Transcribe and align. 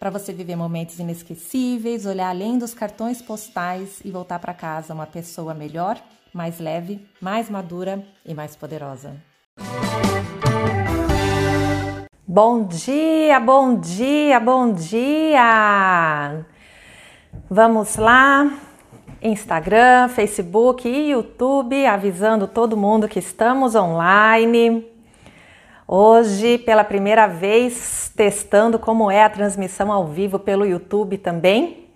para 0.00 0.08
você 0.08 0.32
viver 0.32 0.56
momentos 0.56 0.98
inesquecíveis, 0.98 2.06
olhar 2.06 2.30
além 2.30 2.56
dos 2.56 2.72
cartões 2.72 3.20
postais 3.20 4.00
e 4.02 4.10
voltar 4.10 4.38
para 4.38 4.54
casa 4.54 4.94
uma 4.94 5.06
pessoa 5.06 5.52
melhor, 5.52 6.02
mais 6.32 6.58
leve, 6.58 7.06
mais 7.20 7.50
madura 7.50 8.02
e 8.24 8.32
mais 8.32 8.56
poderosa. 8.56 9.14
Bom 12.26 12.64
dia, 12.64 13.38
bom 13.40 13.78
dia, 13.78 14.40
bom 14.40 14.72
dia! 14.72 16.46
Vamos 17.50 17.96
lá, 17.96 18.50
Instagram, 19.20 20.08
Facebook 20.08 20.88
e 20.88 21.10
YouTube, 21.10 21.84
avisando 21.84 22.48
todo 22.48 22.74
mundo 22.74 23.06
que 23.06 23.18
estamos 23.18 23.74
online. 23.74 24.89
Hoje, 25.92 26.56
pela 26.56 26.84
primeira 26.84 27.26
vez, 27.26 28.12
testando 28.14 28.78
como 28.78 29.10
é 29.10 29.24
a 29.24 29.28
transmissão 29.28 29.90
ao 29.90 30.06
vivo 30.06 30.38
pelo 30.38 30.64
YouTube 30.64 31.18
também. 31.18 31.88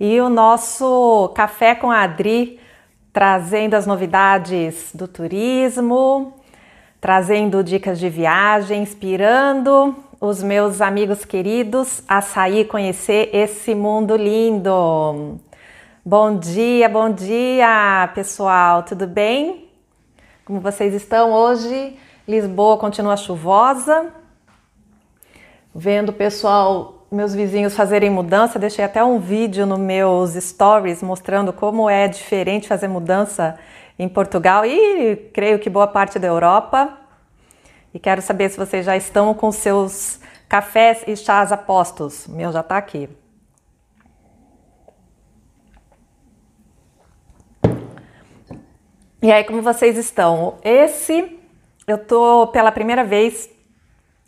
E 0.00 0.18
o 0.18 0.30
nosso 0.30 1.30
Café 1.34 1.74
com 1.74 1.90
a 1.90 2.04
Adri, 2.04 2.58
trazendo 3.12 3.74
as 3.74 3.86
novidades 3.86 4.92
do 4.94 5.06
turismo, 5.06 6.32
trazendo 7.02 7.62
dicas 7.62 7.98
de 7.98 8.08
viagem, 8.08 8.80
inspirando 8.80 9.94
os 10.18 10.42
meus 10.42 10.80
amigos 10.80 11.22
queridos 11.22 12.02
a 12.08 12.22
sair 12.22 12.64
conhecer 12.64 13.28
esse 13.34 13.74
mundo 13.74 14.16
lindo. 14.16 15.38
Bom 16.02 16.38
dia, 16.38 16.88
bom 16.88 17.10
dia, 17.10 18.10
pessoal, 18.14 18.82
tudo 18.84 19.06
bem? 19.06 19.68
Como 20.46 20.60
vocês 20.60 20.94
estão 20.94 21.30
hoje? 21.30 21.94
Lisboa 22.26 22.78
continua 22.78 23.16
chuvosa. 23.16 24.12
Vendo 25.74 26.10
o 26.10 26.12
pessoal, 26.12 27.06
meus 27.10 27.34
vizinhos 27.34 27.74
fazerem 27.74 28.10
mudança, 28.10 28.58
deixei 28.58 28.84
até 28.84 29.02
um 29.02 29.18
vídeo 29.18 29.66
nos 29.66 29.78
meus 29.78 30.34
stories 30.34 31.02
mostrando 31.02 31.52
como 31.52 31.90
é 31.90 32.06
diferente 32.06 32.68
fazer 32.68 32.88
mudança 32.88 33.58
em 33.98 34.08
Portugal 34.08 34.64
e 34.64 35.16
creio 35.32 35.58
que 35.58 35.68
boa 35.68 35.86
parte 35.86 36.18
da 36.18 36.28
Europa. 36.28 36.96
E 37.92 37.98
quero 37.98 38.22
saber 38.22 38.50
se 38.50 38.56
vocês 38.56 38.86
já 38.86 38.96
estão 38.96 39.34
com 39.34 39.50
seus 39.50 40.20
cafés 40.48 41.02
e 41.06 41.16
chás 41.16 41.50
apostos. 41.50 42.26
O 42.26 42.32
meu 42.32 42.52
já 42.52 42.60
está 42.60 42.76
aqui. 42.76 43.08
E 49.20 49.30
aí, 49.30 49.44
como 49.44 49.62
vocês 49.62 49.96
estão? 49.96 50.56
Esse 50.64 51.41
eu 51.86 51.98
tô 51.98 52.46
pela 52.48 52.70
primeira 52.70 53.04
vez 53.04 53.50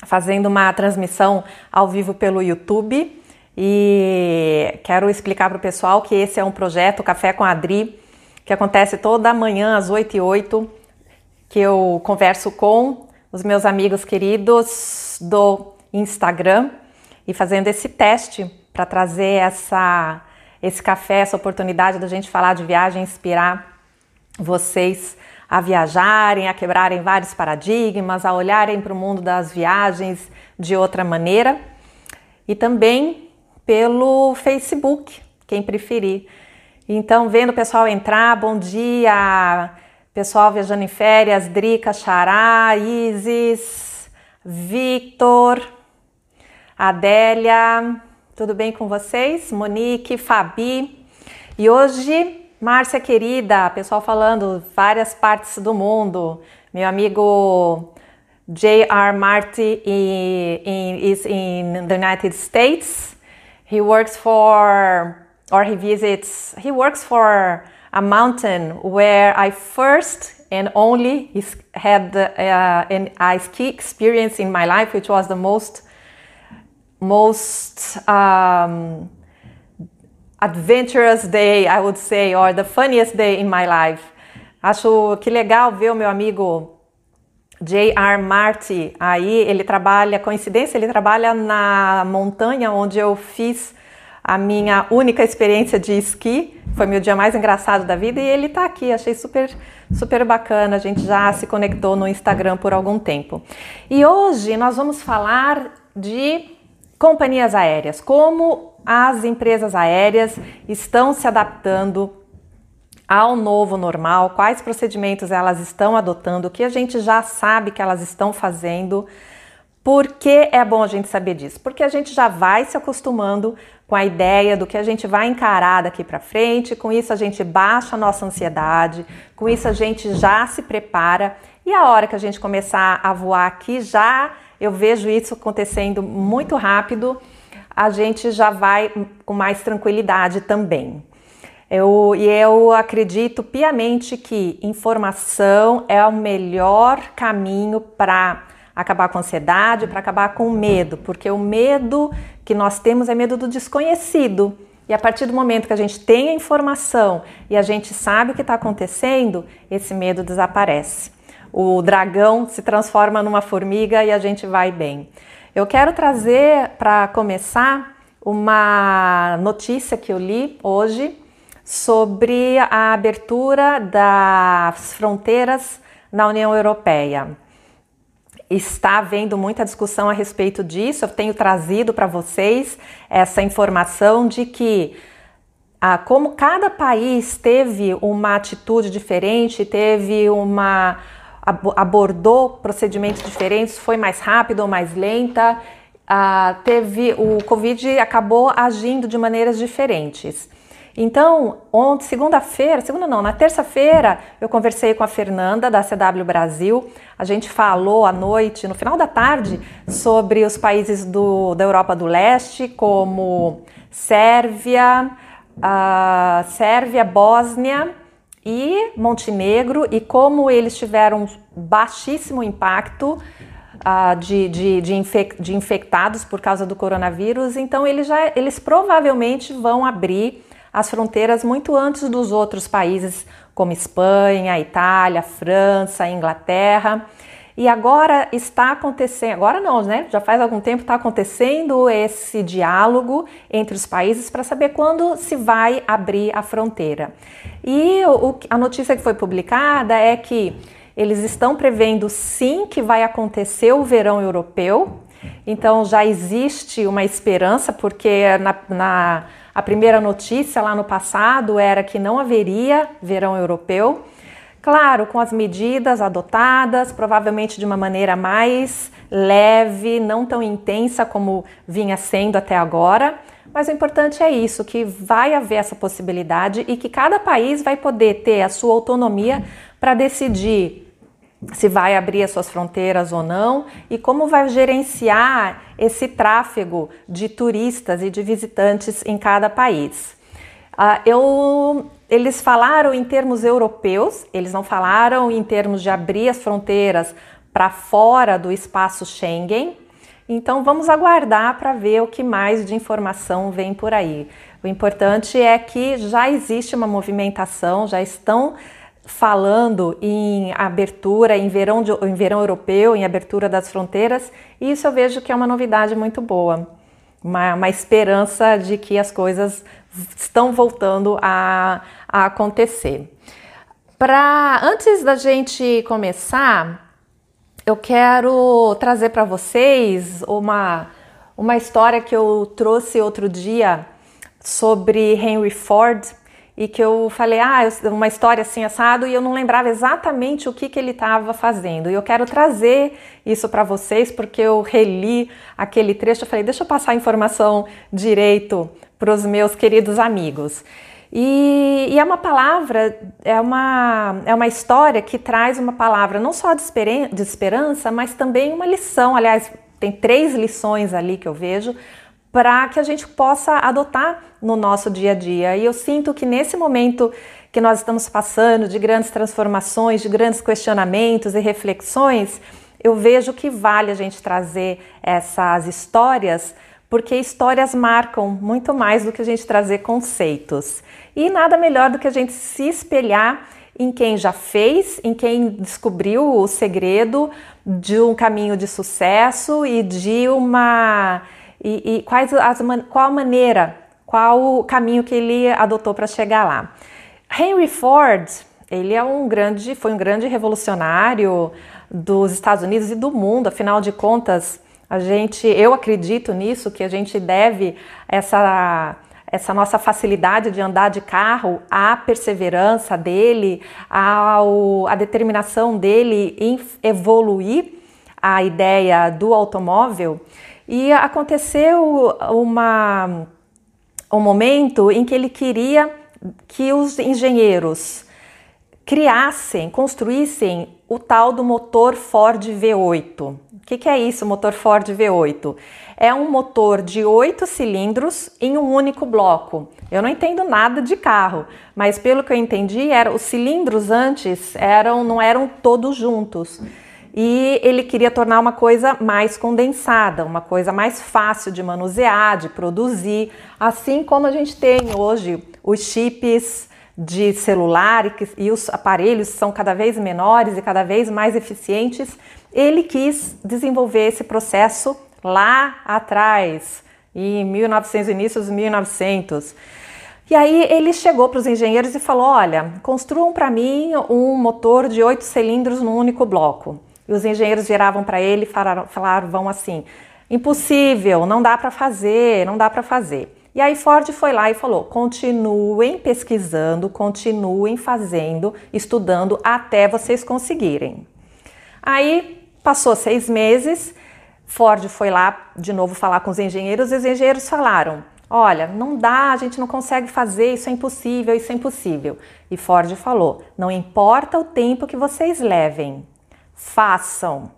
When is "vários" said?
27.00-27.32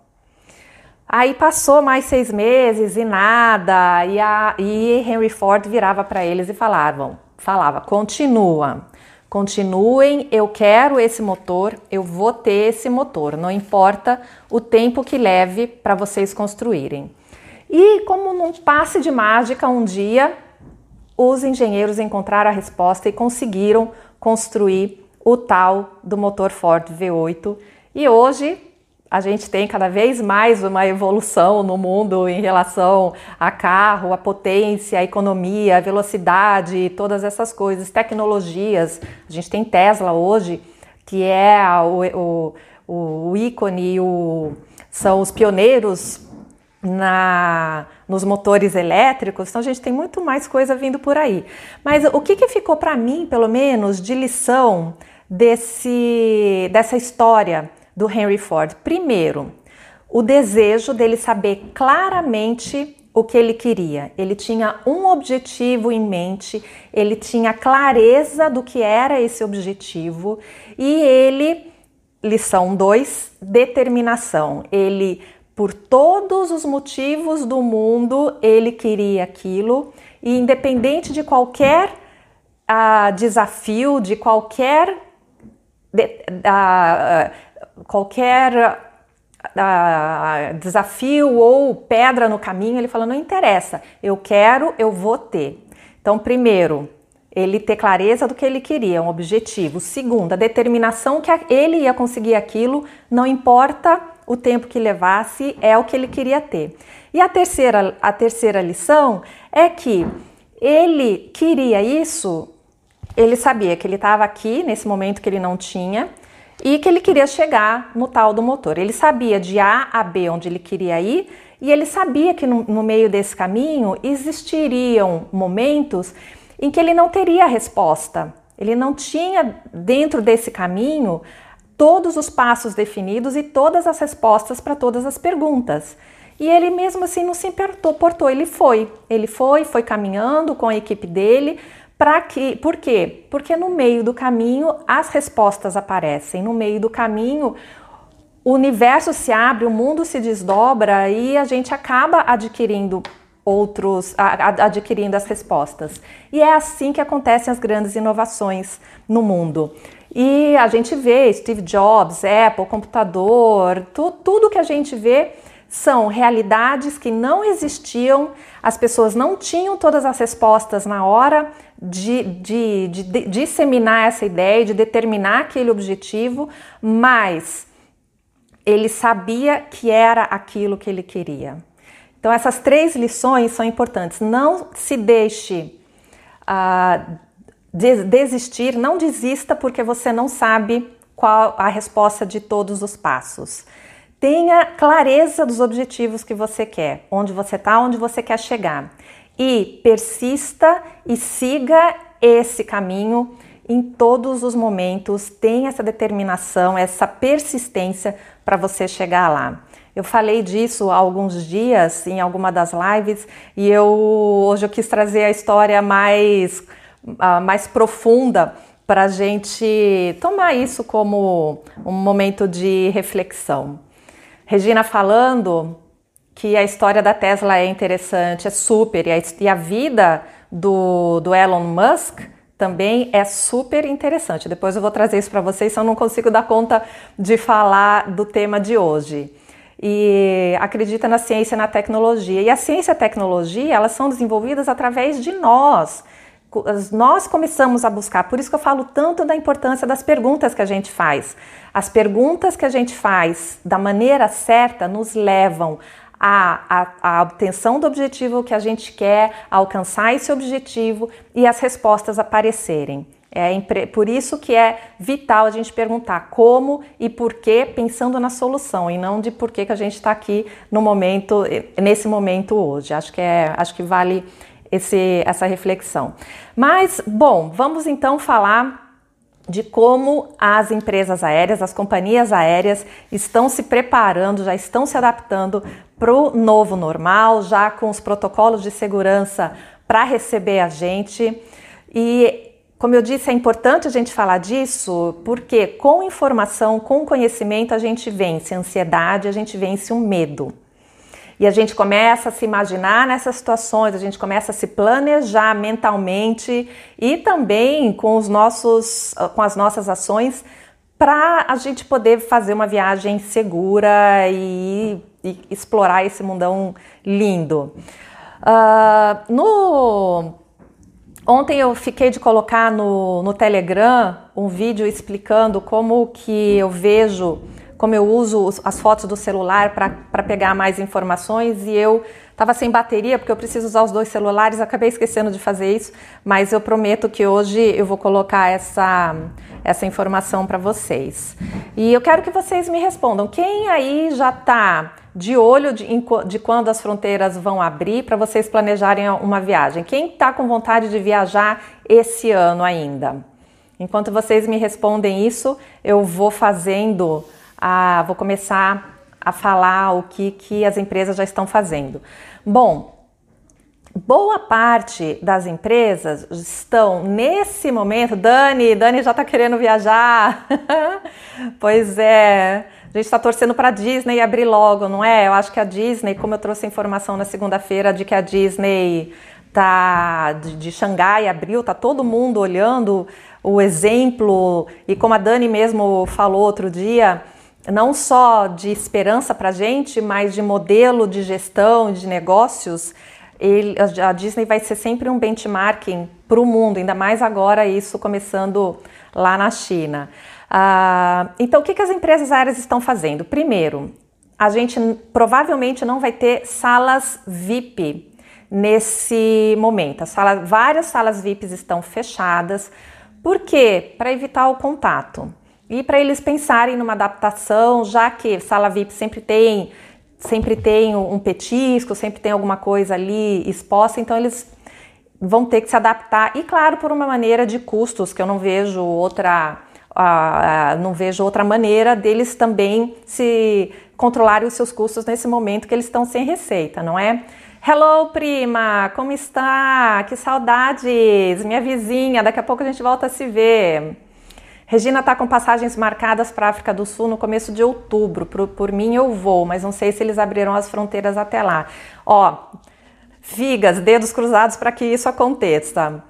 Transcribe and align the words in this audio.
Aí 1.09 1.33
passou 1.33 1.81
mais 1.81 2.03
seis 2.03 2.31
meses 2.33 2.97
e 2.97 3.05
nada, 3.05 4.05
e, 4.05 4.19
a, 4.19 4.55
e 4.59 5.05
Henry 5.07 5.29
Ford 5.29 5.65
virava 5.65 6.03
para 6.03 6.25
eles 6.25 6.49
e 6.49 6.53
falavam, 6.53 7.17
falava, 7.37 7.79
continua, 7.79 8.87
continuem, 9.37 10.27
eu 10.31 10.47
quero 10.47 10.99
esse 10.99 11.21
motor, 11.21 11.79
eu 11.91 12.01
vou 12.01 12.33
ter 12.33 12.69
esse 12.69 12.89
motor, 12.89 13.37
não 13.37 13.51
importa 13.51 14.19
o 14.49 14.59
tempo 14.59 15.03
que 15.03 15.15
leve 15.15 15.67
para 15.67 15.93
vocês 15.93 16.33
construírem. 16.33 17.11
E 17.69 17.99
como 18.05 18.33
num 18.33 18.51
passe 18.51 18.99
de 18.99 19.11
mágica, 19.11 19.67
um 19.67 19.85
dia 19.85 20.35
os 21.15 21.43
engenheiros 21.43 21.99
encontraram 21.99 22.49
a 22.49 22.53
resposta 22.53 23.09
e 23.09 23.11
conseguiram 23.11 23.91
construir 24.19 25.05
o 25.23 25.37
tal 25.37 25.99
do 26.03 26.17
motor 26.17 26.49
Ford 26.49 26.87
V8. 26.89 27.57
E 27.93 28.09
hoje 28.09 28.59
a 29.09 29.21
gente 29.21 29.49
tem 29.49 29.67
cada 29.67 29.87
vez 29.87 30.21
mais 30.21 30.63
uma 30.63 30.85
evolução 30.85 31.63
no 31.63 31.77
mundo 31.77 32.27
em 32.27 32.41
relação 32.41 33.13
a 33.39 33.49
carro, 33.49 34.11
a 34.11 34.17
potência, 34.17 34.99
a 34.99 35.03
economia, 35.03 35.77
a 35.77 35.79
velocidade, 35.79 36.91
todas 36.95 37.23
essas 37.23 37.53
coisas, 37.53 37.89
tecnologias. 37.89 38.99
A 39.29 39.31
gente 39.31 39.49
tem 39.49 39.63
Tesla 39.63 40.11
hoje, 40.11 40.61
que 41.05 41.23
é 41.23 41.57
o, 41.83 42.53
o, 42.85 43.31
o 43.31 43.37
ícone, 43.37 43.99
o, 43.99 44.51
são 44.91 45.21
os 45.21 45.31
pioneiros 45.31 46.27
na, 46.81 47.85
nos 48.07 48.25
motores 48.25 48.75
elétricos, 48.75 49.49
então 49.49 49.59
a 49.61 49.63
gente 49.63 49.81
tem 49.81 49.91
muito 49.91 50.23
mais 50.23 50.47
coisa 50.47 50.75
vindo 50.75 50.99
por 50.99 51.17
aí. 51.17 51.45
Mas 51.83 52.03
o 52.05 52.19
que, 52.19 52.35
que 52.35 52.47
ficou 52.49 52.75
para 52.75 52.95
mim, 52.97 53.25
pelo 53.25 53.47
menos, 53.47 54.01
de 54.01 54.13
lição 54.13 54.95
desse, 55.29 56.69
dessa 56.73 56.97
história? 56.97 57.69
Do 57.97 58.07
Henry 58.07 58.37
Ford. 58.37 58.75
Primeiro, 58.83 59.51
o 60.07 60.21
desejo 60.21 60.93
dele 60.93 61.17
saber 61.17 61.71
claramente 61.73 62.95
o 63.11 63.23
que 63.23 63.35
ele 63.35 63.55
queria. 63.55 64.11
Ele 64.15 64.35
tinha 64.35 64.79
um 64.85 65.07
objetivo 65.07 65.91
em 65.91 65.99
mente, 65.99 66.63
ele 66.93 67.15
tinha 67.15 67.51
clareza 67.51 68.47
do 68.47 68.61
que 68.61 68.83
era 68.83 69.19
esse 69.19 69.43
objetivo 69.43 70.37
e 70.77 71.01
ele, 71.01 71.73
lição 72.23 72.75
2, 72.75 73.37
determinação. 73.41 74.63
Ele, 74.71 75.19
por 75.55 75.73
todos 75.73 76.51
os 76.51 76.63
motivos 76.63 77.43
do 77.43 77.63
mundo, 77.63 78.37
ele 78.39 78.71
queria 78.71 79.23
aquilo 79.23 79.91
e 80.21 80.37
independente 80.37 81.11
de 81.11 81.23
qualquer 81.23 81.89
uh, 82.69 83.11
desafio, 83.15 83.99
de 83.99 84.15
qualquer 84.15 85.07
de, 85.91 86.03
uh, 86.03 87.31
qualquer 87.85 88.79
uh, 89.55 90.57
desafio 90.59 91.35
ou 91.35 91.75
pedra 91.75 92.27
no 92.27 92.39
caminho, 92.39 92.77
ele 92.77 92.87
fala: 92.87 93.05
não 93.05 93.15
interessa, 93.15 93.81
eu 94.01 94.17
quero, 94.17 94.73
eu 94.77 94.91
vou 94.91 95.17
ter. 95.17 95.63
Então, 96.01 96.17
primeiro, 96.17 96.89
ele 97.35 97.59
ter 97.59 97.75
clareza 97.75 98.27
do 98.27 98.33
que 98.33 98.45
ele 98.45 98.59
queria, 98.59 99.01
um 99.01 99.09
objetivo. 99.09 99.79
Segundo, 99.79 100.33
a 100.33 100.35
determinação 100.35 101.21
que 101.21 101.31
ele 101.49 101.77
ia 101.77 101.93
conseguir 101.93 102.33
aquilo, 102.33 102.85
não 103.11 103.27
importa 103.27 104.01
o 104.25 104.35
tempo 104.35 104.67
que 104.67 104.79
levasse, 104.79 105.55
é 105.61 105.77
o 105.77 105.83
que 105.83 105.95
ele 105.95 106.07
queria 106.07 106.41
ter. 106.41 106.75
E 107.13 107.21
a 107.21 107.29
terceira, 107.29 107.95
a 108.01 108.11
terceira 108.11 108.61
lição 108.61 109.21
é 109.51 109.69
que 109.69 110.05
ele 110.59 111.29
queria 111.33 111.81
isso, 111.81 112.49
ele 113.15 113.35
sabia 113.35 113.75
que 113.75 113.85
ele 113.85 113.95
estava 113.95 114.23
aqui 114.23 114.63
nesse 114.63 114.87
momento 114.87 115.21
que 115.21 115.29
ele 115.29 115.39
não 115.39 115.55
tinha, 115.55 116.09
e 116.63 116.79
que 116.79 116.89
ele 116.89 116.99
queria 116.99 117.27
chegar 117.27 117.91
no 117.95 118.07
tal 118.07 118.33
do 118.33 118.41
motor. 118.41 118.77
Ele 118.77 118.93
sabia 118.93 119.39
de 119.39 119.59
A 119.59 119.87
a 119.91 120.03
B 120.03 120.29
onde 120.29 120.47
ele 120.47 120.59
queria 120.59 120.99
ir 120.99 121.29
e 121.61 121.71
ele 121.71 121.85
sabia 121.85 122.33
que 122.33 122.45
no, 122.45 122.63
no 122.63 122.83
meio 122.83 123.09
desse 123.09 123.35
caminho 123.35 123.95
existiriam 124.03 125.25
momentos 125.31 126.13
em 126.59 126.71
que 126.71 126.79
ele 126.79 126.93
não 126.93 127.09
teria 127.09 127.45
resposta. 127.45 128.33
Ele 128.57 128.75
não 128.75 128.93
tinha 128.93 129.61
dentro 129.71 130.21
desse 130.21 130.49
caminho 130.49 131.21
todos 131.77 132.17
os 132.17 132.29
passos 132.29 132.73
definidos 132.73 133.35
e 133.35 133.43
todas 133.43 133.85
as 133.85 133.99
respostas 133.99 134.59
para 134.59 134.75
todas 134.75 135.05
as 135.05 135.17
perguntas. 135.17 135.95
E 136.39 136.47
ele 136.47 136.69
mesmo 136.69 137.03
assim 137.03 137.23
não 137.23 137.33
se 137.33 137.47
importou, 137.47 137.93
portou, 137.93 138.29
ele 138.29 138.45
foi. 138.45 138.91
Ele 139.09 139.27
foi, 139.27 139.63
foi 139.63 139.83
caminhando 139.83 140.55
com 140.55 140.67
a 140.67 140.75
equipe 140.75 141.07
dele, 141.07 141.59
para 141.97 142.21
que, 142.21 142.55
por 142.57 142.75
quê? 142.77 143.25
Porque 143.29 143.55
no 143.55 143.69
meio 143.69 144.03
do 144.03 144.13
caminho 144.13 144.75
as 144.87 145.09
respostas 145.09 145.75
aparecem. 145.75 146.43
No 146.43 146.53
meio 146.53 146.79
do 146.79 146.89
caminho 146.89 147.55
o 148.47 148.53
universo 148.53 149.13
se 149.13 149.29
abre, 149.29 149.65
o 149.65 149.69
mundo 149.69 150.05
se 150.05 150.21
desdobra 150.21 151.09
e 151.09 151.35
a 151.35 151.43
gente 151.43 151.73
acaba 151.73 152.23
adquirindo 152.25 153.03
outros, 153.43 154.15
adquirindo 154.17 155.17
as 155.17 155.25
respostas. 155.25 156.01
E 156.31 156.41
é 156.41 156.53
assim 156.53 156.93
que 156.93 157.01
acontecem 157.01 157.51
as 157.51 157.59
grandes 157.59 157.93
inovações 157.95 158.79
no 159.05 159.21
mundo. 159.21 159.73
E 160.15 160.55
a 160.55 160.67
gente 160.67 160.95
vê 160.95 161.31
Steve 161.33 161.61
Jobs, 161.61 162.23
Apple, 162.23 162.65
computador, 162.67 163.85
tu, 163.93 164.11
tudo 164.11 164.49
que 164.49 164.57
a 164.57 164.63
gente 164.63 164.95
vê 164.95 165.31
são 165.67 166.07
realidades 166.07 166.97
que 166.97 167.11
não 167.11 167.43
existiam, 167.43 168.31
as 168.63 168.77
pessoas 168.77 169.13
não 169.13 169.35
tinham 169.35 169.75
todas 169.75 170.05
as 170.05 170.17
respostas 170.17 170.85
na 170.85 171.05
hora 171.05 171.51
de, 171.81 172.23
de, 172.23 172.87
de, 172.87 173.03
de 173.03 173.27
disseminar 173.27 174.07
essa 174.07 174.25
ideia, 174.25 174.65
de 174.65 174.73
determinar 174.73 175.41
aquele 175.41 175.69
objetivo, 175.69 176.49
mas 176.81 177.67
ele 178.65 178.89
sabia 178.89 179.61
que 179.61 179.89
era 179.89 180.23
aquilo 180.23 180.77
que 180.77 180.89
ele 180.89 181.03
queria. 181.03 181.57
Então, 182.19 182.31
essas 182.31 182.59
três 182.59 182.95
lições 182.95 183.51
são 183.51 183.63
importantes. 183.63 184.19
Não 184.19 184.67
se 184.73 184.97
deixe 184.97 185.79
uh, 186.41 187.17
desistir, 187.71 188.75
não 188.75 188.97
desista 188.97 189.55
porque 189.55 189.83
você 189.83 190.11
não 190.11 190.27
sabe 190.27 190.91
qual 191.15 191.55
a 191.57 191.69
resposta 191.69 192.25
de 192.25 192.41
todos 192.41 192.81
os 192.81 192.97
passos. 192.97 193.65
Tenha 194.19 194.65
clareza 194.65 195.45
dos 195.45 195.59
objetivos 195.59 196.23
que 196.23 196.33
você 196.33 196.65
quer, 196.65 197.05
onde 197.11 197.31
você 197.31 197.55
está, 197.55 197.79
onde 197.79 197.97
você 197.97 198.21
quer 198.23 198.39
chegar. 198.39 198.91
E 199.37 199.79
persista 199.83 200.81
e 201.05 201.15
siga 201.15 201.95
esse 202.21 202.63
caminho 202.63 203.35
em 203.67 203.81
todos 203.81 204.43
os 204.43 204.55
momentos. 204.55 205.29
Tenha 205.29 205.69
essa 205.69 205.83
determinação, 205.83 206.77
essa 206.77 207.07
persistência 207.07 208.15
para 208.43 208.57
você 208.57 208.87
chegar 208.87 209.29
lá. 209.29 209.61
Eu 209.95 210.03
falei 210.03 210.43
disso 210.43 210.91
há 210.91 210.95
alguns 210.95 211.43
dias 211.45 212.05
em 212.05 212.19
alguma 212.19 212.51
das 212.51 212.71
lives 212.71 213.27
e 213.55 213.67
eu 213.67 213.87
hoje 213.87 214.65
eu 214.65 214.69
quis 214.69 214.87
trazer 214.87 215.23
a 215.23 215.31
história 215.31 215.81
mais, 215.81 216.59
uh, 217.03 217.41
mais 217.41 217.65
profunda 217.65 218.53
para 218.85 219.03
a 219.03 219.07
gente 219.07 220.15
tomar 220.21 220.53
isso 220.53 220.83
como 220.83 221.63
um 221.83 221.91
momento 221.91 222.47
de 222.47 222.89
reflexão. 222.93 223.79
Regina 224.45 224.83
falando 224.83 225.75
que 226.37 226.55
a 226.55 226.63
história 226.63 227.01
da 227.01 227.15
Tesla 227.15 227.57
é 227.57 227.65
interessante, 227.65 228.47
é 228.47 228.51
super, 228.51 229.07
e 229.07 229.11
a, 229.11 229.23
e 229.39 229.47
a 229.49 229.55
vida 229.55 230.21
do, 230.51 231.19
do 231.19 231.33
Elon 231.33 231.63
Musk 231.63 232.19
também 232.55 233.09
é 233.11 233.25
super 233.25 233.83
interessante. 233.85 234.47
Depois 234.47 234.75
eu 234.75 234.81
vou 234.81 234.91
trazer 234.91 235.17
isso 235.17 235.31
para 235.31 235.41
vocês, 235.41 235.73
se 235.73 235.79
eu 235.79 235.83
não 235.83 235.95
consigo 235.95 236.29
dar 236.29 236.43
conta 236.43 236.83
de 237.17 237.37
falar 237.37 238.11
do 238.11 238.23
tema 238.23 238.59
de 238.59 238.77
hoje. 238.77 239.33
E 239.81 240.55
acredita 240.59 241.07
na 241.07 241.17
ciência 241.17 241.55
e 241.55 241.57
na 241.57 241.67
tecnologia. 241.67 242.43
E 242.43 242.51
a 242.51 242.55
ciência 242.55 242.91
e 242.91 242.93
a 242.93 242.95
tecnologia, 242.95 243.73
elas 243.73 243.93
são 243.93 244.07
desenvolvidas 244.07 244.69
através 244.69 245.23
de 245.23 245.31
nós 245.31 246.03
nós 246.91 247.27
começamos 247.27 247.83
a 247.83 247.89
buscar, 247.89 248.23
por 248.23 248.39
isso 248.39 248.49
que 248.49 248.55
eu 248.55 248.59
falo 248.59 248.85
tanto 248.85 249.25
da 249.25 249.35
importância 249.35 249.85
das 249.85 250.01
perguntas 250.01 250.53
que 250.53 250.61
a 250.61 250.65
gente 250.65 250.89
faz. 250.89 251.35
As 251.73 251.89
perguntas 251.89 252.55
que 252.55 252.65
a 252.65 252.69
gente 252.69 252.95
faz 252.95 253.59
da 253.63 253.77
maneira 253.77 254.27
certa 254.27 254.87
nos 254.87 255.13
levam 255.13 255.77
à, 256.19 256.61
à, 257.01 257.19
à 257.19 257.21
obtenção 257.21 257.79
do 257.79 257.87
objetivo 257.87 258.43
que 258.43 258.53
a 258.53 258.59
gente 258.59 258.91
quer, 258.91 259.45
a 259.49 259.57
alcançar 259.57 260.13
esse 260.13 260.31
objetivo 260.31 261.09
e 261.35 261.45
as 261.45 261.59
respostas 261.59 262.19
aparecerem. 262.19 263.05
É 263.29 263.59
por 263.87 264.09
isso 264.09 264.39
que 264.39 264.55
é 264.55 264.79
vital 264.99 265.45
a 265.45 265.51
gente 265.51 265.71
perguntar 265.71 266.29
como 266.31 266.81
e 266.99 267.07
por 267.07 267.35
que, 267.35 267.65
pensando 267.65 268.19
na 268.19 268.29
solução 268.29 268.89
e 268.89 268.97
não 268.97 269.21
de 269.21 269.29
por 269.29 269.51
que, 269.51 269.65
que 269.65 269.71
a 269.71 269.75
gente 269.75 269.93
está 269.93 270.11
aqui 270.11 270.45
no 270.71 270.81
momento, 270.81 271.43
nesse 271.79 272.07
momento 272.07 272.55
hoje. 272.55 272.93
Acho 272.93 273.13
que, 273.13 273.21
é, 273.21 273.53
acho 273.55 273.75
que 273.75 273.83
vale 273.83 274.23
esse, 274.71 275.21
essa 275.25 275.45
reflexão. 275.45 276.13
Mas, 276.55 277.01
bom, 277.05 277.49
vamos 277.49 277.85
então 277.85 278.17
falar 278.17 278.86
de 279.47 279.63
como 279.63 280.29
as 280.37 280.71
empresas 280.71 281.23
aéreas, 281.23 281.61
as 281.61 281.73
companhias 281.73 282.33
aéreas 282.33 282.85
estão 283.11 283.47
se 283.47 283.63
preparando, 283.63 284.43
já 284.43 284.53
estão 284.53 284.85
se 284.85 284.97
adaptando 284.97 285.63
para 285.97 286.13
o 286.13 286.31
novo 286.31 286.75
normal, 286.75 287.41
já 287.43 287.71
com 287.71 287.89
os 287.89 287.99
protocolos 287.99 288.61
de 288.61 288.69
segurança 288.69 289.53
para 289.87 290.03
receber 290.03 290.59
a 290.59 290.69
gente. 290.69 291.41
E 291.93 292.51
como 292.77 292.93
eu 292.93 293.01
disse, 293.01 293.29
é 293.29 293.33
importante 293.33 293.87
a 293.87 293.91
gente 293.91 294.13
falar 294.13 294.37
disso 294.37 295.15
porque 295.23 295.65
com 295.65 296.03
informação, 296.03 296.79
com 296.79 297.05
conhecimento, 297.05 297.73
a 297.73 297.79
gente 297.79 298.09
vence 298.09 298.53
a 298.53 298.59
ansiedade, 298.59 299.27
a 299.27 299.31
gente 299.31 299.57
vence 299.57 299.91
o 299.91 299.99
medo. 299.99 300.53
E 301.39 301.45
a 301.45 301.51
gente 301.51 301.75
começa 301.75 302.29
a 302.29 302.31
se 302.31 302.45
imaginar 302.45 303.05
nessas 303.05 303.35
situações, 303.35 303.93
a 303.93 303.99
gente 303.99 304.17
começa 304.17 304.51
a 304.51 304.55
se 304.55 304.67
planejar 304.67 305.55
mentalmente 305.55 306.67
e 306.97 307.17
também 307.17 307.93
com 307.93 308.17
os 308.17 308.27
nossos 308.27 309.13
com 309.35 309.41
as 309.41 309.55
nossas 309.55 309.87
ações 309.87 310.43
para 310.97 311.45
a 311.47 311.55
gente 311.55 311.85
poder 311.85 312.19
fazer 312.19 312.53
uma 312.53 312.65
viagem 312.65 313.19
segura 313.19 314.27
e, 314.29 314.99
e 315.23 315.39
explorar 315.51 316.03
esse 316.03 316.23
mundão 316.23 316.73
lindo. 317.05 317.71
Uh, 318.41 319.31
no 319.31 320.33
Ontem 321.29 321.59
eu 321.59 321.75
fiquei 321.75 322.09
de 322.09 322.21
colocar 322.21 322.71
no, 322.71 323.21
no 323.21 323.33
Telegram 323.33 324.17
um 324.33 324.47
vídeo 324.47 324.87
explicando 324.87 325.59
como 325.59 326.07
que 326.07 326.55
eu 326.57 326.69
vejo 326.69 327.39
como 327.77 327.93
eu 327.93 328.05
uso 328.05 328.49
as 328.63 328.79
fotos 328.79 329.05
do 329.05 329.15
celular 329.15 329.73
para 329.75 330.23
pegar 330.23 330.55
mais 330.55 330.79
informações 330.79 331.63
e 331.65 331.71
eu 331.71 332.03
estava 332.31 332.53
sem 332.53 332.71
bateria 332.71 333.19
porque 333.19 333.31
eu 333.31 333.35
preciso 333.35 333.67
usar 333.67 333.83
os 333.83 333.91
dois 333.91 334.07
celulares, 334.07 334.59
acabei 334.59 334.89
esquecendo 334.89 335.29
de 335.29 335.37
fazer 335.37 335.75
isso, 335.75 335.91
mas 336.25 336.51
eu 336.51 336.59
prometo 336.59 337.07
que 337.07 337.25
hoje 337.25 337.59
eu 337.59 337.85
vou 337.85 337.97
colocar 337.97 338.49
essa, 338.49 339.15
essa 339.63 339.85
informação 339.85 340.45
para 340.45 340.57
vocês. 340.57 341.37
E 341.75 341.93
eu 341.93 342.01
quero 342.01 342.21
que 342.23 342.31
vocês 342.31 342.67
me 342.67 342.79
respondam: 342.79 343.27
quem 343.27 343.69
aí 343.69 344.09
já 344.11 344.29
está 344.29 344.93
de 345.15 345.35
olho 345.35 345.73
de, 345.73 345.87
de, 346.25 346.39
quando 346.39 346.69
as 346.69 346.81
fronteiras 346.81 347.37
vão 347.37 347.61
abrir 347.61 348.03
para 348.03 348.15
vocês 348.15 348.47
planejarem 348.49 349.09
uma 349.09 349.39
viagem? 349.39 349.83
Quem 349.83 350.07
está 350.07 350.33
com 350.33 350.47
vontade 350.47 350.89
de 350.89 350.99
viajar 350.99 351.61
esse 351.87 352.31
ano 352.31 352.63
ainda? 352.63 353.17
Enquanto 353.79 354.11
vocês 354.11 354.47
me 354.47 354.57
respondem 354.57 355.27
isso, 355.27 355.55
eu 355.83 356.03
vou 356.03 356.31
fazendo 356.31 357.23
a, 357.57 358.03
vou 358.03 358.15
começar 358.15 358.97
a 359.19 359.31
falar 359.31 359.93
o 359.93 360.03
que, 360.03 360.31
que 360.31 360.63
as 360.63 360.77
empresas 360.77 361.15
já 361.15 361.23
estão 361.23 361.47
fazendo. 361.47 362.01
Bom, 362.45 362.97
boa 364.05 364.39
parte 364.39 365.17
das 365.21 365.45
empresas 365.45 366.27
estão 366.29 367.03
nesse 367.03 367.71
momento. 367.71 368.15
Dani, 368.15 368.75
Dani 368.75 369.01
já 369.01 369.11
está 369.11 369.25
querendo 369.25 369.57
viajar. 369.57 370.47
pois 371.59 371.97
é. 371.97 372.67
A 372.83 372.97
gente 372.97 373.05
está 373.05 373.19
torcendo 373.19 373.53
para 373.53 373.67
a 373.67 373.71
Disney 373.71 374.21
abrir 374.21 374.45
logo, 374.45 374.87
não 374.87 375.03
é? 375.03 375.27
Eu 375.27 375.33
acho 375.33 375.51
que 375.51 375.59
a 375.59 375.63
Disney, 375.63 376.15
como 376.15 376.33
eu 376.33 376.39
trouxe 376.39 376.65
a 376.65 376.69
informação 376.69 377.17
na 377.17 377.25
segunda-feira 377.25 377.93
de 377.93 378.05
que 378.05 378.15
a 378.15 378.21
Disney 378.21 379.13
tá 379.51 380.33
de, 380.33 380.55
de 380.55 380.71
Xangai 380.71 381.27
abriu, 381.27 381.63
tá 381.63 381.73
todo 381.73 382.03
mundo 382.03 382.39
olhando 382.39 383.07
o 383.43 383.61
exemplo 383.61 384.67
e 384.87 384.95
como 384.95 385.13
a 385.13 385.17
Dani 385.17 385.47
mesmo 385.47 386.05
falou 386.05 386.41
outro 386.41 386.69
dia, 386.69 387.23
não 387.71 387.93
só 387.93 388.47
de 388.47 388.69
esperança 388.69 389.35
para 389.35 389.49
a 389.49 389.51
gente, 389.51 389.99
mas 389.99 390.33
de 390.33 390.41
modelo 390.41 391.07
de 391.07 391.21
gestão, 391.21 391.91
de 391.91 392.07
negócios, 392.07 392.93
ele, 393.39 393.75
a 394.01 394.11
Disney 394.13 394.45
vai 394.45 394.59
ser 394.59 394.75
sempre 394.75 395.09
um 395.09 395.19
benchmarking 395.19 396.09
para 396.27 396.39
o 396.39 396.45
mundo, 396.45 396.77
ainda 396.77 396.95
mais 396.95 397.21
agora 397.21 397.65
isso 397.67 397.99
começando 397.99 398.77
lá 399.13 399.37
na 399.37 399.51
China. 399.51 400.09
Ah, 400.49 401.29
então, 401.37 401.61
o 401.61 401.63
que, 401.63 401.73
que 401.73 401.81
as 401.81 401.89
empresas 401.89 402.31
aéreas 402.31 402.57
estão 402.57 402.79
fazendo? 402.79 403.25
Primeiro, 403.25 403.93
a 404.39 404.49
gente 404.49 404.79
provavelmente 405.11 405.83
não 405.83 405.99
vai 405.99 406.11
ter 406.11 406.45
salas 406.45 407.19
VIP 407.27 408.13
nesse 408.49 409.55
momento. 409.57 410.03
Várias 410.45 410.85
salas 410.85 411.21
VIPs 411.21 411.51
estão 411.51 411.81
fechadas. 411.81 412.71
Por 413.21 413.39
quê? 413.39 413.95
Para 413.97 414.11
evitar 414.11 414.47
o 414.47 414.55
contato 414.55 415.33
e 415.69 415.83
para 415.83 415.99
eles 415.99 416.19
pensarem 416.19 416.77
numa 416.77 416.93
adaptação, 416.93 417.83
já 417.83 418.09
que 418.09 418.39
sala 418.39 418.69
VIP 418.69 418.93
sempre 418.93 419.21
tem 419.21 419.71
sempre 420.19 420.55
tem 420.55 420.95
um 420.95 421.19
petisco, 421.19 421.93
sempre 421.93 422.19
tem 422.19 422.31
alguma 422.31 422.57
coisa 422.57 422.95
ali 422.95 423.47
exposta, 423.47 424.01
então 424.01 424.17
eles 424.17 424.51
vão 425.21 425.45
ter 425.45 425.61
que 425.61 425.69
se 425.69 425.75
adaptar 425.75 426.31
e 426.35 426.43
claro 426.43 426.77
por 426.77 426.91
uma 426.91 427.05
maneira 427.05 427.45
de 427.45 427.59
custos 427.59 428.13
que 428.13 428.21
eu 428.21 428.25
não 428.25 428.39
vejo 428.39 428.83
outra 428.83 429.59
uh, 429.91 430.79
não 430.81 430.93
vejo 430.93 431.23
outra 431.23 431.43
maneira 431.43 431.95
deles 431.95 432.35
também 432.35 432.95
se 433.05 433.71
controlarem 433.95 434.47
os 434.47 434.53
seus 434.53 434.71
custos 434.71 435.05
nesse 435.05 435.27
momento 435.27 435.67
que 435.67 435.73
eles 435.73 435.85
estão 435.85 436.05
sem 436.05 436.23
receita, 436.23 436.83
não 436.83 436.97
é? 436.97 437.23
Hello, 437.67 438.09
prima, 438.11 438.91
como 438.95 439.11
está? 439.11 440.03
Que 440.07 440.15
saudades! 440.15 441.43
Minha 441.43 441.59
vizinha, 441.59 442.23
daqui 442.23 442.39
a 442.39 442.43
pouco 442.43 442.63
a 442.63 442.65
gente 442.65 442.81
volta 442.81 443.07
a 443.07 443.09
se 443.09 443.27
ver. 443.27 444.06
Regina 444.69 444.99
está 444.99 445.15
com 445.15 445.25
passagens 445.25 445.77
marcadas 445.77 446.29
para 446.29 446.47
a 446.47 446.49
África 446.49 446.73
do 446.73 446.85
Sul 446.85 447.07
no 447.07 447.17
começo 447.17 447.53
de 447.53 447.63
outubro. 447.63 448.25
Por, 448.25 448.49
por, 448.49 448.69
mim 448.69 448.95
eu 448.95 449.13
vou, 449.13 449.45
mas 449.45 449.63
não 449.63 449.71
sei 449.71 449.93
se 449.93 450.03
eles 450.03 450.19
abriram 450.19 450.53
as 450.53 450.69
fronteiras 450.69 451.15
até 451.15 451.41
lá. 451.41 451.67
Ó, 452.05 452.37
figas, 453.21 453.79
dedos 453.79 454.11
cruzados 454.11 454.57
para 454.57 454.73
que 454.73 454.83
isso 454.83 455.07
aconteça. 455.07 456.03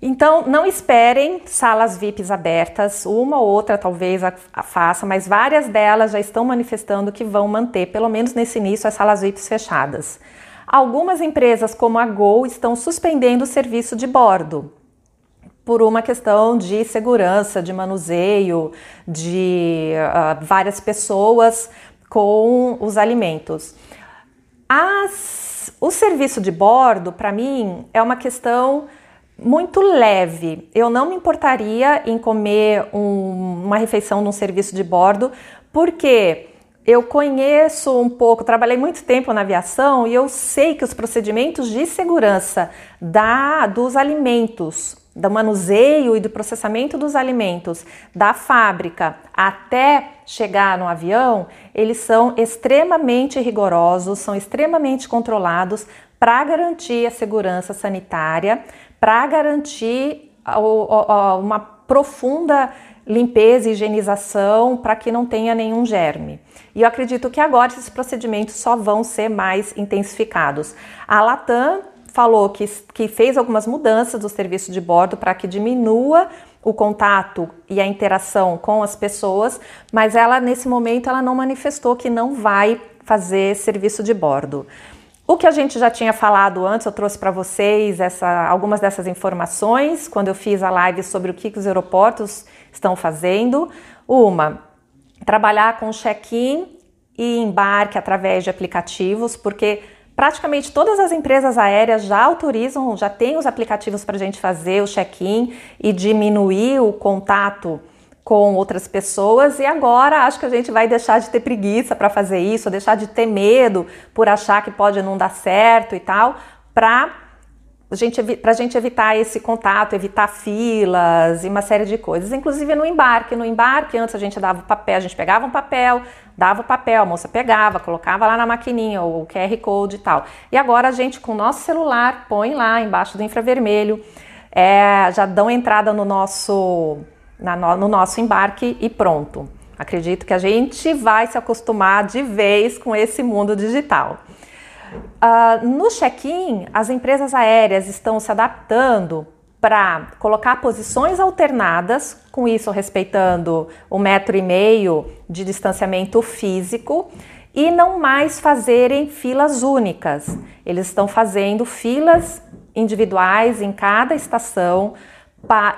Então, 0.00 0.44
não 0.46 0.64
esperem 0.64 1.42
salas 1.44 1.98
VIPs 1.98 2.30
abertas, 2.30 3.04
uma 3.04 3.40
ou 3.40 3.48
outra 3.48 3.76
talvez 3.76 4.22
a, 4.22 4.32
a 4.52 4.62
faça, 4.62 5.04
mas 5.04 5.26
várias 5.26 5.66
delas 5.66 6.12
já 6.12 6.20
estão 6.20 6.44
manifestando 6.44 7.10
que 7.10 7.24
vão 7.24 7.48
manter, 7.48 7.86
pelo 7.86 8.08
menos 8.08 8.32
nesse 8.32 8.60
início, 8.60 8.86
as 8.86 8.94
salas 8.94 9.22
VIPs 9.22 9.48
fechadas. 9.48 10.20
Algumas 10.64 11.20
empresas, 11.20 11.74
como 11.74 11.98
a 11.98 12.06
Gol, 12.06 12.46
estão 12.46 12.76
suspendendo 12.76 13.42
o 13.42 13.46
serviço 13.46 13.96
de 13.96 14.06
bordo 14.06 14.72
por 15.64 15.82
uma 15.82 16.02
questão 16.02 16.56
de 16.58 16.84
segurança, 16.84 17.62
de 17.62 17.72
manuseio, 17.72 18.72
de 19.06 19.92
uh, 19.94 20.44
várias 20.44 20.80
pessoas 20.80 21.70
com 22.08 22.76
os 22.80 22.96
alimentos. 22.96 23.74
As, 24.68 25.72
o 25.80 25.90
serviço 25.90 26.40
de 26.40 26.50
bordo, 26.50 27.12
para 27.12 27.30
mim, 27.30 27.86
é 27.92 28.02
uma 28.02 28.16
questão 28.16 28.86
muito 29.38 29.80
leve. 29.80 30.68
Eu 30.74 30.90
não 30.90 31.08
me 31.08 31.14
importaria 31.14 32.02
em 32.06 32.18
comer 32.18 32.88
um, 32.92 33.62
uma 33.64 33.78
refeição 33.78 34.20
num 34.20 34.32
serviço 34.32 34.74
de 34.74 34.82
bordo, 34.82 35.30
porque 35.72 36.48
eu 36.84 37.02
conheço 37.02 38.00
um 38.00 38.08
pouco, 38.08 38.42
trabalhei 38.42 38.76
muito 38.76 39.04
tempo 39.04 39.32
na 39.32 39.42
aviação 39.42 40.06
e 40.06 40.14
eu 40.14 40.28
sei 40.28 40.74
que 40.74 40.84
os 40.84 40.92
procedimentos 40.92 41.68
de 41.68 41.86
segurança 41.86 42.70
da, 43.00 43.66
dos 43.66 43.96
alimentos 43.96 45.01
do 45.14 45.30
manuseio 45.30 46.16
e 46.16 46.20
do 46.20 46.30
processamento 46.30 46.96
dos 46.96 47.14
alimentos 47.14 47.84
da 48.14 48.32
fábrica 48.32 49.16
até 49.34 50.08
chegar 50.24 50.78
no 50.78 50.88
avião, 50.88 51.46
eles 51.74 51.98
são 51.98 52.34
extremamente 52.36 53.38
rigorosos, 53.40 54.18
são 54.18 54.34
extremamente 54.34 55.08
controlados 55.08 55.86
para 56.18 56.42
garantir 56.44 57.06
a 57.06 57.10
segurança 57.10 57.74
sanitária, 57.74 58.64
para 58.98 59.26
garantir 59.26 60.32
uma 61.40 61.58
profunda 61.58 62.72
limpeza 63.06 63.68
e 63.68 63.72
higienização 63.72 64.76
para 64.76 64.94
que 64.94 65.10
não 65.10 65.26
tenha 65.26 65.54
nenhum 65.54 65.84
germe. 65.84 66.40
E 66.74 66.82
eu 66.82 66.88
acredito 66.88 67.28
que 67.28 67.40
agora 67.40 67.72
esses 67.72 67.88
procedimentos 67.88 68.54
só 68.54 68.76
vão 68.76 69.02
ser 69.02 69.28
mais 69.28 69.76
intensificados. 69.76 70.74
A 71.06 71.20
Latam 71.20 71.82
falou 72.12 72.50
que, 72.50 72.66
que 72.92 73.08
fez 73.08 73.36
algumas 73.36 73.66
mudanças 73.66 74.20
do 74.20 74.28
serviço 74.28 74.70
de 74.70 74.80
bordo 74.80 75.16
para 75.16 75.34
que 75.34 75.46
diminua 75.46 76.28
o 76.62 76.72
contato 76.72 77.48
e 77.68 77.80
a 77.80 77.86
interação 77.86 78.56
com 78.56 78.82
as 78.82 78.94
pessoas, 78.94 79.58
mas 79.92 80.14
ela 80.14 80.38
nesse 80.38 80.68
momento 80.68 81.08
ela 81.08 81.20
não 81.20 81.34
manifestou 81.34 81.96
que 81.96 82.08
não 82.08 82.34
vai 82.34 82.80
fazer 83.04 83.56
serviço 83.56 84.02
de 84.02 84.14
bordo. 84.14 84.66
O 85.26 85.36
que 85.36 85.46
a 85.46 85.50
gente 85.50 85.78
já 85.78 85.90
tinha 85.90 86.12
falado 86.12 86.66
antes, 86.66 86.84
eu 86.84 86.92
trouxe 86.92 87.18
para 87.18 87.30
vocês 87.30 88.00
essa, 88.00 88.46
algumas 88.46 88.80
dessas 88.80 89.06
informações 89.06 90.06
quando 90.06 90.28
eu 90.28 90.34
fiz 90.34 90.62
a 90.62 90.70
live 90.70 91.02
sobre 91.02 91.30
o 91.30 91.34
que, 91.34 91.50
que 91.50 91.58
os 91.58 91.66
aeroportos 91.66 92.44
estão 92.70 92.94
fazendo. 92.94 93.70
Uma, 94.06 94.62
trabalhar 95.24 95.78
com 95.78 95.90
check-in 95.90 96.78
e 97.16 97.38
embarque 97.38 97.96
através 97.96 98.44
de 98.44 98.50
aplicativos, 98.50 99.36
porque 99.36 99.82
Praticamente 100.14 100.70
todas 100.70 101.00
as 101.00 101.10
empresas 101.10 101.56
aéreas 101.56 102.04
já 102.04 102.22
autorizam, 102.22 102.96
já 102.96 103.08
têm 103.08 103.36
os 103.36 103.46
aplicativos 103.46 104.04
para 104.04 104.16
a 104.16 104.18
gente 104.18 104.38
fazer 104.38 104.82
o 104.82 104.86
check-in 104.86 105.54
e 105.80 105.92
diminuir 105.92 106.80
o 106.80 106.92
contato 106.92 107.80
com 108.22 108.54
outras 108.54 108.86
pessoas 108.86 109.58
e 109.58 109.66
agora 109.66 110.26
acho 110.26 110.38
que 110.38 110.46
a 110.46 110.50
gente 110.50 110.70
vai 110.70 110.86
deixar 110.86 111.18
de 111.18 111.28
ter 111.28 111.40
preguiça 111.40 111.96
para 111.96 112.08
fazer 112.08 112.38
isso, 112.38 112.70
deixar 112.70 112.94
de 112.94 113.08
ter 113.08 113.26
medo 113.26 113.86
por 114.14 114.28
achar 114.28 114.62
que 114.62 114.70
pode 114.70 115.02
não 115.02 115.16
dar 115.16 115.30
certo 115.30 115.94
e 115.94 116.00
tal, 116.00 116.36
para 116.72 117.22
para 118.40 118.52
a 118.52 118.54
gente 118.54 118.74
evitar 118.74 119.18
esse 119.18 119.38
contato, 119.38 119.92
evitar 119.92 120.26
filas 120.26 121.44
e 121.44 121.48
uma 121.48 121.60
série 121.60 121.84
de 121.84 121.98
coisas. 121.98 122.32
Inclusive 122.32 122.74
no 122.74 122.86
embarque. 122.86 123.36
No 123.36 123.44
embarque, 123.44 123.98
antes 123.98 124.14
a 124.14 124.18
gente 124.18 124.40
dava 124.40 124.62
papel, 124.62 124.96
a 124.96 125.00
gente 125.00 125.14
pegava 125.14 125.44
um 125.44 125.50
papel, 125.50 126.00
dava 126.36 126.62
o 126.62 126.64
papel, 126.64 127.02
a 127.02 127.06
moça 127.06 127.28
pegava, 127.28 127.78
colocava 127.78 128.26
lá 128.26 128.36
na 128.36 128.46
maquininha 128.46 129.02
o 129.02 129.26
QR 129.26 129.56
Code 129.58 129.96
e 129.96 129.98
tal. 129.98 130.24
E 130.50 130.56
agora 130.56 130.88
a 130.88 130.92
gente, 130.92 131.20
com 131.20 131.32
o 131.32 131.36
nosso 131.36 131.60
celular, 131.60 132.26
põe 132.28 132.54
lá 132.54 132.80
embaixo 132.80 133.16
do 133.16 133.22
infravermelho, 133.22 134.02
é, 134.50 135.10
já 135.12 135.26
dão 135.26 135.50
entrada 135.50 135.92
no 135.92 136.04
nosso, 136.04 136.98
na, 137.38 137.56
no 137.56 137.88
nosso 137.88 138.20
embarque 138.20 138.76
e 138.80 138.88
pronto. 138.88 139.48
Acredito 139.78 140.26
que 140.26 140.34
a 140.34 140.38
gente 140.38 140.92
vai 140.94 141.26
se 141.26 141.36
acostumar 141.36 142.04
de 142.06 142.22
vez 142.22 142.78
com 142.78 142.94
esse 142.94 143.22
mundo 143.22 143.56
digital. 143.56 144.18
Uh, 144.94 145.66
no 145.66 145.88
check-in, 145.88 146.66
as 146.72 146.90
empresas 146.90 147.32
aéreas 147.32 147.88
estão 147.88 148.20
se 148.20 148.30
adaptando 148.30 149.26
para 149.62 150.08
colocar 150.18 150.60
posições 150.60 151.20
alternadas, 151.20 152.20
com 152.32 152.48
isso 152.48 152.68
respeitando 152.72 153.68
o 153.88 153.96
metro 153.96 154.36
e 154.36 154.42
meio 154.42 155.06
de 155.30 155.44
distanciamento 155.44 156.20
físico, 156.20 157.08
e 157.54 157.70
não 157.70 157.96
mais 157.96 158.40
fazerem 158.40 159.06
filas 159.06 159.62
únicas. 159.62 160.36
Eles 160.66 160.88
estão 160.88 161.06
fazendo 161.06 161.64
filas 161.64 162.42
individuais 162.74 163.62
em 163.62 163.70
cada 163.70 164.16
estação 164.16 164.94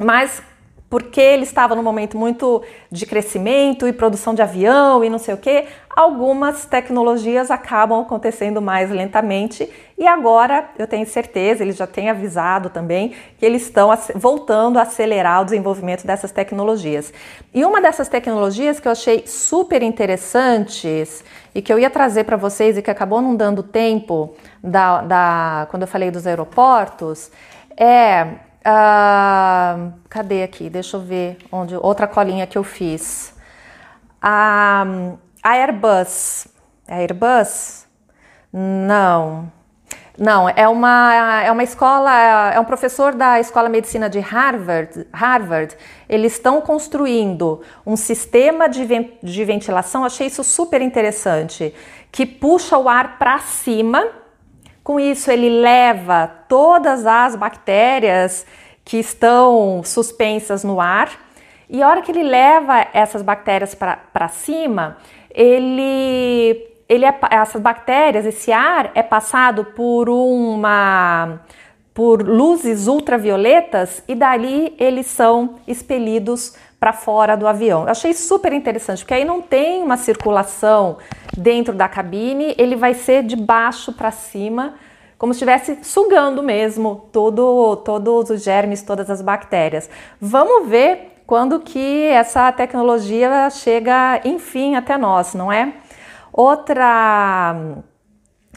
mas 0.00 0.42
porque 0.90 1.20
ele 1.20 1.44
estava 1.44 1.76
num 1.76 1.84
momento 1.84 2.18
muito 2.18 2.62
de 2.90 3.06
crescimento 3.06 3.86
e 3.86 3.92
produção 3.92 4.34
de 4.34 4.42
avião 4.42 5.04
e 5.04 5.08
não 5.08 5.20
sei 5.20 5.34
o 5.34 5.36
que, 5.36 5.66
algumas 5.88 6.66
tecnologias 6.66 7.48
acabam 7.48 8.00
acontecendo 8.00 8.60
mais 8.60 8.90
lentamente 8.90 9.70
e 10.00 10.06
agora 10.06 10.70
eu 10.78 10.86
tenho 10.86 11.06
certeza, 11.06 11.62
ele 11.62 11.72
já 11.72 11.86
tem 11.86 12.08
avisado 12.08 12.70
também 12.70 13.14
que 13.38 13.44
eles 13.44 13.60
estão 13.60 13.90
voltando 14.14 14.78
a 14.78 14.82
acelerar 14.82 15.42
o 15.42 15.44
desenvolvimento 15.44 16.06
dessas 16.06 16.32
tecnologias. 16.32 17.12
E 17.52 17.66
uma 17.66 17.82
dessas 17.82 18.08
tecnologias 18.08 18.80
que 18.80 18.88
eu 18.88 18.92
achei 18.92 19.26
super 19.26 19.82
interessantes 19.82 21.22
e 21.54 21.60
que 21.60 21.70
eu 21.70 21.78
ia 21.78 21.90
trazer 21.90 22.24
para 22.24 22.38
vocês 22.38 22.78
e 22.78 22.82
que 22.82 22.90
acabou 22.90 23.20
não 23.20 23.36
dando 23.36 23.62
tempo 23.62 24.34
da, 24.64 25.02
da 25.02 25.66
quando 25.70 25.82
eu 25.82 25.88
falei 25.88 26.10
dos 26.10 26.26
aeroportos 26.26 27.30
é 27.76 28.26
Uh, 28.60 29.94
cadê 30.10 30.42
aqui? 30.42 30.68
Deixa 30.68 30.98
eu 30.98 31.00
ver 31.00 31.38
onde 31.50 31.74
outra 31.76 32.06
colinha 32.06 32.46
que 32.46 32.58
eu 32.58 32.62
fiz. 32.62 33.34
A, 34.20 34.84
a 35.42 35.52
Airbus. 35.52 36.46
A 36.86 36.96
Airbus? 36.96 37.86
Não. 38.52 39.50
Não, 40.20 40.46
é 40.50 40.68
uma, 40.68 41.42
é 41.42 41.50
uma 41.50 41.62
escola, 41.62 42.52
é 42.52 42.60
um 42.60 42.64
professor 42.66 43.14
da 43.14 43.40
Escola 43.40 43.68
de 43.68 43.72
Medicina 43.72 44.10
de 44.10 44.20
Harvard. 44.20 45.06
Harvard. 45.10 45.74
Eles 46.06 46.34
estão 46.34 46.60
construindo 46.60 47.62
um 47.86 47.96
sistema 47.96 48.68
de, 48.68 48.86
de 49.22 49.44
ventilação, 49.46 50.04
achei 50.04 50.26
isso 50.26 50.44
super 50.44 50.82
interessante, 50.82 51.74
que 52.12 52.26
puxa 52.26 52.76
o 52.76 52.86
ar 52.86 53.18
para 53.18 53.38
cima 53.38 54.06
com 54.84 55.00
isso, 55.00 55.30
ele 55.30 55.48
leva 55.48 56.30
todas 56.46 57.06
as 57.06 57.34
bactérias 57.34 58.44
que 58.84 58.98
estão 58.98 59.82
suspensas 59.82 60.62
no 60.62 60.82
ar 60.82 61.10
e 61.66 61.82
a 61.82 61.88
hora 61.88 62.02
que 62.02 62.10
ele 62.10 62.24
leva 62.24 62.88
essas 62.92 63.22
bactérias 63.22 63.74
para 63.74 64.28
cima, 64.28 64.98
ele, 65.30 66.69
ele 66.90 67.06
é, 67.06 67.16
essas 67.30 67.62
bactérias, 67.62 68.26
esse 68.26 68.50
ar 68.50 68.90
é 68.96 69.02
passado 69.02 69.64
por 69.64 70.10
uma 70.10 71.38
por 71.94 72.22
luzes 72.22 72.86
ultravioletas 72.88 74.02
e 74.08 74.14
dali 74.14 74.74
eles 74.78 75.06
são 75.06 75.56
expelidos 75.68 76.54
para 76.80 76.92
fora 76.92 77.36
do 77.36 77.46
avião. 77.46 77.82
Eu 77.82 77.90
achei 77.90 78.12
super 78.12 78.52
interessante, 78.52 79.00
porque 79.00 79.14
aí 79.14 79.24
não 79.24 79.40
tem 79.40 79.82
uma 79.82 79.96
circulação 79.96 80.96
dentro 81.36 81.74
da 81.74 81.88
cabine, 81.88 82.54
ele 82.58 82.74
vai 82.74 82.94
ser 82.94 83.22
de 83.22 83.36
baixo 83.36 83.92
para 83.92 84.10
cima, 84.10 84.74
como 85.18 85.34
se 85.34 85.38
estivesse 85.44 85.78
sugando 85.84 86.42
mesmo 86.42 87.08
todo, 87.12 87.76
todos 87.84 88.30
os 88.30 88.42
germes, 88.42 88.82
todas 88.82 89.10
as 89.10 89.20
bactérias. 89.20 89.90
Vamos 90.20 90.68
ver 90.68 91.22
quando 91.26 91.60
que 91.60 92.06
essa 92.06 92.50
tecnologia 92.50 93.48
chega, 93.50 94.20
enfim, 94.24 94.74
até 94.74 94.96
nós, 94.96 95.34
não 95.34 95.52
é? 95.52 95.74
Outra 96.32 97.82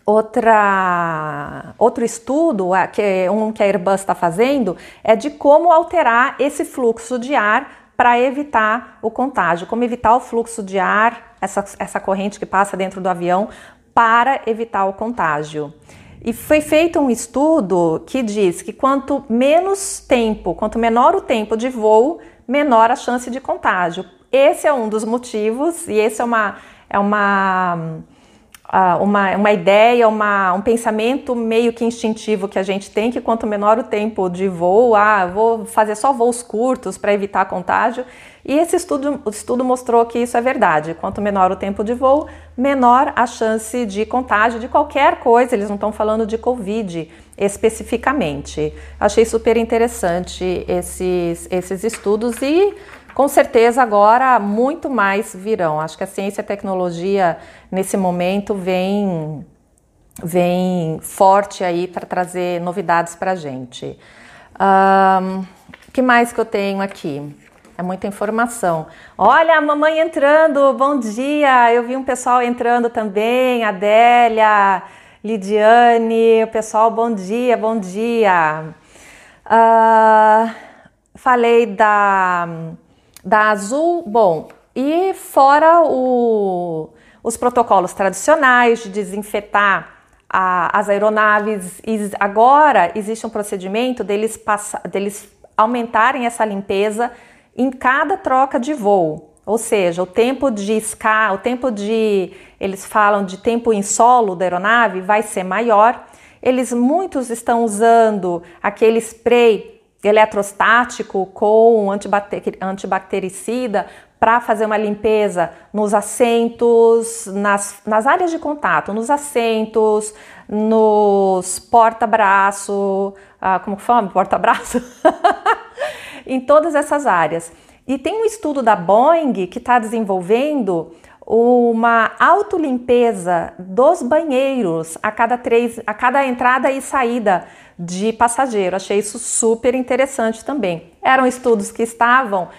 Outra, 0.05 1.73
outro 1.77 2.03
estudo, 2.03 2.71
que 2.91 3.29
um 3.29 3.53
que 3.53 3.63
a 3.63 3.65
Airbus 3.65 4.01
está 4.01 4.13
fazendo, 4.13 4.75
é 5.01 5.15
de 5.15 5.29
como 5.29 5.71
alterar 5.71 6.35
esse 6.39 6.65
fluxo 6.65 7.17
de 7.17 7.33
ar 7.33 7.93
para 7.95 8.19
evitar 8.19 8.99
o 9.01 9.09
contágio, 9.09 9.65
como 9.65 9.81
evitar 9.81 10.13
o 10.13 10.19
fluxo 10.19 10.61
de 10.61 10.77
ar, 10.77 11.35
essa, 11.39 11.63
essa 11.79 12.01
corrente 12.01 12.37
que 12.37 12.45
passa 12.45 12.75
dentro 12.75 12.99
do 12.99 13.07
avião, 13.07 13.47
para 13.93 14.41
evitar 14.45 14.83
o 14.85 14.93
contágio. 14.93 15.73
E 16.21 16.33
foi 16.33 16.59
feito 16.59 16.99
um 16.99 17.09
estudo 17.09 18.03
que 18.05 18.21
diz 18.21 18.61
que 18.61 18.73
quanto 18.73 19.23
menos 19.29 20.01
tempo, 20.01 20.53
quanto 20.53 20.77
menor 20.77 21.15
o 21.15 21.21
tempo 21.21 21.55
de 21.55 21.69
voo, 21.69 22.19
menor 22.45 22.91
a 22.91 22.97
chance 22.97 23.31
de 23.31 23.39
contágio. 23.39 24.03
Esse 24.29 24.67
é 24.67 24.73
um 24.73 24.89
dos 24.89 25.05
motivos, 25.05 25.87
e 25.87 25.93
esse 25.93 26.21
é 26.21 26.25
uma, 26.25 26.57
é 26.93 26.99
uma 26.99 28.03
uma, 29.01 29.35
uma 29.35 29.51
ideia, 29.51 30.07
uma, 30.07 30.53
um 30.53 30.61
pensamento 30.61 31.35
meio 31.35 31.71
que 31.71 31.85
instintivo 31.85 32.47
que 32.47 32.57
a 32.57 32.63
gente 32.63 32.89
tem 32.89 33.11
que 33.11 33.21
quanto 33.21 33.45
menor 33.45 33.77
o 33.77 33.83
tempo 33.83 34.27
de 34.29 34.47
voo, 34.47 34.95
ah, 34.95 35.27
vou 35.27 35.65
fazer 35.65 35.95
só 35.95 36.11
voos 36.11 36.41
curtos 36.41 36.97
para 36.97 37.13
evitar 37.13 37.45
contágio. 37.45 38.03
E 38.43 38.57
esse 38.57 38.75
estudo, 38.75 39.21
estudo 39.27 39.63
mostrou 39.63 40.05
que 40.05 40.17
isso 40.17 40.35
é 40.35 40.41
verdade. 40.41 40.95
Quanto 40.95 41.21
menor 41.21 41.51
o 41.51 41.55
tempo 41.55 41.83
de 41.83 41.93
voo, 41.93 42.27
menor 42.57 43.13
a 43.15 43.27
chance 43.27 43.85
de 43.85 44.05
contágio 44.05 44.59
de 44.59 44.67
qualquer 44.67 45.19
coisa. 45.19 45.55
Eles 45.55 45.69
não 45.69 45.75
estão 45.75 45.91
falando 45.91 46.25
de 46.25 46.37
Covid 46.37 47.09
especificamente. 47.37 48.73
Achei 48.99 49.23
super 49.23 49.55
interessante 49.55 50.65
esses, 50.67 51.47
esses 51.49 51.83
estudos 51.83 52.41
e 52.41 52.73
com 53.13 53.27
certeza 53.27 53.81
agora 53.81 54.39
muito 54.39 54.89
mais 54.89 55.35
virão. 55.35 55.79
Acho 55.79 55.97
que 55.97 56.03
a 56.03 56.07
ciência 56.07 56.41
e 56.41 56.43
a 56.43 56.45
tecnologia 56.45 57.37
nesse 57.71 57.97
momento 57.97 58.53
vem 58.53 59.45
vem 60.23 60.99
forte 61.01 61.63
aí 61.63 61.87
para 61.87 62.05
trazer 62.05 62.61
novidades 62.61 63.15
para 63.15 63.31
a 63.31 63.35
gente. 63.35 63.97
O 64.59 65.23
um, 65.23 65.45
que 65.91 66.01
mais 66.01 66.31
que 66.31 66.39
eu 66.39 66.45
tenho 66.45 66.81
aqui? 66.81 67.35
É 67.75 67.81
muita 67.81 68.05
informação. 68.05 68.85
Olha, 69.17 69.57
a 69.57 69.61
mamãe 69.61 69.99
entrando, 69.99 70.73
bom 70.73 70.99
dia! 70.99 71.73
Eu 71.73 71.83
vi 71.83 71.95
um 71.95 72.03
pessoal 72.03 72.41
entrando 72.43 72.87
também, 72.89 73.63
Adélia, 73.63 74.83
Lidiane, 75.23 76.43
o 76.43 76.47
pessoal, 76.47 76.91
bom 76.91 77.11
dia, 77.11 77.57
bom 77.57 77.79
dia. 77.79 78.75
Uh, 79.45 80.51
falei 81.15 81.65
da 81.65 82.47
da 83.23 83.51
Azul, 83.51 84.03
bom, 84.05 84.49
e 84.75 85.13
fora 85.13 85.81
o, 85.83 86.89
os 87.23 87.37
protocolos 87.37 87.93
tradicionais 87.93 88.83
de 88.83 88.89
desinfetar 88.89 89.93
a, 90.29 90.77
as 90.77 90.89
aeronaves, 90.89 91.81
agora 92.19 92.91
existe 92.95 93.25
um 93.25 93.29
procedimento 93.29 94.03
deles, 94.03 94.35
passa, 94.35 94.81
deles 94.89 95.31
aumentarem 95.55 96.25
essa 96.25 96.43
limpeza 96.43 97.11
em 97.55 97.69
cada 97.69 98.17
troca 98.17 98.59
de 98.59 98.73
voo. 98.73 99.29
Ou 99.45 99.57
seja, 99.57 100.01
o 100.01 100.07
tempo 100.07 100.49
de 100.49 100.73
escala, 100.73 101.35
o 101.35 101.37
tempo 101.37 101.69
de, 101.69 102.31
eles 102.59 102.85
falam 102.85 103.25
de 103.25 103.37
tempo 103.37 103.71
em 103.73 103.83
solo 103.83 104.35
da 104.35 104.45
aeronave 104.45 105.01
vai 105.01 105.21
ser 105.21 105.43
maior. 105.43 106.05
Eles 106.41 106.73
muitos 106.73 107.29
estão 107.29 107.63
usando 107.63 108.41
aquele 108.61 108.99
spray 108.99 109.72
eletrostático 110.03 111.25
com 111.27 111.89
antibactericida 112.61 113.87
para 114.19 114.39
fazer 114.39 114.65
uma 114.65 114.77
limpeza 114.77 115.51
nos 115.73 115.93
assentos, 115.93 117.27
nas, 117.27 117.81
nas 117.85 118.07
áreas 118.07 118.31
de 118.31 118.39
contato, 118.39 118.93
nos 118.93 119.09
assentos, 119.09 120.13
nos 120.47 121.59
porta-braço, 121.59 123.13
ah, 123.41 123.59
como 123.59 123.75
que 123.75 123.83
fala? 123.83 124.07
Porta-braço? 124.07 124.81
em 126.25 126.39
todas 126.39 126.75
essas 126.75 127.05
áreas. 127.05 127.51
E 127.85 127.97
tem 127.97 128.21
um 128.21 128.25
estudo 128.25 128.61
da 128.61 128.75
Boeing 128.75 129.45
que 129.47 129.57
está 129.57 129.77
desenvolvendo 129.77 130.93
uma 131.25 132.11
autolimpeza 132.19 133.53
dos 133.57 134.01
banheiros 134.01 134.97
a 135.01 135.11
cada 135.11 135.37
três, 135.37 135.79
a 135.87 135.93
cada 135.93 136.25
entrada 136.25 136.69
e 136.71 136.81
saída 136.81 137.45
de 137.79 138.11
passageiro. 138.13 138.75
Achei 138.75 138.99
isso 138.99 139.17
super 139.17 139.73
interessante 139.73 140.43
também. 140.43 140.91
Eram 141.01 141.25
estudos 141.25 141.71
que 141.71 141.83
estavam 141.83 142.49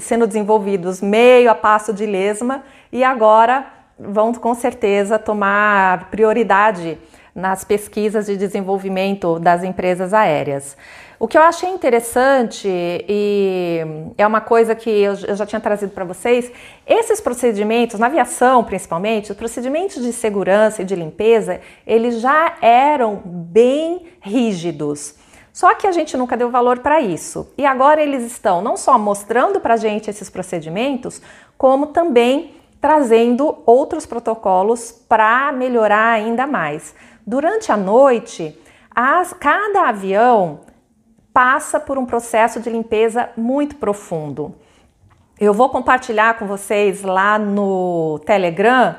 sendo 0.00 0.26
desenvolvidos 0.26 1.00
meio 1.00 1.50
a 1.50 1.54
passo 1.54 1.92
de 1.92 2.04
lesma 2.04 2.62
e 2.92 3.02
agora 3.02 3.79
vão 4.00 4.32
com 4.32 4.54
certeza 4.54 5.18
tomar 5.18 6.10
prioridade 6.10 6.98
nas 7.34 7.64
pesquisas 7.64 8.26
de 8.26 8.36
desenvolvimento 8.36 9.38
das 9.38 9.62
empresas 9.62 10.12
aéreas. 10.12 10.76
O 11.18 11.28
que 11.28 11.36
eu 11.36 11.42
achei 11.42 11.68
interessante 11.68 12.66
e 12.66 13.80
é 14.16 14.26
uma 14.26 14.40
coisa 14.40 14.74
que 14.74 14.88
eu 14.88 15.14
já 15.14 15.44
tinha 15.44 15.60
trazido 15.60 15.92
para 15.92 16.04
vocês, 16.04 16.50
esses 16.86 17.20
procedimentos, 17.20 18.00
na 18.00 18.06
aviação 18.06 18.64
principalmente, 18.64 19.30
os 19.30 19.36
procedimentos 19.36 20.02
de 20.02 20.12
segurança 20.12 20.80
e 20.80 20.84
de 20.84 20.96
limpeza, 20.96 21.60
eles 21.86 22.20
já 22.20 22.56
eram 22.62 23.20
bem 23.24 24.06
rígidos. 24.20 25.14
Só 25.52 25.74
que 25.74 25.86
a 25.86 25.92
gente 25.92 26.16
nunca 26.16 26.36
deu 26.36 26.50
valor 26.50 26.78
para 26.78 27.00
isso. 27.00 27.52
E 27.58 27.66
agora 27.66 28.00
eles 28.00 28.24
estão 28.24 28.62
não 28.62 28.76
só 28.76 28.98
mostrando 28.98 29.60
para 29.60 29.74
a 29.74 29.76
gente 29.76 30.08
esses 30.08 30.30
procedimentos, 30.30 31.20
como 31.58 31.88
também 31.88 32.54
trazendo 32.80 33.58
outros 33.66 34.06
protocolos 34.06 34.90
para 34.90 35.52
melhorar 35.52 36.12
ainda 36.12 36.46
mais. 36.46 36.94
Durante 37.26 37.70
a 37.70 37.76
noite, 37.76 38.58
as, 38.94 39.32
cada 39.32 39.88
avião 39.88 40.60
passa 41.32 41.78
por 41.78 41.98
um 41.98 42.06
processo 42.06 42.60
de 42.60 42.70
limpeza 42.70 43.30
muito 43.36 43.76
profundo. 43.76 44.54
Eu 45.38 45.54
vou 45.54 45.68
compartilhar 45.68 46.38
com 46.38 46.46
vocês 46.46 47.02
lá 47.02 47.38
no 47.38 48.20
Telegram 48.26 48.96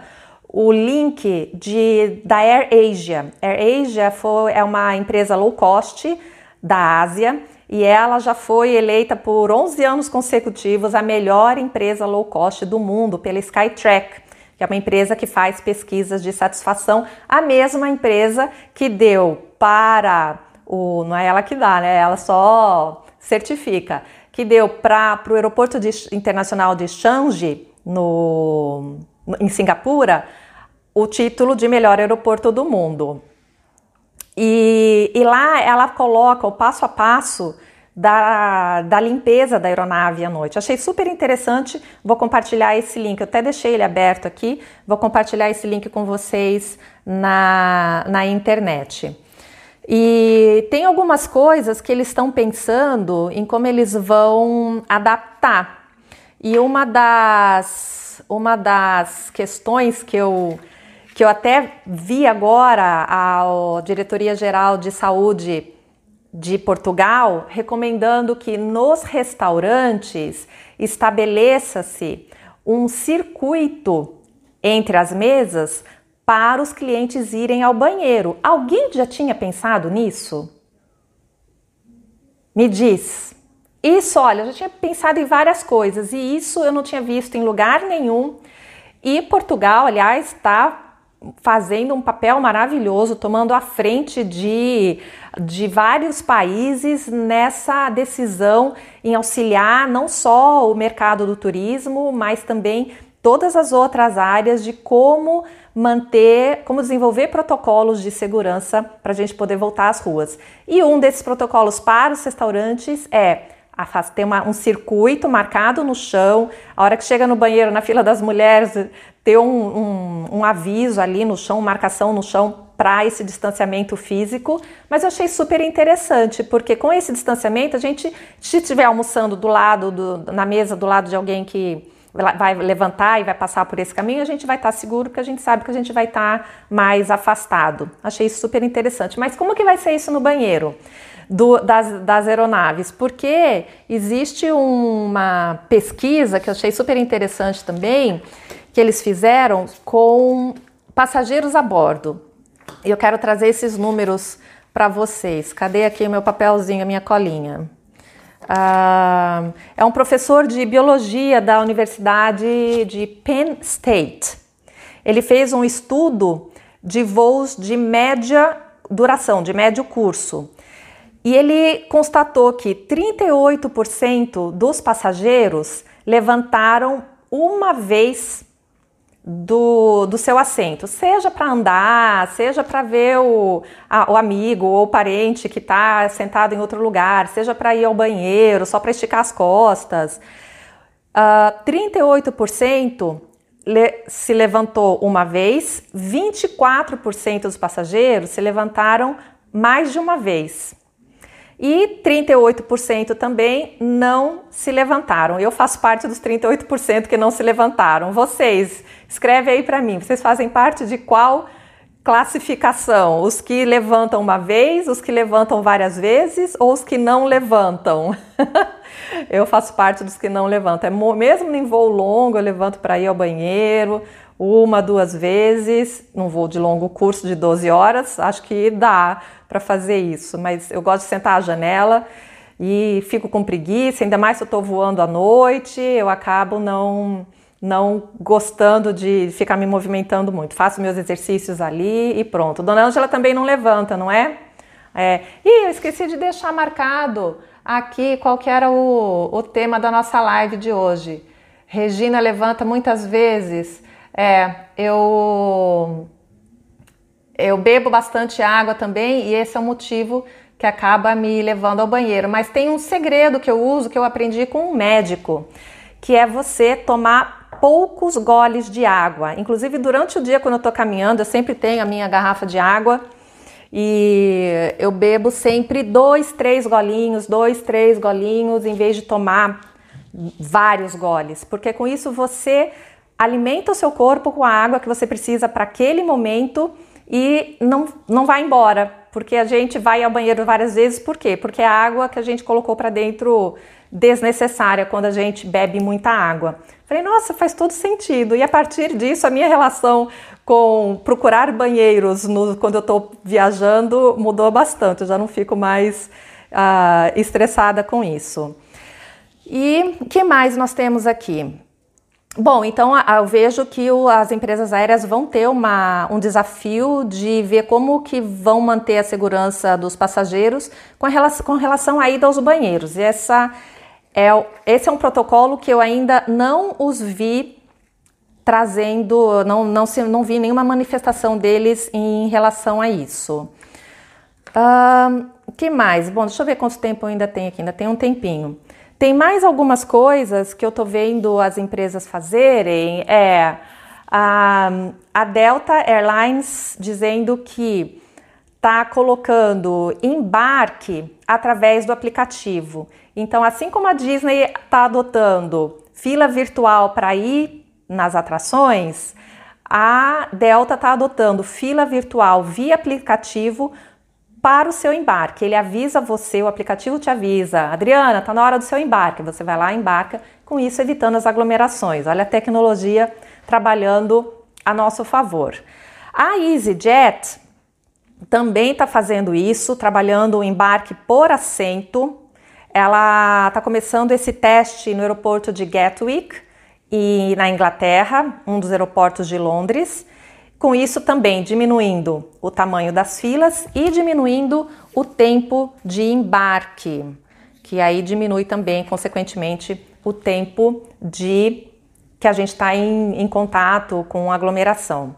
o 0.48 0.72
link 0.72 1.52
de, 1.54 2.22
da 2.26 2.38
Air 2.38 2.70
Asia. 2.72 3.32
Air 3.41 3.82
Asia 3.82 4.12
foi, 4.12 4.52
é 4.52 4.63
uma 4.63 4.96
empresa 4.96 5.36
low 5.36 5.52
cost 5.54 6.20
da 6.62 7.02
Ásia 7.02 7.41
e 7.72 7.86
ela 7.86 8.20
já 8.20 8.34
foi 8.34 8.76
eleita 8.76 9.16
por 9.16 9.50
11 9.50 9.82
anos 9.86 10.10
consecutivos 10.10 10.94
a 10.94 11.02
melhor 11.02 11.58
empresa 11.58 12.06
low 12.06 12.26
cost 12.26 12.66
do 12.66 12.78
mundo 12.78 13.18
pela 13.18 13.40
Skytrack, 13.40 14.22
que 14.58 14.64
é 14.64 14.68
uma 14.68 14.76
empresa 14.76 15.16
que 15.16 15.26
faz 15.26 15.62
pesquisas 15.62 16.22
de 16.22 16.34
satisfação, 16.34 17.06
a 17.30 17.42
mesma 17.42 17.88
empresa 17.88 18.52
que 18.74 18.90
deu 18.90 19.48
para 19.58 20.38
o 20.66 21.06
não 21.06 21.16
é 21.16 21.26
ela 21.26 21.42
que 21.42 21.56
dá, 21.56 21.80
né? 21.80 21.96
Ela 21.96 22.18
só 22.18 23.06
certifica 23.18 24.04
que 24.34 24.44
deu 24.44 24.68
para 24.68 25.22
o 25.30 25.34
aeroporto 25.34 25.80
de, 25.80 25.90
internacional 26.12 26.76
de 26.76 26.90
Changi 26.90 27.68
no, 27.86 28.98
em 29.40 29.48
Singapura 29.48 30.26
o 30.94 31.08
título 31.08 31.56
de 31.56 31.70
melhor 31.70 32.00
aeroporto 32.00 32.52
do 32.52 32.66
mundo. 32.66 33.22
E, 34.36 35.12
e 35.13 35.24
lá 35.24 35.62
ela 35.62 35.89
coloca 35.89 36.48
o 36.48 36.52
passo 36.52 36.86
a 36.86 36.89
passo 36.89 37.56
da, 37.96 38.82
da, 38.84 39.00
limpeza 39.00 39.60
da 39.60 39.67
aeronave 39.67 40.24
à 40.24 40.30
noite. 40.30 40.58
Achei 40.58 40.78
super 40.78 41.08
interessante, 41.08 41.82
vou 42.04 42.15
compartilhar 42.15 42.78
esse 42.78 42.98
link, 42.98 43.20
eu 43.20 43.26
até 43.26 43.41
deixei 43.41 43.74
ele 43.74 43.84
aberto 43.84 44.26
aqui, 44.26 44.62
vou 44.88 44.98
compartilhar 44.98 45.50
esse 45.50 45.67
link 45.67 45.89
com 45.89 46.06
vocês 46.06 46.80
na, 47.06 48.06
na 48.08 48.26
internet. 48.26 49.17
E 49.88 50.67
tem 50.70 50.86
algumas 50.86 51.28
coisas 51.28 51.82
que 51.82 51.91
eles 51.91 52.08
estão 52.08 52.32
pensando 52.32 53.30
em 53.32 53.46
como 53.46 53.67
eles 53.67 53.94
vão 53.94 54.84
adaptar. 54.88 55.89
E 56.41 56.58
uma 56.58 56.86
das, 56.86 58.22
uma 58.30 58.56
das 58.56 59.30
questões 59.32 60.02
que 60.02 60.15
eu, 60.15 60.60
que 61.22 61.24
eu 61.24 61.30
até 61.30 61.74
vi 61.86 62.26
agora 62.26 63.06
a 63.08 63.46
Diretoria 63.86 64.34
Geral 64.34 64.76
de 64.76 64.92
Saúde 64.92 65.72
de 66.34 66.58
Portugal 66.58 67.46
recomendando 67.48 68.36
que 68.36 68.58
nos 68.58 69.04
restaurantes 69.04 70.48
estabeleça-se 70.80 72.28
um 72.66 72.88
circuito 72.88 74.16
entre 74.64 74.98
as 74.98 75.12
mesas 75.12 75.84
para 76.26 76.60
os 76.60 76.74
clientes 76.74 77.34
irem 77.34 77.62
ao 77.62 77.76
banheiro. 77.76 78.36
Alguém 78.42 78.92
já 78.92 79.06
tinha 79.06 79.36
pensado 79.36 79.92
nisso? 79.92 80.52
Me 82.56 82.68
diz. 82.68 83.36
Isso, 83.84 84.20
olha, 84.20 84.42
eu 84.42 84.46
já 84.48 84.54
tinha 84.54 84.70
pensado 84.70 85.20
em 85.20 85.26
várias 85.26 85.62
coisas 85.62 86.14
e 86.14 86.36
isso 86.36 86.64
eu 86.64 86.72
não 86.72 86.82
tinha 86.82 87.00
visto 87.00 87.36
em 87.36 87.44
lugar 87.44 87.84
nenhum. 87.84 88.40
E 89.04 89.22
Portugal, 89.22 89.86
aliás, 89.86 90.34
está 90.34 90.81
fazendo 91.42 91.94
um 91.94 92.02
papel 92.02 92.40
maravilhoso, 92.40 93.16
tomando 93.16 93.54
a 93.54 93.62
frente 93.62 94.24
de, 94.24 95.00
de 95.40 95.68
vários 95.68 96.22
países 96.22 97.08
nessa 97.08 97.90
decisão 97.90 98.74
em 99.04 99.14
auxiliar 99.14 99.88
não 99.88 100.08
só 100.08 100.70
o 100.70 100.76
mercado 100.76 101.26
do 101.28 101.36
turismo, 101.36 102.12
mas 102.12 102.44
também 102.44 102.94
todas 103.22 103.56
as 103.56 103.72
outras 103.72 104.18
áreas 104.18 104.64
de 104.64 104.74
como 104.74 105.44
manter, 105.76 106.64
como 106.66 106.82
desenvolver 106.82 107.28
protocolos 107.28 108.02
de 108.02 108.10
segurança 108.10 108.84
para 108.84 109.12
a 109.12 109.16
gente 109.16 109.36
poder 109.36 109.58
voltar 109.58 109.90
às 109.90 110.00
ruas. 110.00 110.40
E 110.68 110.82
um 110.84 111.00
desses 111.00 111.22
protocolos 111.22 111.80
para 111.80 112.14
os 112.14 112.24
restaurantes 112.24 113.08
é 113.12 113.44
ter 114.15 114.24
uma, 114.24 114.48
um 114.48 114.54
circuito 114.54 115.28
marcado 115.30 115.84
no 115.84 115.96
chão, 115.96 116.50
a 116.76 116.84
hora 116.84 116.98
que 116.98 117.04
chega 117.04 117.28
no 117.28 117.36
banheiro, 117.36 117.72
na 117.72 117.82
fila 117.82 118.04
das 118.04 118.22
mulheres, 118.22 118.74
ter 119.24 119.38
um, 119.38 119.44
um, 119.44 120.26
um 120.32 120.46
aviso 120.46 121.00
ali 121.00 121.24
no 121.24 121.38
chão, 121.38 121.62
marcação 121.62 122.13
no 122.13 122.24
chão 122.24 122.67
para 122.76 123.06
esse 123.06 123.24
distanciamento 123.24 123.96
físico, 123.96 124.60
mas 124.89 125.04
eu 125.04 125.08
achei 125.08 125.28
super 125.28 125.62
interessante, 125.62 126.44
porque 126.44 126.76
com 126.76 126.91
esse 126.91 127.12
distanciamento, 127.12 127.76
a 127.76 127.80
gente, 127.80 128.12
se 128.39 128.58
estiver 128.58 128.86
almoçando 128.86 129.36
do 129.36 129.48
lado, 129.48 129.91
do, 129.91 130.32
na 130.32 130.46
mesa 130.46 130.76
do 130.76 130.88
lado 130.88 131.08
de 131.08 131.15
alguém 131.15 131.46
que 131.46 131.88
vai 132.13 132.54
levantar 132.56 133.22
e 133.22 133.24
vai 133.24 133.34
passar 133.34 133.65
por 133.65 133.80
esse 133.80 133.94
caminho, 133.94 134.22
a 134.22 134.26
gente 134.26 134.46
vai 134.46 134.58
estar 134.58 134.72
seguro, 134.72 135.10
porque 135.10 135.20
a 135.20 135.24
gente 135.24 135.41
sabe 135.41 135.63
que 135.63 135.72
a 135.72 135.74
gente 135.74 135.94
vai 135.94 136.06
estar 136.06 136.65
mais 136.70 137.10
afastado. 137.10 137.89
Achei 138.04 138.28
isso 138.28 138.41
super 138.41 138.62
interessante. 138.63 139.20
Mas 139.20 139.36
como 139.36 139.56
que 139.56 139.63
vai 139.63 139.78
ser 139.78 139.94
isso 139.94 140.12
no 140.12 140.20
banheiro 140.20 140.76
do, 141.30 141.60
das, 141.60 142.02
das 142.02 142.28
aeronaves? 142.28 142.92
Porque 142.92 143.66
existe 143.90 144.52
uma 144.52 145.60
pesquisa 145.70 146.40
que 146.40 146.50
eu 146.50 146.54
achei 146.54 146.72
super 146.72 146.98
interessante 146.98 147.64
também, 147.64 148.22
que 148.74 148.80
eles 148.80 149.02
fizeram 149.02 149.66
com 149.84 150.56
passageiros 150.94 151.56
a 151.56 151.62
bordo. 151.62 152.22
E 152.84 152.90
eu 152.90 152.98
quero 152.98 153.18
trazer 153.18 153.48
esses 153.48 153.78
números 153.78 154.40
para 154.74 154.88
vocês. 154.88 155.54
Cadê 155.54 155.86
aqui 155.86 156.06
o 156.06 156.10
meu 156.10 156.22
papelzinho, 156.22 156.82
a 156.82 156.86
minha 156.86 157.02
colinha? 157.02 157.70
Uh, 158.44 159.54
é 159.78 159.86
um 159.86 159.92
professor 159.92 160.48
de 160.48 160.66
biologia 160.66 161.40
da 161.40 161.62
Universidade 161.62 162.86
de 162.86 163.06
Penn 163.08 163.58
State. 163.62 164.38
Ele 165.06 165.22
fez 165.22 165.54
um 165.54 165.64
estudo 165.64 166.52
de 166.84 167.04
voos 167.04 167.56
de 167.56 167.78
média 167.78 168.58
duração, 168.90 169.42
de 169.42 169.54
médio 169.54 169.84
curso. 169.84 170.50
E 171.24 171.36
ele 171.36 171.86
constatou 171.88 172.52
que 172.54 172.74
38% 172.74 174.52
dos 174.52 174.82
passageiros 174.82 175.84
levantaram 176.06 177.04
uma 177.30 177.74
vez 177.74 178.44
do, 179.24 180.08
do 180.08 180.18
seu 180.18 180.38
assento, 180.39 180.88
seja 180.88 181.30
para 181.30 181.45
andar, 181.45 182.28
seja 182.30 182.64
para 182.64 182.82
ver 182.82 183.20
o, 183.20 183.62
a, 183.88 184.12
o 184.12 184.18
amigo 184.18 184.66
ou 184.66 184.88
parente 184.88 185.48
que 185.48 185.60
está 185.60 186.10
sentado 186.10 186.56
em 186.56 186.60
outro 186.60 186.82
lugar, 186.82 187.28
seja 187.28 187.54
para 187.54 187.76
ir 187.76 187.86
ao 187.86 187.93
banheiro, 187.93 188.66
só 188.66 188.80
para 188.80 188.89
esticar 188.89 189.20
as 189.20 189.32
costas. 189.32 190.18
Uh, 190.18 190.20
ah, 191.14 191.54
38% 191.68 193.22
le, 193.66 194.04
se 194.08 194.34
levantou 194.34 194.98
uma 195.00 195.24
vez, 195.24 195.84
24% 195.95 197.41
dos 197.41 197.58
passageiros 197.58 198.32
se 198.32 198.41
levantaram 198.41 199.18
mais 199.54 199.91
de 199.91 200.00
uma 200.00 200.18
vez 200.18 200.74
e 201.62 202.01
38% 202.03 203.16
também 203.16 203.78
não 203.80 204.41
se 204.49 204.72
levantaram. 204.72 205.39
Eu 205.39 205.51
faço 205.51 205.80
parte 205.80 206.07
dos 206.07 206.20
38% 206.20 207.05
que 207.05 207.16
não 207.16 207.30
se 207.30 207.43
levantaram. 207.43 208.12
Vocês, 208.12 208.84
escreve 209.07 209.51
aí 209.51 209.62
para 209.62 209.80
mim, 209.80 209.99
vocês 209.99 210.24
fazem 210.24 210.49
parte 210.49 210.88
de 210.88 210.97
qual 210.97 211.45
classificação? 212.03 213.22
Os 213.22 213.41
que 213.41 213.64
levantam 213.64 214.20
uma 214.20 214.39
vez, 214.39 214.88
os 214.88 214.99
que 214.99 215.12
levantam 215.12 215.62
várias 215.62 215.99
vezes 215.99 216.57
ou 216.59 216.74
os 216.74 216.84
que 216.84 216.97
não 216.97 217.26
levantam? 217.26 218.18
eu 219.30 219.45
faço 219.45 219.76
parte 219.76 220.03
dos 220.03 220.18
que 220.18 220.30
não 220.30 220.47
levantam. 220.47 220.88
É, 220.88 221.16
mesmo 221.16 221.55
em 221.55 221.66
voo 221.66 221.89
longo, 221.89 222.39
eu 222.39 222.41
levanto 222.41 222.80
para 222.80 222.97
ir 222.97 223.05
ao 223.05 223.14
banheiro 223.14 224.01
uma, 224.44 224.82
duas 224.82 225.14
vezes. 225.14 226.04
Num 226.16 226.28
voo 226.28 226.48
de 226.48 226.58
longo 226.58 226.89
curso 226.89 227.28
de 227.28 227.36
12 227.36 227.70
horas, 227.70 228.20
acho 228.20 228.42
que 228.42 228.72
dá 228.72 229.22
para 229.48 229.60
fazer 229.60 229.98
isso, 229.98 230.36
mas 230.38 230.72
eu 230.72 230.82
gosto 230.82 231.04
de 231.04 231.10
sentar 231.10 231.38
à 231.38 231.42
janela 231.42 232.08
e 232.60 233.04
fico 233.08 233.30
com 233.30 233.44
preguiça, 233.44 234.04
ainda 234.04 234.18
mais 234.18 234.38
se 234.38 234.44
eu 234.44 234.46
estou 234.46 234.62
voando 234.62 235.02
à 235.02 235.08
noite, 235.08 235.80
eu 235.80 236.10
acabo 236.10 236.60
não 236.60 237.28
não 237.62 238.10
gostando 238.20 238.92
de 238.92 239.30
ficar 239.34 239.56
me 239.56 239.68
movimentando 239.68 240.32
muito. 240.32 240.56
Faço 240.56 240.82
meus 240.82 240.98
exercícios 240.98 241.62
ali 241.62 242.20
e 242.20 242.24
pronto. 242.24 242.64
Dona 242.64 242.86
Ângela 242.86 243.08
também 243.08 243.36
não 243.36 243.44
levanta, 243.44 243.96
não 243.96 244.10
é? 244.10 244.38
é. 244.96 245.22
Ih, 245.46 245.66
eu 245.66 245.70
esqueci 245.70 246.08
de 246.08 246.18
deixar 246.18 246.52
marcado 246.52 247.38
aqui 247.64 248.18
qual 248.18 248.39
que 248.39 248.50
era 248.50 248.72
o, 248.72 249.30
o 249.32 249.44
tema 249.44 249.80
da 249.80 249.92
nossa 249.92 250.20
live 250.20 250.58
de 250.58 250.74
hoje. 250.74 251.24
Regina 251.68 252.20
levanta 252.20 252.66
muitas 252.66 253.06
vezes. 253.06 253.84
É, 254.14 254.55
eu 254.78 256.07
eu 257.38 257.57
bebo 257.57 257.89
bastante 257.89 258.41
água 258.41 258.76
também 258.76 259.28
e 259.28 259.34
esse 259.34 259.57
é 259.57 259.59
o 259.59 259.64
motivo 259.64 260.26
que 260.59 260.66
acaba 260.68 261.16
me 261.16 261.41
levando 261.41 261.80
ao 261.80 261.88
banheiro. 261.88 262.30
Mas 262.30 262.49
tem 262.49 262.70
um 262.70 262.78
segredo 262.78 263.39
que 263.39 263.49
eu 263.49 263.59
uso 263.59 263.89
que 263.89 263.97
eu 263.97 264.03
aprendi 264.03 264.45
com 264.45 264.72
um 264.72 264.76
médico, 264.76 265.47
que 265.99 266.16
é 266.16 266.28
você 266.28 266.76
tomar 266.76 267.49
poucos 267.59 268.16
goles 268.18 268.70
de 268.70 268.86
água. 268.86 269.34
Inclusive, 269.39 269.80
durante 269.80 270.20
o 270.20 270.22
dia, 270.22 270.39
quando 270.39 270.55
eu 270.55 270.57
estou 270.57 270.72
caminhando, 270.72 271.22
eu 271.22 271.26
sempre 271.26 271.55
tenho 271.55 271.82
a 271.82 271.86
minha 271.86 272.07
garrafa 272.07 272.45
de 272.45 272.59
água 272.59 273.01
e 273.74 274.76
eu 274.78 274.91
bebo 274.91 275.32
sempre 275.32 275.82
dois, 275.82 276.32
três 276.32 276.68
golinhos, 276.68 277.26
dois, 277.26 277.62
três 277.62 277.97
golinhos, 277.97 278.66
em 278.66 278.76
vez 278.76 278.95
de 278.95 279.03
tomar 279.03 279.72
vários 280.39 280.93
goles, 280.93 281.43
porque 281.43 281.72
com 281.72 281.88
isso 281.88 282.12
você 282.12 282.72
alimenta 283.22 283.72
o 283.72 283.76
seu 283.76 283.91
corpo 283.91 284.32
com 284.32 284.43
a 284.43 284.49
água 284.49 284.80
que 284.80 284.88
você 284.88 285.05
precisa 285.05 285.47
para 285.47 285.63
aquele 285.63 286.01
momento 286.01 286.72
e 287.07 287.55
não, 287.61 287.86
não 288.07 288.26
vai 288.26 288.41
embora, 288.41 288.91
porque 289.11 289.36
a 289.36 289.45
gente 289.45 289.78
vai 289.78 290.03
ao 290.03 290.09
banheiro 290.09 290.43
várias 290.43 290.74
vezes, 290.74 290.97
por 290.97 291.17
quê? 291.17 291.38
Porque 291.38 291.61
é 291.61 291.67
a 291.67 291.72
água 291.72 292.09
que 292.09 292.17
a 292.17 292.22
gente 292.24 292.43
colocou 292.43 292.76
para 292.76 292.89
dentro 292.89 293.55
desnecessária 293.91 294.88
quando 294.88 295.05
a 295.05 295.11
gente 295.11 295.45
bebe 295.45 295.80
muita 295.80 296.09
água. 296.09 296.57
Falei, 296.86 297.03
nossa, 297.03 297.32
faz 297.32 297.53
todo 297.53 297.72
sentido. 297.72 298.36
E 298.36 298.41
a 298.41 298.47
partir 298.47 298.95
disso, 298.97 299.28
a 299.28 299.30
minha 299.30 299.47
relação 299.47 300.07
com 300.43 300.99
procurar 301.03 301.51
banheiros 301.51 302.28
no, 302.28 302.55
quando 302.55 302.76
eu 302.76 302.80
estou 302.80 303.11
viajando 303.24 304.15
mudou 304.17 304.49
bastante. 304.49 305.01
Eu 305.01 305.07
já 305.07 305.17
não 305.17 305.28
fico 305.28 305.55
mais 305.55 306.09
uh, 306.51 307.19
estressada 307.19 307.84
com 307.84 308.03
isso. 308.03 308.55
E 309.45 309.97
que 310.09 310.24
mais 310.24 310.57
nós 310.57 310.74
temos 310.74 311.05
aqui? 311.05 311.53
Bom, 312.38 312.64
então 312.64 312.98
eu 312.98 313.26
vejo 313.26 313.66
que 313.66 313.90
as 314.10 314.32
empresas 314.32 314.72
aéreas 314.72 315.04
vão 315.04 315.26
ter 315.26 315.50
uma, 315.50 316.08
um 316.10 316.18
desafio 316.18 317.04
de 317.04 317.42
ver 317.44 317.64
como 317.64 318.02
que 318.04 318.22
vão 318.22 318.62
manter 318.62 319.00
a 319.00 319.04
segurança 319.04 319.78
dos 319.78 319.98
passageiros 319.98 320.72
com 320.98 321.08
relação, 321.08 321.46
com 321.46 321.56
relação 321.56 322.00
à 322.00 322.10
ida 322.10 322.26
aos 322.26 322.40
banheiros. 322.40 322.96
E 322.96 323.02
essa 323.02 323.52
é, 324.16 324.30
esse 324.66 324.88
é 324.88 324.92
um 324.92 324.98
protocolo 324.98 325.58
que 325.58 325.72
eu 325.72 325.82
ainda 325.82 326.24
não 326.26 326.74
os 326.80 327.02
vi 327.02 327.62
trazendo, 328.46 329.44
não, 329.46 329.66
não, 329.66 329.86
se, 329.86 330.02
não 330.04 330.24
vi 330.24 330.40
nenhuma 330.40 330.64
manifestação 330.64 331.38
deles 331.38 331.90
em 331.94 332.30
relação 332.30 332.80
a 332.82 332.90
isso. 332.90 333.50
O 334.56 334.60
uh, 334.60 335.54
que 335.56 335.70
mais? 335.70 336.10
Bom, 336.10 336.26
deixa 336.26 336.42
eu 336.42 336.46
ver 336.46 336.56
quanto 336.56 336.78
tempo 336.80 337.06
ainda 337.06 337.28
tem 337.28 337.48
aqui, 337.48 337.62
ainda 337.62 337.74
tem 337.74 337.88
um 337.88 337.96
tempinho. 337.96 338.58
Tem 339.02 339.16
mais 339.16 339.43
algumas 339.43 339.84
coisas 339.84 340.54
que 340.54 340.64
eu 340.64 340.72
tô 340.72 340.86
vendo 340.86 341.39
as 341.39 341.58
empresas 341.58 342.06
fazerem. 342.06 343.04
É 343.08 343.58
a, 344.06 344.70
a 345.12 345.26
Delta 345.26 345.74
Airlines 345.74 346.78
dizendo 346.80 347.36
que 347.36 347.99
está 348.56 348.86
colocando 348.86 349.91
embarque 350.04 351.18
através 351.28 351.84
do 351.84 351.91
aplicativo. 351.91 352.88
Então, 353.16 353.43
assim 353.43 353.72
como 353.72 353.88
a 353.88 353.93
Disney 353.93 354.43
está 354.43 354.86
adotando 354.86 355.80
fila 355.95 356.28
virtual 356.28 356.91
para 356.91 357.16
ir 357.16 357.66
nas 357.89 358.16
atrações, 358.16 359.16
a 359.68 360.28
Delta 360.32 360.76
está 360.76 360.93
adotando 360.93 361.41
fila 361.41 361.88
virtual 361.88 362.43
via 362.43 362.76
aplicativo 362.76 363.72
para 364.42 364.70
o 364.70 364.72
seu 364.72 364.92
embarque. 364.92 365.46
Ele 365.46 365.56
avisa 365.56 366.02
você, 366.02 366.42
o 366.42 366.48
aplicativo 366.48 366.98
te 366.98 367.10
avisa, 367.10 367.68
Adriana, 367.68 368.20
está 368.20 368.34
na 368.34 368.44
hora 368.44 368.58
do 368.58 368.64
seu 368.64 368.78
embarque. 368.78 369.22
Você 369.22 369.44
vai 369.44 369.58
lá, 369.58 369.72
embarca, 369.74 370.22
com 370.46 370.60
isso 370.60 370.82
evitando 370.82 371.16
as 371.16 371.28
aglomerações. 371.28 372.08
Olha 372.08 372.24
a 372.24 372.26
tecnologia 372.26 373.14
trabalhando 373.46 374.34
a 374.66 374.74
nosso 374.74 375.04
favor. 375.04 375.56
A 376.14 376.38
EasyJet 376.38 377.39
também 378.30 378.72
está 378.72 378.86
fazendo 378.86 379.34
isso, 379.34 379.76
trabalhando 379.76 380.39
o 380.39 380.44
embarque 380.44 380.94
por 380.94 381.32
assento. 381.32 382.20
Ela 382.74 383.48
está 383.48 383.62
começando 383.62 384.12
esse 384.12 384.34
teste 384.34 384.94
no 384.94 385.02
aeroporto 385.02 385.52
de 385.52 385.66
Gatwick 385.66 386.36
e 386.92 387.34
na 387.38 387.50
Inglaterra, 387.50 388.42
um 388.46 388.60
dos 388.60 388.72
aeroportos 388.72 389.28
de 389.28 389.38
Londres. 389.38 390.06
Com 390.62 390.76
isso 390.76 391.01
também 391.01 391.41
diminuindo 391.41 392.30
o 392.39 392.51
tamanho 392.51 392.93
das 392.93 393.20
filas 393.20 393.68
e 393.74 393.89
diminuindo 393.89 394.68
o 394.93 395.03
tempo 395.03 395.74
de 395.84 396.03
embarque, 396.03 397.03
que 397.64 397.82
aí 397.82 398.03
diminui 398.03 398.45
também, 398.45 398.84
consequentemente, 398.84 399.84
o 400.05 400.14
tempo 400.14 400.84
de 401.01 401.68
que 402.20 402.28
a 402.28 402.32
gente 402.32 402.49
está 402.49 402.76
em, 402.76 403.20
em 403.20 403.28
contato 403.28 404.05
com 404.07 404.32
aglomeração. 404.32 405.16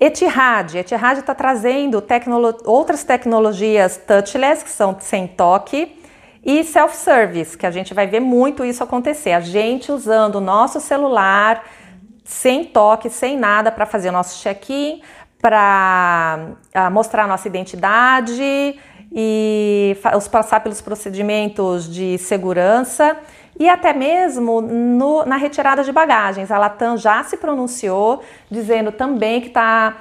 Etihad, 0.00 0.78
Etihad 0.78 1.18
está 1.18 1.34
trazendo 1.34 2.00
tecnolo 2.00 2.56
outras 2.64 3.04
tecnologias 3.04 3.98
touchless, 3.98 4.64
que 4.64 4.70
são 4.70 4.96
sem 4.98 5.26
toque, 5.26 5.94
e 6.42 6.64
self-service, 6.64 7.58
que 7.58 7.66
a 7.66 7.70
gente 7.70 7.92
vai 7.92 8.06
ver 8.06 8.20
muito 8.20 8.64
isso 8.64 8.82
acontecer. 8.82 9.32
A 9.32 9.40
gente 9.40 9.92
usando 9.92 10.36
o 10.36 10.40
nosso 10.40 10.80
celular 10.80 11.62
sem 12.30 12.64
toque, 12.64 13.10
sem 13.10 13.36
nada, 13.36 13.72
para 13.72 13.84
fazer 13.84 14.12
nosso 14.12 14.40
check-in, 14.40 15.02
para 15.42 16.52
uh, 16.74 16.90
mostrar 16.90 17.26
nossa 17.26 17.48
identidade 17.48 18.78
e 19.12 19.96
os 20.16 20.28
passar 20.28 20.60
pelos 20.60 20.80
procedimentos 20.80 21.92
de 21.92 22.16
segurança 22.18 23.16
e 23.58 23.68
até 23.68 23.92
mesmo 23.92 24.60
no, 24.60 25.24
na 25.24 25.36
retirada 25.36 25.82
de 25.82 25.90
bagagens. 25.90 26.52
A 26.52 26.58
Latam 26.58 26.96
já 26.96 27.24
se 27.24 27.36
pronunciou 27.36 28.22
dizendo 28.48 28.92
também 28.92 29.40
que 29.40 29.48
está 29.48 29.96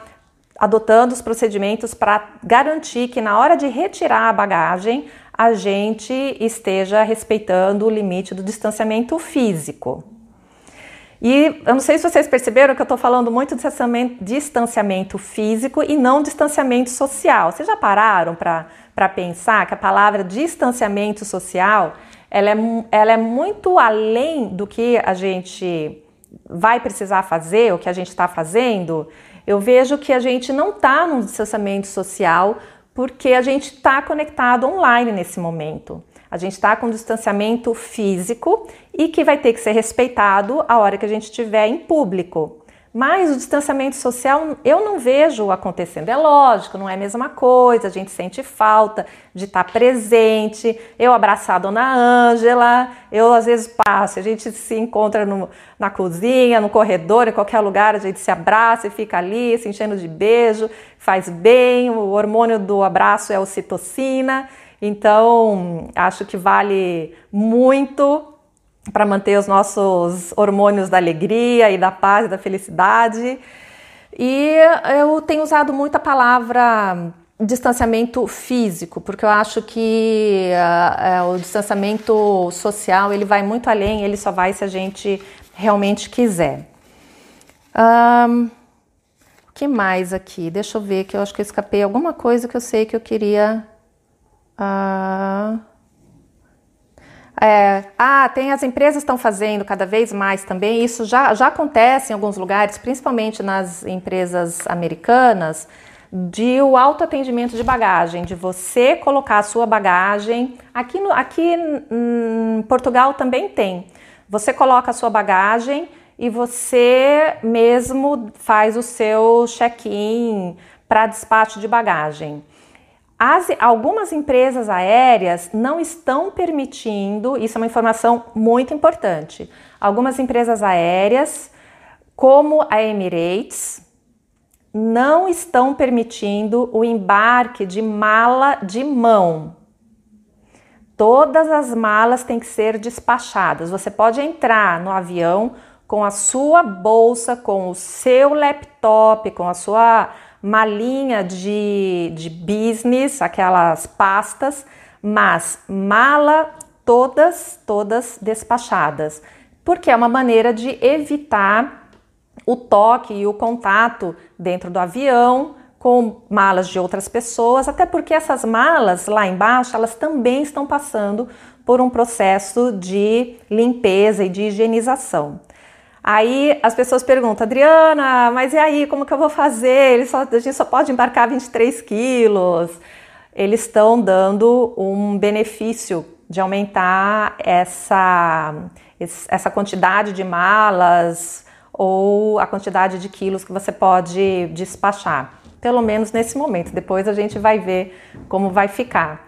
adotando 0.56 1.14
os 1.14 1.22
procedimentos 1.24 1.96
para 1.96 2.30
garantir 2.44 3.08
que 3.08 3.22
na 3.22 3.40
hora 3.40 3.56
de 3.56 3.68
retirar 3.68 4.30
a 4.30 4.34
bagagem 4.34 5.08
a 5.36 5.54
gente 5.54 6.14
esteja 6.40 7.02
respeitando 7.02 7.88
o 7.88 7.90
limite 7.90 8.36
do 8.36 8.44
distanciamento 8.44 9.18
físico. 9.18 10.19
E 11.22 11.62
eu 11.66 11.74
não 11.74 11.82
sei 11.82 11.98
se 11.98 12.10
vocês 12.10 12.28
perceberam 12.28 12.74
que 12.74 12.82
eu 12.82 12.86
estou 12.86 12.98
falando 12.98 13.30
muito 13.30 13.56
de 13.56 14.18
distanciamento 14.22 15.18
físico 15.18 15.84
e 15.84 15.98
não 15.98 16.24
distanciamento 16.24 16.90
social. 16.90 17.52
Vocês 17.52 17.68
já 17.68 17.76
pararam 17.76 18.36
para 18.36 19.10
pensar 19.10 19.66
que 19.66 19.74
a 19.74 19.78
palavra 19.78 20.24
distanciamento 20.24 21.26
social 21.26 21.96
ela 22.32 22.52
é, 22.52 22.56
ela 22.92 23.12
é 23.12 23.18
muito 23.18 23.78
além 23.78 24.48
do 24.50 24.66
que 24.66 24.98
a 25.04 25.14
gente 25.14 26.02
vai 26.48 26.80
precisar 26.80 27.24
fazer, 27.24 27.74
o 27.74 27.80
que 27.80 27.90
a 27.90 27.94
gente 27.94 28.10
está 28.10 28.28
fazendo? 28.28 29.08
Eu 29.46 29.60
vejo 29.60 29.98
que 29.98 30.14
a 30.14 30.20
gente 30.20 30.54
não 30.54 30.70
está 30.70 31.08
num 31.08 31.22
distanciamento 31.22 31.88
social 31.88 32.58
porque 32.94 33.34
a 33.34 33.42
gente 33.42 33.74
está 33.74 34.02
conectado 34.02 34.68
online 34.68 35.12
nesse 35.12 35.40
momento. 35.40 36.04
A 36.30 36.38
gente 36.38 36.54
está 36.54 36.76
com 36.76 36.90
distanciamento 36.90 37.74
físico 37.74 38.68
e 38.94 39.08
que 39.08 39.24
vai 39.24 39.38
ter 39.38 39.54
que 39.54 39.60
ser 39.60 39.72
respeitado 39.72 40.64
a 40.68 40.78
hora 40.78 40.98
que 40.98 41.06
a 41.06 41.10
gente 41.10 41.24
estiver 41.24 41.68
em 41.68 41.78
público. 41.78 42.60
Mas 42.92 43.30
o 43.30 43.36
distanciamento 43.36 43.96
social 43.96 44.58
eu 44.66 44.84
não 44.84 44.98
vejo 44.98 45.52
acontecendo. 45.52 46.10
É 46.10 46.18
lógico, 46.18 46.76
não 46.76 46.90
é 46.90 46.96
a 46.96 46.98
mesma 46.98 47.30
coisa, 47.30 47.88
a 47.88 47.92
gente 47.92 48.10
sente 48.10 48.42
falta 48.42 49.06
de 49.34 49.46
estar 49.46 49.64
presente. 49.64 50.78
Eu 50.98 51.14
abraçar 51.14 51.58
a 51.58 51.60
dona 51.60 51.96
Ângela, 51.96 52.90
eu 53.12 53.32
às 53.32 53.46
vezes 53.46 53.72
passo, 53.86 54.18
a 54.18 54.24
gente 54.24 54.52
se 54.52 54.76
encontra 54.76 55.24
no, 55.24 55.50
na 55.78 55.92
cozinha, 55.92 56.60
no 56.60 56.68
corredor, 56.68 57.28
em 57.28 57.32
qualquer 57.32 57.60
lugar, 57.60 57.94
a 57.94 58.00
gente 58.00 58.20
se 58.20 58.32
abraça 58.32 58.88
e 58.88 58.90
fica 58.90 59.20
ali 59.20 59.56
se 59.60 59.70
enchendo 59.70 59.96
de 59.96 60.08
beijo, 60.08 60.68
faz 60.98 61.30
bem, 61.30 61.92
o 61.92 62.10
hormônio 62.10 62.58
do 62.58 62.82
abraço 62.82 63.32
é 63.32 63.40
ocitocina. 63.40 64.50
Então, 64.82 65.90
acho 65.96 66.26
que 66.26 66.38
vale 66.38 67.14
muito 67.32 68.34
para 68.94 69.06
manter 69.06 69.38
os 69.38 69.48
nossos 69.48 70.34
hormônios 70.36 70.90
da 70.90 70.98
alegria 70.98 71.70
e 71.70 71.78
da 71.78 71.92
paz 71.92 72.26
e 72.26 72.30
da 72.30 72.38
felicidade. 72.38 73.40
E 74.18 74.56
eu 75.00 75.22
tenho 75.22 75.44
usado 75.44 75.74
muito 75.74 75.96
a 75.96 76.00
palavra 76.00 77.14
distanciamento 77.40 78.28
físico, 78.28 79.00
porque 79.00 79.24
eu 79.24 79.30
acho 79.30 79.62
que 79.62 80.52
uh, 81.24 81.32
o 81.32 81.38
distanciamento 81.38 82.52
social 82.52 83.14
ele 83.14 83.24
vai 83.24 83.42
muito 83.42 83.70
além, 83.70 84.04
ele 84.04 84.18
só 84.18 84.30
vai 84.30 84.52
se 84.52 84.64
a 84.64 84.68
gente 84.68 85.22
realmente 85.54 86.10
quiser. 86.10 86.68
Um, 87.74 88.50
o 89.48 89.54
que 89.54 89.68
mais 89.68 90.12
aqui? 90.12 90.50
Deixa 90.50 90.78
eu 90.78 90.82
ver 90.82 91.06
que 91.06 91.16
eu 91.16 91.22
acho 91.22 91.34
que 91.34 91.42
eu 91.42 91.46
escapei 91.46 91.82
alguma 91.82 92.12
coisa 92.12 92.48
que 92.48 92.58
eu 92.58 92.62
sei 92.62 92.86
que 92.86 92.96
eu 92.96 93.00
queria. 93.00 93.66
Uh, 94.60 95.60
é, 97.42 97.86
ah, 97.98 98.28
tem 98.28 98.52
as 98.52 98.64
empresas 98.64 99.02
estão 99.02 99.18
fazendo 99.18 99.64
cada 99.64 99.86
vez 99.86 100.12
mais 100.12 100.44
também. 100.44 100.84
Isso 100.84 101.06
já, 101.06 101.34
já 101.34 101.48
acontece 101.48 102.12
em 102.12 102.14
alguns 102.14 102.36
lugares, 102.36 102.78
principalmente 102.78 103.42
nas 103.42 103.86
empresas 103.86 104.68
americanas 104.68 105.68
de 106.12 106.60
o 106.62 106.76
autoatendimento 106.76 107.56
de 107.56 107.64
bagagem, 107.64 108.26
de 108.26 108.36
você 108.36 108.96
colocar 108.96 109.40
a 109.40 109.44
sua 109.44 109.66
bagagem. 109.66 110.58
Aqui, 110.74 111.00
no, 111.00 111.12
aqui 111.14 111.56
em 111.90 112.62
Portugal 112.64 113.14
também 113.14 113.48
tem. 113.48 113.88
Você 114.28 114.52
coloca 114.52 114.92
a 114.92 114.94
sua 114.94 115.10
bagagem 115.10 115.88
e 116.18 116.30
você 116.30 117.38
mesmo 117.42 118.32
faz 118.34 118.76
o 118.76 118.82
seu 118.82 119.46
check-in 119.48 120.58
para 120.90 121.08
despacho 121.08 121.60
de 121.60 121.68
bagagem. 121.68 122.44
As, 123.22 123.48
algumas 123.60 124.14
empresas 124.14 124.70
aéreas 124.70 125.50
não 125.54 125.78
estão 125.78 126.32
permitindo, 126.32 127.36
isso 127.36 127.58
é 127.58 127.60
uma 127.60 127.66
informação 127.66 128.24
muito 128.34 128.74
importante. 128.74 129.52
Algumas 129.78 130.18
empresas 130.20 130.64
aéreas, 130.64 131.52
como 132.16 132.66
a 132.70 132.82
Emirates, 132.82 133.86
não 134.74 135.28
estão 135.28 135.74
permitindo 135.74 136.70
o 136.72 136.82
embarque 136.86 137.66
de 137.66 137.82
mala 137.82 138.56
de 138.64 138.86
mão. 138.86 139.58
Todas 140.96 141.50
as 141.50 141.74
malas 141.74 142.24
têm 142.24 142.40
que 142.40 142.46
ser 142.46 142.78
despachadas. 142.78 143.70
Você 143.70 143.92
pode 143.92 144.22
entrar 144.22 144.80
no 144.80 144.92
avião 144.92 145.56
com 145.86 146.06
a 146.06 146.12
sua 146.12 146.64
bolsa, 146.64 147.36
com 147.36 147.70
o 147.70 147.76
seu 147.76 148.34
laptop, 148.34 149.32
com 149.32 149.50
a 149.50 149.54
sua 149.54 150.10
malinha 150.42 151.24
de, 151.24 152.12
de 152.16 152.30
business, 152.30 153.22
aquelas 153.22 153.86
pastas, 153.86 154.66
mas 155.02 155.60
mala 155.68 156.52
todas, 156.86 157.60
todas 157.66 158.18
despachadas, 158.22 159.22
porque 159.64 159.92
é 159.92 159.96
uma 159.96 160.10
maneira 160.10 160.54
de 160.54 160.78
evitar 160.84 161.90
o 162.46 162.56
toque 162.56 163.14
e 163.14 163.28
o 163.28 163.34
contato 163.34 164.16
dentro 164.38 164.72
do 164.72 164.80
avião 164.80 165.56
com 165.78 166.22
malas 166.30 166.68
de 166.68 166.78
outras 166.78 167.08
pessoas, 167.08 167.68
até 167.68 167.86
porque 167.86 168.14
essas 168.14 168.44
malas 168.44 169.08
lá 169.08 169.26
embaixo, 169.26 169.76
elas 169.76 169.96
também 169.96 170.42
estão 170.42 170.68
passando 170.68 171.30
por 171.66 171.80
um 171.80 171.90
processo 171.90 172.72
de 172.74 173.38
limpeza 173.50 174.26
e 174.26 174.30
de 174.30 174.42
higienização. 174.44 175.40
Aí 176.04 176.58
as 176.64 176.74
pessoas 176.74 177.04
perguntam, 177.04 177.46
Adriana, 177.46 178.32
mas 178.32 178.54
e 178.54 178.58
aí, 178.58 178.88
como 178.88 179.06
que 179.06 179.14
eu 179.14 179.18
vou 179.18 179.30
fazer? 179.30 180.06
Só, 180.08 180.22
a 180.22 180.40
gente 180.40 180.54
só 180.54 180.66
pode 180.66 180.92
embarcar 180.92 181.28
23 181.30 181.82
quilos. 181.82 182.72
Eles 183.36 183.62
estão 183.62 184.00
dando 184.00 184.74
um 184.78 185.18
benefício 185.18 186.06
de 186.30 186.40
aumentar 186.40 187.36
essa, 187.40 188.54
essa 189.00 189.50
quantidade 189.50 190.14
de 190.14 190.24
malas, 190.24 191.46
ou 191.74 192.40
a 192.40 192.46
quantidade 192.46 193.00
de 193.00 193.10
quilos 193.10 193.44
que 193.44 193.52
você 193.52 193.72
pode 193.72 194.48
despachar. 194.48 195.40
Pelo 195.62 195.82
menos 195.82 196.12
nesse 196.12 196.38
momento. 196.38 196.72
Depois 196.72 197.08
a 197.08 197.14
gente 197.14 197.38
vai 197.40 197.60
ver 197.60 197.98
como 198.28 198.50
vai 198.50 198.68
ficar. 198.68 199.28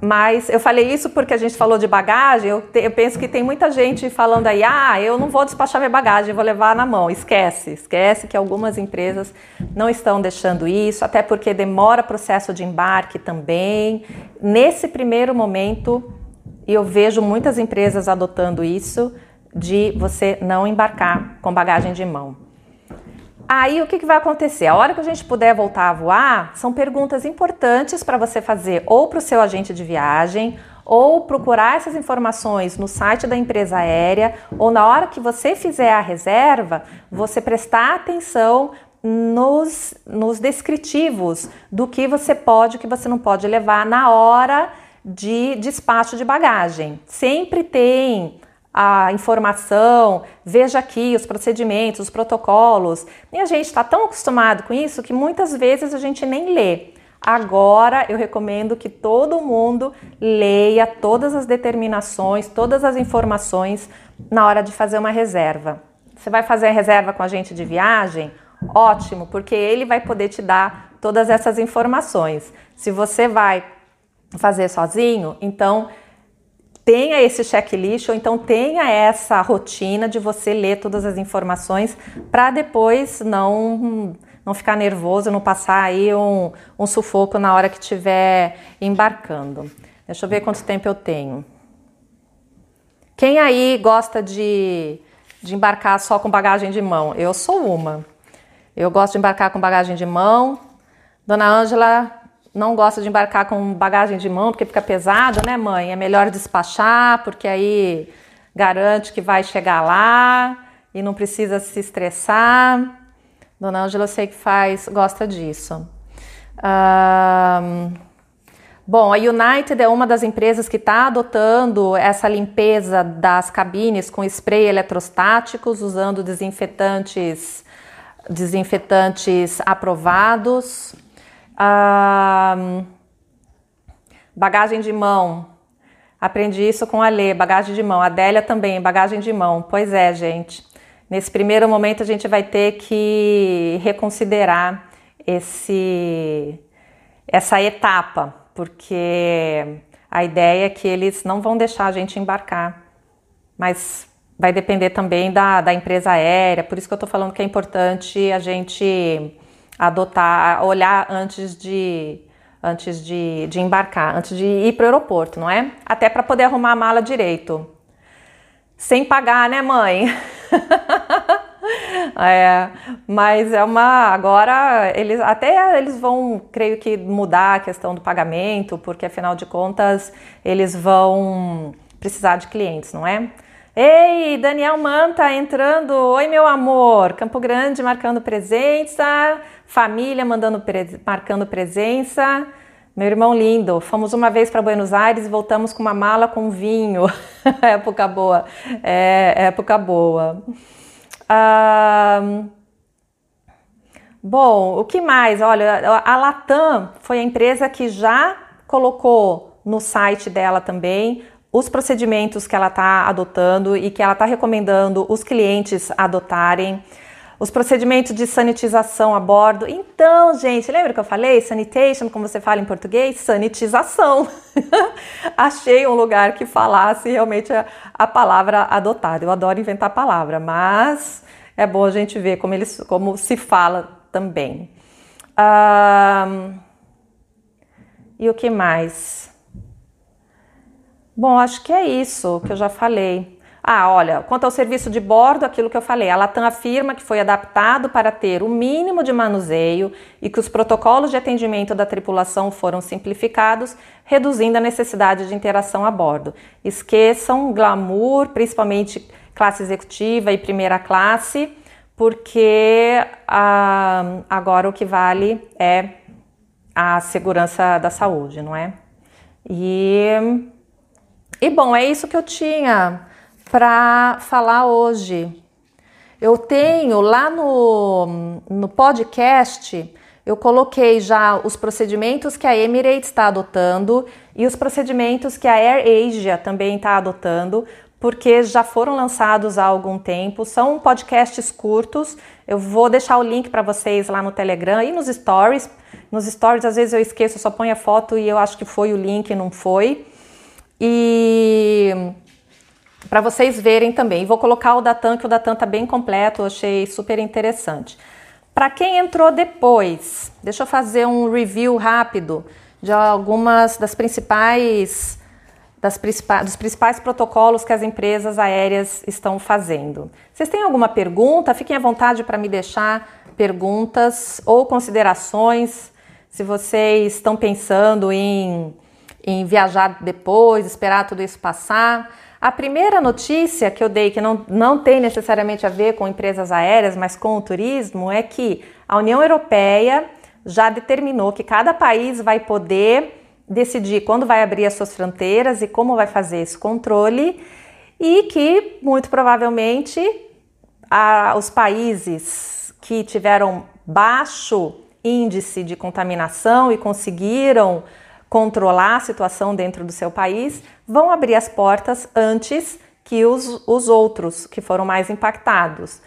Mas 0.00 0.50
eu 0.50 0.60
falei 0.60 0.92
isso 0.92 1.10
porque 1.10 1.32
a 1.32 1.36
gente 1.36 1.56
falou 1.56 1.78
de 1.78 1.86
bagagem. 1.86 2.50
Eu, 2.50 2.60
te, 2.60 2.80
eu, 2.80 2.90
penso 2.90 3.18
que 3.18 3.26
tem 3.26 3.42
muita 3.42 3.70
gente 3.70 4.10
falando 4.10 4.46
aí: 4.46 4.62
ah, 4.62 5.00
eu 5.00 5.18
não 5.18 5.28
vou 5.28 5.44
despachar 5.44 5.80
minha 5.80 5.90
bagagem, 5.90 6.34
vou 6.34 6.44
levar 6.44 6.76
na 6.76 6.84
mão. 6.84 7.10
Esquece, 7.10 7.70
esquece 7.70 8.26
que 8.26 8.36
algumas 8.36 8.76
empresas 8.76 9.32
não 9.74 9.88
estão 9.88 10.20
deixando 10.20 10.68
isso, 10.68 11.04
até 11.04 11.22
porque 11.22 11.54
demora 11.54 12.02
processo 12.02 12.52
de 12.52 12.62
embarque 12.62 13.18
também. 13.18 14.04
Nesse 14.40 14.86
primeiro 14.86 15.34
momento, 15.34 16.12
eu 16.66 16.84
vejo 16.84 17.22
muitas 17.22 17.58
empresas 17.58 18.08
adotando 18.08 18.62
isso, 18.62 19.14
de 19.54 19.92
você 19.96 20.36
não 20.42 20.66
embarcar 20.66 21.38
com 21.40 21.52
bagagem 21.52 21.94
de 21.94 22.04
mão. 22.04 22.36
Aí 23.48 23.80
o 23.80 23.86
que, 23.86 23.98
que, 23.98 24.06
vai 24.06 24.16
acontecer? 24.16 24.66
A 24.66 24.74
hora 24.74 24.92
que 24.92 25.00
a 25.00 25.04
gente 25.04 25.24
puder 25.24 25.54
voltar 25.54 25.90
a 25.90 25.92
voar, 25.92 26.52
são 26.56 26.72
perguntas 26.72 27.24
importantes 27.24 28.02
para 28.02 28.18
você 28.18 28.40
fazer 28.40 28.82
ou 28.86 29.06
para 29.06 29.18
o 29.18 29.22
seu 29.22 29.40
agente 29.40 29.72
de 29.72 29.84
viagem, 29.84 30.58
ou 30.84 31.22
procurar 31.22 31.76
essas 31.76 31.94
informações 31.94 32.76
no 32.76 32.86
site 32.88 33.26
da 33.26 33.36
empresa 33.36 33.78
aérea, 33.78 34.34
ou 34.58 34.70
na 34.70 34.86
hora 34.86 35.06
que 35.06 35.20
você 35.20 35.54
fizer 35.54 35.92
a 35.92 36.00
reserva, 36.00 36.84
você 37.10 37.40
prestar 37.40 37.96
atenção 37.96 38.72
nos, 39.02 39.94
nos 40.06 40.40
descritivos 40.40 41.48
do 41.70 41.86
que 41.86 42.08
você 42.08 42.34
pode 42.34 42.76
e 42.76 42.78
que 42.78 42.86
você 42.86 43.08
não 43.08 43.18
pode 43.18 43.46
levar 43.46 43.86
na 43.86 44.10
hora 44.10 44.70
de 45.04 45.54
despacho 45.56 46.16
de 46.16 46.24
bagagem. 46.24 46.98
Sempre 47.06 47.62
tem 47.62 48.40
a 48.78 49.10
informação, 49.10 50.24
veja 50.44 50.80
aqui 50.80 51.16
os 51.16 51.24
procedimentos, 51.24 52.00
os 52.00 52.10
protocolos. 52.10 53.06
E 53.32 53.40
a 53.40 53.46
gente 53.46 53.64
está 53.64 53.82
tão 53.82 54.04
acostumado 54.04 54.64
com 54.64 54.74
isso 54.74 55.02
que 55.02 55.14
muitas 55.14 55.56
vezes 55.56 55.94
a 55.94 55.98
gente 55.98 56.26
nem 56.26 56.52
lê. 56.52 56.88
Agora 57.18 58.04
eu 58.10 58.18
recomendo 58.18 58.76
que 58.76 58.90
todo 58.90 59.40
mundo 59.40 59.94
leia 60.20 60.86
todas 60.86 61.34
as 61.34 61.46
determinações, 61.46 62.48
todas 62.48 62.84
as 62.84 62.96
informações 62.96 63.88
na 64.30 64.46
hora 64.46 64.62
de 64.62 64.72
fazer 64.72 64.98
uma 64.98 65.10
reserva. 65.10 65.82
Você 66.14 66.28
vai 66.28 66.42
fazer 66.42 66.66
a 66.66 66.72
reserva 66.72 67.14
com 67.14 67.22
a 67.22 67.28
gente 67.28 67.54
de 67.54 67.64
viagem? 67.64 68.30
Ótimo, 68.74 69.26
porque 69.28 69.54
ele 69.54 69.86
vai 69.86 70.02
poder 70.02 70.28
te 70.28 70.42
dar 70.42 70.92
todas 71.00 71.30
essas 71.30 71.58
informações. 71.58 72.52
Se 72.74 72.90
você 72.90 73.26
vai 73.26 73.64
fazer 74.36 74.68
sozinho, 74.68 75.34
então 75.40 75.88
tenha 76.86 77.20
esse 77.20 77.42
checklist 77.42 78.08
ou 78.08 78.14
então 78.14 78.38
tenha 78.38 78.88
essa 78.88 79.40
rotina 79.42 80.08
de 80.08 80.20
você 80.20 80.54
ler 80.54 80.76
todas 80.76 81.04
as 81.04 81.18
informações 81.18 81.98
para 82.30 82.52
depois 82.52 83.20
não 83.20 84.16
não 84.44 84.54
ficar 84.54 84.76
nervoso, 84.76 85.28
não 85.28 85.40
passar 85.40 85.82
aí 85.82 86.14
um, 86.14 86.52
um 86.78 86.86
sufoco 86.86 87.36
na 87.36 87.52
hora 87.52 87.68
que 87.68 87.80
estiver 87.80 88.56
embarcando. 88.80 89.68
Deixa 90.06 90.24
eu 90.24 90.30
ver 90.30 90.40
quanto 90.40 90.62
tempo 90.62 90.86
eu 90.86 90.94
tenho. 90.94 91.44
Quem 93.16 93.40
aí 93.40 93.76
gosta 93.82 94.22
de, 94.22 95.00
de 95.42 95.52
embarcar 95.56 95.98
só 95.98 96.20
com 96.20 96.30
bagagem 96.30 96.70
de 96.70 96.80
mão? 96.80 97.12
Eu 97.16 97.34
sou 97.34 97.66
uma. 97.74 98.06
Eu 98.76 98.88
gosto 98.88 99.14
de 99.14 99.18
embarcar 99.18 99.50
com 99.50 99.58
bagagem 99.58 99.96
de 99.96 100.06
mão. 100.06 100.60
Dona 101.26 101.48
Ângela 101.48 102.25
não 102.56 102.74
gosta 102.74 103.02
de 103.02 103.08
embarcar 103.08 103.44
com 103.44 103.74
bagagem 103.74 104.16
de 104.16 104.30
mão 104.30 104.50
porque 104.50 104.64
fica 104.64 104.80
pesado, 104.80 105.42
né, 105.44 105.58
mãe? 105.58 105.92
É 105.92 105.96
melhor 105.96 106.30
despachar, 106.30 107.22
porque 107.22 107.46
aí 107.46 108.10
garante 108.54 109.12
que 109.12 109.20
vai 109.20 109.44
chegar 109.44 109.82
lá 109.82 110.56
e 110.94 111.02
não 111.02 111.12
precisa 111.12 111.60
se 111.60 111.78
estressar. 111.78 112.98
Dona 113.60 113.84
Ângela, 113.84 114.04
eu 114.04 114.08
sei 114.08 114.26
que 114.26 114.34
faz, 114.34 114.88
gosta 114.88 115.26
disso. 115.26 115.86
Um, 116.64 117.92
bom, 118.86 119.12
a 119.12 119.18
United 119.18 119.82
é 119.82 119.86
uma 119.86 120.06
das 120.06 120.22
empresas 120.22 120.66
que 120.66 120.78
está 120.78 121.08
adotando 121.08 121.94
essa 121.94 122.26
limpeza 122.26 123.04
das 123.04 123.50
cabines 123.50 124.08
com 124.08 124.24
spray 124.24 124.64
eletrostáticos, 124.64 125.82
usando 125.82 126.24
desinfetantes, 126.24 127.62
desinfetantes 128.30 129.60
aprovados 129.66 130.94
bagagem 134.34 134.80
de 134.80 134.92
mão. 134.92 135.46
Aprendi 136.20 136.62
isso 136.68 136.86
com 136.86 137.02
a 137.02 137.08
Lê, 137.08 137.34
bagagem 137.34 137.74
de 137.74 137.82
mão. 137.82 138.00
A 138.00 138.06
Adélia 138.06 138.42
também, 138.42 138.80
bagagem 138.80 139.20
de 139.20 139.32
mão. 139.32 139.62
Pois 139.62 139.92
é, 139.92 140.14
gente. 140.14 140.64
Nesse 141.08 141.30
primeiro 141.30 141.68
momento 141.68 142.02
a 142.02 142.06
gente 142.06 142.26
vai 142.26 142.42
ter 142.42 142.72
que 142.72 143.78
reconsiderar 143.82 144.88
esse, 145.26 146.58
essa 147.28 147.60
etapa, 147.62 148.34
porque 148.54 149.78
a 150.10 150.24
ideia 150.24 150.66
é 150.66 150.70
que 150.70 150.88
eles 150.88 151.22
não 151.22 151.40
vão 151.40 151.56
deixar 151.56 151.86
a 151.86 151.92
gente 151.92 152.18
embarcar. 152.18 152.82
Mas 153.56 154.08
vai 154.38 154.52
depender 154.52 154.90
também 154.90 155.32
da, 155.32 155.60
da 155.60 155.72
empresa 155.72 156.10
aérea, 156.10 156.64
por 156.64 156.76
isso 156.76 156.88
que 156.88 156.94
eu 156.94 156.96
estou 156.96 157.08
falando 157.08 157.32
que 157.32 157.40
é 157.40 157.44
importante 157.44 158.32
a 158.32 158.38
gente 158.38 159.38
adotar, 159.78 160.64
olhar 160.64 161.06
antes 161.10 161.56
de 161.56 162.20
antes 162.62 163.04
de, 163.04 163.46
de 163.48 163.60
embarcar, 163.60 164.16
antes 164.16 164.36
de 164.36 164.44
ir 164.44 164.72
para 164.72 164.84
o 164.84 164.86
aeroporto, 164.86 165.38
não 165.38 165.48
é? 165.48 165.70
Até 165.84 166.08
para 166.08 166.22
poder 166.22 166.44
arrumar 166.44 166.72
a 166.72 166.76
mala 166.76 167.00
direito. 167.00 167.68
Sem 168.76 169.04
pagar, 169.04 169.48
né, 169.48 169.62
mãe? 169.62 170.06
é, 172.18 172.68
mas 173.06 173.52
é 173.52 173.62
uma. 173.62 174.12
Agora, 174.12 174.92
eles 174.96 175.20
até 175.20 175.78
eles 175.78 175.98
vão, 175.98 176.42
creio 176.50 176.78
que, 176.78 176.96
mudar 176.96 177.56
a 177.56 177.60
questão 177.60 177.94
do 177.94 178.00
pagamento, 178.00 178.76
porque 178.76 179.06
afinal 179.06 179.36
de 179.36 179.46
contas 179.46 180.12
eles 180.44 180.74
vão 180.74 181.72
precisar 182.00 182.36
de 182.36 182.48
clientes, 182.48 182.92
não 182.92 183.06
é? 183.06 183.30
Ei, 183.78 184.38
Daniel 184.38 184.78
Manta 184.78 185.30
entrando. 185.34 185.90
Oi, 185.92 186.26
meu 186.28 186.46
amor. 186.46 187.12
Campo 187.12 187.38
Grande 187.38 187.82
marcando 187.82 188.22
presença. 188.22 189.38
Família 189.66 190.24
mandando 190.24 190.58
pre... 190.60 190.98
marcando 191.04 191.44
presença. 191.46 192.46
Meu 192.96 193.06
irmão 193.06 193.34
lindo, 193.34 193.78
fomos 193.78 194.14
uma 194.14 194.30
vez 194.30 194.48
para 194.48 194.62
Buenos 194.62 194.94
Aires 194.94 195.26
e 195.26 195.28
voltamos 195.28 195.74
com 195.74 195.82
uma 195.82 195.92
mala 195.92 196.26
com 196.26 196.50
vinho. 196.50 197.04
época 197.60 198.08
boa, 198.08 198.46
é, 198.82 199.34
época 199.36 199.76
boa. 199.76 200.42
Bom, 204.22 204.78
o 204.78 204.84
que 204.86 205.02
mais? 205.02 205.42
Olha, 205.42 206.00
a 206.00 206.16
Latam 206.16 206.92
foi 207.00 207.18
a 207.18 207.22
empresa 207.22 207.68
que 207.68 207.90
já 207.90 208.38
colocou 208.66 209.60
no 209.62 209.80
site 209.80 210.30
dela 210.30 210.62
também 210.62 211.22
os 211.58 211.70
procedimentos 211.70 212.46
que 212.46 212.54
ela 212.54 212.66
está 212.66 213.06
adotando 213.06 213.74
e 213.74 213.90
que 213.90 214.02
ela 214.02 214.12
está 214.12 214.26
recomendando 214.26 215.06
os 215.08 215.24
clientes 215.24 215.90
adotarem 215.96 216.84
os 217.40 217.50
procedimentos 217.50 218.14
de 218.14 218.26
sanitização 218.26 219.14
a 219.14 219.20
bordo. 219.20 219.66
Então, 219.66 220.38
gente, 220.38 220.70
lembra 220.70 220.92
que 220.92 221.00
eu 221.00 221.04
falei 221.04 221.40
sanitation, 221.40 222.10
como 222.10 222.28
você 222.28 222.42
fala 222.42 222.60
em 222.60 222.64
português? 222.66 223.16
Sanitização. 223.16 224.28
Achei 225.34 225.86
um 225.86 225.94
lugar 225.94 226.34
que 226.34 226.44
falasse 226.44 227.10
realmente 227.10 227.50
a, 227.50 227.64
a, 227.94 228.06
palavra 228.06 228.64
adotada. 228.64 229.24
Eu 229.24 229.30
adoro 229.30 229.58
inventar 229.58 229.88
palavra, 229.88 230.38
mas 230.38 231.24
é 231.56 231.66
bom 231.66 231.86
a 231.86 231.90
gente 231.90 232.18
ver 232.18 232.36
como, 232.36 232.52
eles, 232.52 232.82
como 232.86 233.16
se 233.16 233.34
fala 233.34 233.98
também. 234.12 234.70
e 238.18 238.28
o 238.28 238.34
que 238.34 238.50
mais? 238.50 239.35
Bom, 241.16 241.38
acho 241.38 241.62
que 241.62 241.72
é 241.72 241.86
isso 241.86 242.42
que 242.44 242.52
eu 242.52 242.56
já 242.56 242.68
falei. 242.68 243.40
Ah, 243.62 243.90
olha, 243.90 244.20
quanto 244.20 244.44
ao 244.44 244.50
serviço 244.50 244.90
de 244.90 245.00
bordo, 245.00 245.44
aquilo 245.44 245.70
que 245.70 245.76
eu 245.76 245.80
falei, 245.80 246.10
a 246.10 246.14
Latam 246.14 246.44
afirma 246.44 246.94
que 246.94 247.02
foi 247.02 247.18
adaptado 247.18 247.88
para 247.88 248.12
ter 248.12 248.42
o 248.42 248.48
mínimo 248.48 249.02
de 249.02 249.12
manuseio 249.12 249.90
e 250.20 250.28
que 250.28 250.38
os 250.38 250.48
protocolos 250.48 251.10
de 251.10 251.16
atendimento 251.16 251.74
da 251.74 251.86
tripulação 251.86 252.50
foram 252.50 252.80
simplificados, 252.80 253.74
reduzindo 254.04 254.58
a 254.58 254.60
necessidade 254.60 255.26
de 255.26 255.34
interação 255.34 255.84
a 255.86 255.90
bordo. 255.90 256.34
Esqueçam 256.62 257.52
glamour, 257.52 258.28
principalmente 258.28 259.08
classe 259.34 259.62
executiva 259.62 260.30
e 260.32 260.38
primeira 260.38 260.78
classe, 260.78 261.50
porque 261.96 263.02
ah, 263.26 264.20
agora 264.28 264.68
o 264.68 264.72
que 264.72 264.84
vale 264.84 265.40
é 265.58 265.88
a 266.74 267.00
segurança 267.00 267.78
da 267.78 267.88
saúde, 267.90 268.42
não 268.42 268.54
é? 268.54 268.74
E, 269.48 270.10
e 271.40 271.50
bom, 271.50 271.76
é 271.76 271.84
isso 271.84 272.08
que 272.08 272.16
eu 272.16 272.22
tinha 272.22 273.06
para 273.50 274.18
falar 274.20 274.66
hoje. 274.66 275.42
Eu 276.20 276.38
tenho 276.38 277.00
lá 277.00 277.28
no, 277.28 278.40
no 278.48 278.68
podcast, 278.68 279.94
eu 280.24 280.36
coloquei 280.36 280.98
já 280.98 281.36
os 281.44 281.56
procedimentos 281.56 282.36
que 282.36 282.46
a 282.46 282.56
Emirates 282.56 283.10
está 283.10 283.26
adotando 283.26 284.06
e 284.34 284.46
os 284.46 284.56
procedimentos 284.56 285.36
que 285.36 285.46
a 285.46 285.52
Air 285.52 286.08
Asia 286.08 286.38
também 286.38 286.76
está 286.76 286.96
adotando, 286.96 287.66
porque 288.00 288.42
já 288.42 288.64
foram 288.64 288.96
lançados 288.96 289.58
há 289.58 289.64
algum 289.64 289.98
tempo. 289.98 290.44
São 290.44 290.78
podcasts 290.78 291.52
curtos. 291.52 292.16
Eu 292.48 292.58
vou 292.58 292.88
deixar 292.88 293.18
o 293.18 293.22
link 293.22 293.50
para 293.50 293.60
vocês 293.60 294.08
lá 294.08 294.22
no 294.22 294.32
Telegram 294.32 294.82
e 294.82 294.90
nos 294.90 295.06
stories. 295.06 295.68
Nos 296.10 296.24
stories, 296.24 296.64
às 296.64 296.76
vezes 296.76 296.94
eu 296.94 297.00
esqueço, 297.00 297.38
só 297.38 297.50
ponho 297.50 297.72
a 297.72 297.76
foto 297.76 298.16
e 298.16 298.26
eu 298.26 298.38
acho 298.38 298.56
que 298.56 298.64
foi 298.64 298.94
o 298.94 298.96
link, 298.96 299.34
não 299.34 299.50
foi. 299.50 300.06
E 300.80 302.12
para 303.08 303.20
vocês 303.20 303.60
verem 303.60 303.92
também. 303.92 304.26
Vou 304.26 304.38
colocar 304.38 304.74
o 304.76 304.80
Datan, 304.80 305.16
que 305.16 305.26
o 305.26 305.28
Datan 305.28 305.54
tá 305.54 305.66
bem 305.66 305.86
completo, 305.86 306.42
eu 306.42 306.46
achei 306.46 306.86
super 306.86 307.18
interessante. 307.18 307.96
Para 308.54 308.70
quem 308.70 308.98
entrou 308.98 309.30
depois, 309.30 310.32
deixa 310.42 310.62
eu 310.62 310.66
fazer 310.66 311.06
um 311.06 311.30
review 311.30 311.76
rápido 311.76 312.44
de 312.82 312.90
algumas 312.90 313.76
das 313.76 313.94
principais, 313.94 315.18
das 315.80 315.98
principais 315.98 316.44
dos 316.44 316.56
principais 316.56 316.98
protocolos 316.98 317.64
que 317.64 317.72
as 317.72 317.82
empresas 317.82 318.38
aéreas 318.38 319.04
estão 319.06 319.38
fazendo. 319.38 320.10
Vocês 320.32 320.48
têm 320.48 320.62
alguma 320.62 320.88
pergunta? 320.88 321.54
Fiquem 321.54 321.76
à 321.76 321.78
vontade 321.78 322.24
para 322.24 322.38
me 322.38 322.48
deixar 322.48 323.08
perguntas 323.36 324.40
ou 324.46 324.66
considerações. 324.66 325.92
Se 326.30 326.42
vocês 326.42 327.14
estão 327.14 327.36
pensando 327.36 328.10
em, 328.10 328.74
em 329.26 329.44
viajar 329.44 329.98
depois, 330.00 330.64
esperar 330.64 331.06
tudo 331.06 331.22
isso 331.22 331.38
passar. 331.38 332.14
A 332.40 332.52
primeira 332.52 333.00
notícia 333.00 333.70
que 333.70 333.82
eu 333.82 333.88
dei, 333.88 334.10
que 334.10 334.20
não, 334.20 334.44
não 334.48 334.78
tem 334.78 335.00
necessariamente 335.00 335.66
a 335.66 335.68
ver 335.68 335.94
com 335.94 336.06
empresas 336.06 336.52
aéreas, 336.52 336.96
mas 336.96 337.16
com 337.16 337.36
o 337.36 337.40
turismo, 337.40 338.12
é 338.12 338.22
que 338.22 338.64
a 338.86 338.96
União 338.98 339.20
Europeia 339.20 340.04
já 340.44 340.70
determinou 340.70 341.32
que 341.32 341.42
cada 341.42 341.74
país 341.74 342.20
vai 342.20 342.38
poder 342.38 343.24
decidir 343.48 344.02
quando 344.02 344.26
vai 344.26 344.42
abrir 344.42 344.66
as 344.66 344.74
suas 344.74 344.94
fronteiras 344.94 345.60
e 345.60 345.66
como 345.66 345.96
vai 345.96 346.06
fazer 346.06 346.38
esse 346.38 346.56
controle, 346.56 347.40
e 347.98 348.24
que 348.24 348.78
muito 348.82 349.08
provavelmente 349.08 350.00
a, 350.90 351.34
os 351.36 351.50
países 351.50 352.72
que 352.80 353.02
tiveram 353.02 353.64
baixo 353.84 354.74
índice 355.02 355.64
de 355.64 355.74
contaminação 355.74 356.70
e 356.70 356.76
conseguiram 356.76 357.82
controlar 358.36 358.96
a 358.96 359.00
situação 359.00 359.56
dentro 359.56 359.82
do 359.82 359.90
seu 359.90 360.10
país, 360.10 360.62
vão 360.86 361.10
abrir 361.10 361.34
as 361.34 361.48
portas 361.48 362.06
antes 362.14 362.78
que 363.02 363.24
os, 363.24 363.66
os 363.66 363.88
outros 363.88 364.46
que 364.46 364.60
foram 364.60 364.84
mais 364.84 365.08
impactados. 365.08 366.02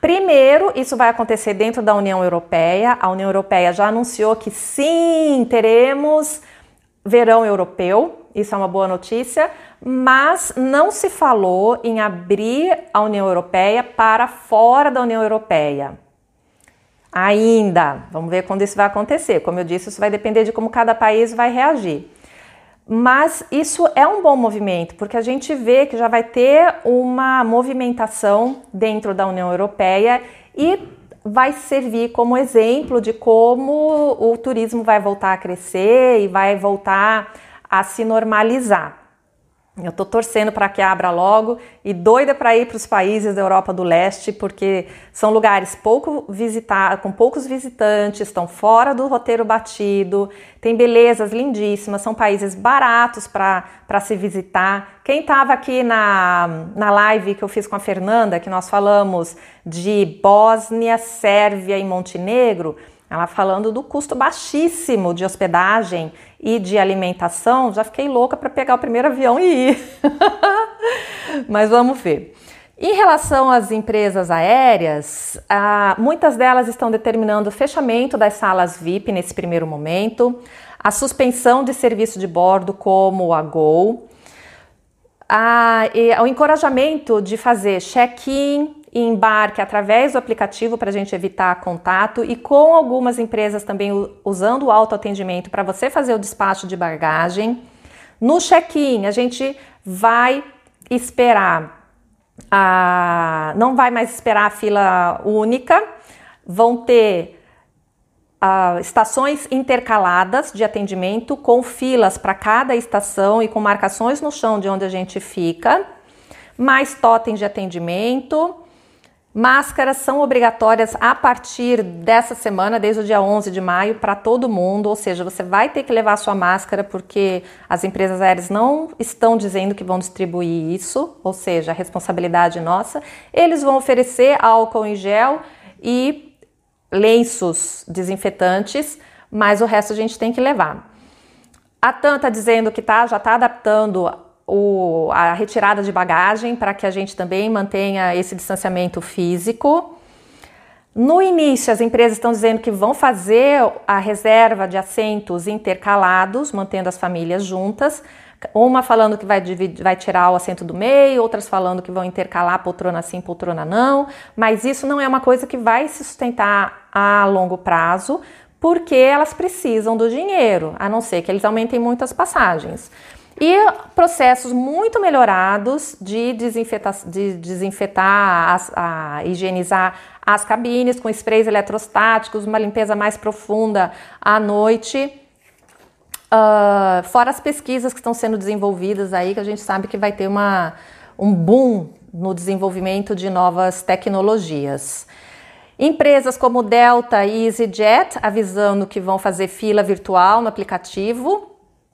Primeiro, 0.00 0.72
isso 0.74 0.96
vai 0.96 1.10
acontecer 1.10 1.52
dentro 1.52 1.82
da 1.82 1.94
União 1.94 2.24
Europeia. 2.24 2.96
A 2.98 3.10
União 3.10 3.28
Europeia 3.28 3.74
já 3.74 3.88
anunciou 3.88 4.34
que 4.36 4.50
sim, 4.50 5.46
teremos 5.50 6.40
verão 7.04 7.44
europeu, 7.44 8.26
isso 8.34 8.54
é 8.54 8.58
uma 8.58 8.66
boa 8.66 8.88
notícia, 8.88 9.50
mas 9.84 10.54
não 10.56 10.90
se 10.90 11.10
falou 11.10 11.78
em 11.84 12.00
abrir 12.00 12.84
a 12.90 13.02
União 13.02 13.28
Europeia 13.28 13.84
para 13.84 14.26
fora 14.26 14.90
da 14.90 15.02
União 15.02 15.22
Europeia. 15.22 15.98
Ainda, 17.12 18.04
vamos 18.10 18.30
ver 18.30 18.44
quando 18.44 18.62
isso 18.62 18.74
vai 18.74 18.86
acontecer. 18.86 19.40
Como 19.40 19.60
eu 19.60 19.64
disse, 19.64 19.90
isso 19.90 20.00
vai 20.00 20.10
depender 20.10 20.44
de 20.44 20.52
como 20.52 20.70
cada 20.70 20.94
país 20.94 21.34
vai 21.34 21.52
reagir. 21.52 22.08
Mas 22.88 23.44
isso 23.52 23.86
é 23.94 24.06
um 24.06 24.22
bom 24.22 24.34
movimento, 24.34 24.94
porque 24.96 25.16
a 25.16 25.20
gente 25.20 25.54
vê 25.54 25.86
que 25.86 25.96
já 25.96 26.08
vai 26.08 26.24
ter 26.24 26.74
uma 26.84 27.44
movimentação 27.44 28.62
dentro 28.72 29.14
da 29.14 29.26
União 29.26 29.50
Europeia 29.50 30.22
e 30.56 30.78
vai 31.24 31.52
servir 31.52 32.10
como 32.10 32.36
exemplo 32.36 33.00
de 33.00 33.12
como 33.12 34.16
o 34.18 34.36
turismo 34.36 34.82
vai 34.82 34.98
voltar 34.98 35.34
a 35.34 35.36
crescer 35.36 36.20
e 36.20 36.28
vai 36.28 36.56
voltar 36.56 37.32
a 37.70 37.84
se 37.84 38.04
normalizar. 38.04 39.01
Eu 39.74 39.88
estou 39.88 40.04
torcendo 40.04 40.52
para 40.52 40.68
que 40.68 40.82
abra 40.82 41.10
logo 41.10 41.56
e 41.82 41.94
doida 41.94 42.34
para 42.34 42.54
ir 42.54 42.66
para 42.66 42.76
os 42.76 42.86
países 42.86 43.34
da 43.34 43.40
Europa 43.40 43.72
do 43.72 43.82
Leste, 43.82 44.30
porque 44.30 44.86
são 45.10 45.30
lugares 45.30 45.74
pouco 45.74 46.26
visitados, 46.28 47.00
com 47.00 47.10
poucos 47.10 47.46
visitantes, 47.46 48.20
estão 48.20 48.46
fora 48.46 48.94
do 48.94 49.06
roteiro 49.06 49.46
batido, 49.46 50.28
tem 50.60 50.76
belezas 50.76 51.32
lindíssimas, 51.32 52.02
são 52.02 52.12
países 52.12 52.54
baratos 52.54 53.26
para 53.26 54.00
se 54.02 54.14
visitar. 54.14 55.00
Quem 55.02 55.20
estava 55.20 55.54
aqui 55.54 55.82
na, 55.82 56.66
na 56.76 56.90
live 56.90 57.34
que 57.34 57.42
eu 57.42 57.48
fiz 57.48 57.66
com 57.66 57.74
a 57.74 57.80
Fernanda, 57.80 58.38
que 58.38 58.50
nós 58.50 58.68
falamos 58.68 59.38
de 59.64 60.20
Bósnia, 60.22 60.98
Sérvia 60.98 61.78
e 61.78 61.84
Montenegro, 61.84 62.76
ela 63.12 63.26
falando 63.26 63.70
do 63.70 63.82
custo 63.82 64.14
baixíssimo 64.14 65.12
de 65.12 65.22
hospedagem 65.22 66.10
e 66.40 66.58
de 66.58 66.78
alimentação, 66.78 67.70
já 67.70 67.84
fiquei 67.84 68.08
louca 68.08 68.38
para 68.38 68.48
pegar 68.48 68.74
o 68.74 68.78
primeiro 68.78 69.08
avião 69.08 69.38
e 69.38 69.68
ir. 69.68 69.98
Mas 71.46 71.68
vamos 71.68 72.00
ver. 72.00 72.34
Em 72.78 72.94
relação 72.94 73.50
às 73.50 73.70
empresas 73.70 74.30
aéreas, 74.30 75.38
ah, 75.46 75.94
muitas 75.98 76.38
delas 76.38 76.68
estão 76.68 76.90
determinando 76.90 77.50
o 77.50 77.52
fechamento 77.52 78.16
das 78.16 78.32
salas 78.32 78.78
VIP 78.80 79.12
nesse 79.12 79.34
primeiro 79.34 79.66
momento, 79.66 80.40
a 80.78 80.90
suspensão 80.90 81.62
de 81.62 81.74
serviço 81.74 82.18
de 82.18 82.26
bordo 82.26 82.72
como 82.72 83.34
a 83.34 83.42
Gol, 83.42 84.08
a, 85.28 85.82
o 86.22 86.26
encorajamento 86.26 87.20
de 87.20 87.36
fazer 87.36 87.78
check-in 87.82 88.81
e 88.92 89.00
embarque 89.00 89.60
através 89.60 90.12
do 90.12 90.18
aplicativo 90.18 90.76
para 90.76 90.90
a 90.90 90.92
gente 90.92 91.14
evitar 91.14 91.60
contato 91.60 92.22
e 92.22 92.36
com 92.36 92.74
algumas 92.74 93.18
empresas 93.18 93.64
também 93.64 93.90
usando 94.22 94.64
o 94.64 94.70
autoatendimento 94.70 95.48
para 95.48 95.62
você 95.62 95.88
fazer 95.88 96.14
o 96.14 96.18
despacho 96.18 96.66
de 96.66 96.76
bagagem. 96.76 97.62
No 98.20 98.38
check-in, 98.38 99.06
a 99.06 99.10
gente 99.10 99.56
vai 99.84 100.44
esperar 100.90 101.82
a, 102.50 103.54
não 103.56 103.74
vai 103.74 103.90
mais 103.90 104.12
esperar 104.12 104.46
a 104.46 104.50
fila 104.50 105.20
única, 105.24 105.82
vão 106.46 106.78
ter 106.78 107.40
uh, 108.42 108.78
estações 108.80 109.46
intercaladas 109.50 110.52
de 110.52 110.64
atendimento 110.64 111.36
com 111.36 111.62
filas 111.62 112.18
para 112.18 112.34
cada 112.34 112.74
estação 112.74 113.42
e 113.42 113.48
com 113.48 113.60
marcações 113.60 114.20
no 114.20 114.30
chão 114.30 114.60
de 114.60 114.68
onde 114.68 114.84
a 114.84 114.88
gente 114.88 115.20
fica, 115.20 115.86
mais 116.58 116.94
totens 116.94 117.38
de 117.38 117.44
atendimento. 117.44 118.61
Máscaras 119.34 119.96
são 119.96 120.20
obrigatórias 120.20 120.94
a 121.00 121.14
partir 121.14 121.82
dessa 121.82 122.34
semana, 122.34 122.78
desde 122.78 123.00
o 123.00 123.04
dia 123.04 123.18
11 123.18 123.50
de 123.50 123.62
maio, 123.62 123.94
para 123.94 124.14
todo 124.14 124.46
mundo. 124.46 124.90
Ou 124.90 124.96
seja, 124.96 125.24
você 125.24 125.42
vai 125.42 125.70
ter 125.70 125.84
que 125.84 125.92
levar 125.92 126.18
sua 126.18 126.34
máscara 126.34 126.84
porque 126.84 127.42
as 127.66 127.82
empresas 127.82 128.20
aéreas 128.20 128.50
não 128.50 128.90
estão 128.98 129.38
dizendo 129.38 129.74
que 129.74 129.82
vão 129.82 129.98
distribuir 129.98 130.70
isso, 130.70 131.16
ou 131.24 131.32
seja, 131.32 131.70
a 131.70 131.74
responsabilidade 131.74 132.60
nossa. 132.60 133.02
Eles 133.32 133.62
vão 133.62 133.76
oferecer 133.76 134.36
álcool 134.38 134.84
em 134.84 134.94
gel 134.94 135.40
e 135.82 136.36
lenços 136.92 137.86
desinfetantes, 137.88 138.98
mas 139.30 139.62
o 139.62 139.64
resto 139.64 139.94
a 139.94 139.96
gente 139.96 140.18
tem 140.18 140.30
que 140.30 140.42
levar. 140.42 140.92
A 141.80 141.90
TAM 141.90 142.16
está 142.16 142.28
dizendo 142.28 142.70
que 142.70 142.82
tá, 142.82 143.06
já 143.06 143.16
está 143.16 143.36
adaptando 143.36 144.12
o, 144.46 145.10
a 145.12 145.32
retirada 145.32 145.82
de 145.82 145.92
bagagem 145.92 146.56
para 146.56 146.74
que 146.74 146.86
a 146.86 146.90
gente 146.90 147.16
também 147.16 147.48
mantenha 147.48 148.14
esse 148.14 148.34
distanciamento 148.34 149.00
físico. 149.00 149.98
No 150.94 151.22
início, 151.22 151.72
as 151.72 151.80
empresas 151.80 152.18
estão 152.18 152.32
dizendo 152.32 152.60
que 152.60 152.70
vão 152.70 152.92
fazer 152.92 153.62
a 153.86 153.98
reserva 153.98 154.68
de 154.68 154.76
assentos 154.76 155.46
intercalados, 155.46 156.52
mantendo 156.52 156.88
as 156.88 156.98
famílias 156.98 157.44
juntas, 157.44 158.02
uma 158.52 158.82
falando 158.82 159.16
que 159.16 159.24
vai, 159.24 159.40
dividir, 159.40 159.82
vai 159.82 159.96
tirar 159.96 160.30
o 160.30 160.34
assento 160.34 160.64
do 160.64 160.74
meio, 160.74 161.22
outras 161.22 161.48
falando 161.48 161.80
que 161.80 161.90
vão 161.90 162.04
intercalar 162.04 162.62
poltrona 162.62 163.00
sim, 163.00 163.20
poltrona 163.20 163.64
não, 163.64 164.06
mas 164.36 164.64
isso 164.64 164.86
não 164.86 165.00
é 165.00 165.06
uma 165.06 165.20
coisa 165.20 165.46
que 165.46 165.56
vai 165.56 165.88
se 165.88 166.04
sustentar 166.04 166.88
a 166.92 167.24
longo 167.24 167.56
prazo, 167.56 168.20
porque 168.60 168.94
elas 168.94 169.32
precisam 169.32 169.96
do 169.96 170.10
dinheiro, 170.10 170.74
a 170.78 170.88
não 170.88 171.00
ser 171.00 171.22
que 171.22 171.30
eles 171.30 171.44
aumentem 171.44 171.78
muito 171.78 172.04
as 172.04 172.12
passagens. 172.12 172.90
E 173.44 173.72
processos 173.96 174.52
muito 174.52 175.00
melhorados 175.00 175.96
de 176.00 176.32
desinfetar, 176.34 176.94
de 177.06 177.34
desinfetar 177.34 178.54
as, 178.54 178.70
a, 178.72 179.24
higienizar 179.24 179.96
as 180.24 180.44
cabines 180.44 181.00
com 181.00 181.08
sprays 181.08 181.48
eletrostáticos, 181.48 182.46
uma 182.46 182.56
limpeza 182.60 182.94
mais 182.94 183.16
profunda 183.16 183.90
à 184.20 184.38
noite 184.38 185.18
Uh, 186.32 187.02
fora 187.08 187.28
as 187.28 187.38
pesquisas 187.38 187.92
que 187.92 188.00
estão 188.00 188.14
sendo 188.14 188.38
desenvolvidas 188.38 189.12
aí, 189.12 189.34
que 189.34 189.40
a 189.40 189.44
gente 189.44 189.60
sabe 189.60 189.86
que 189.86 189.98
vai 189.98 190.12
ter 190.12 190.26
uma, 190.26 190.72
um 191.18 191.34
boom 191.34 191.90
no 192.10 192.32
desenvolvimento 192.32 193.14
de 193.14 193.28
novas 193.28 193.82
tecnologias. 193.82 195.06
Empresas 195.78 196.38
como 196.38 196.62
Delta 196.62 197.26
e 197.26 197.44
EasyJet 197.44 198.18
avisando 198.22 198.86
que 198.86 198.98
vão 198.98 199.18
fazer 199.18 199.46
fila 199.46 199.82
virtual 199.82 200.40
no 200.40 200.48
aplicativo, 200.48 201.51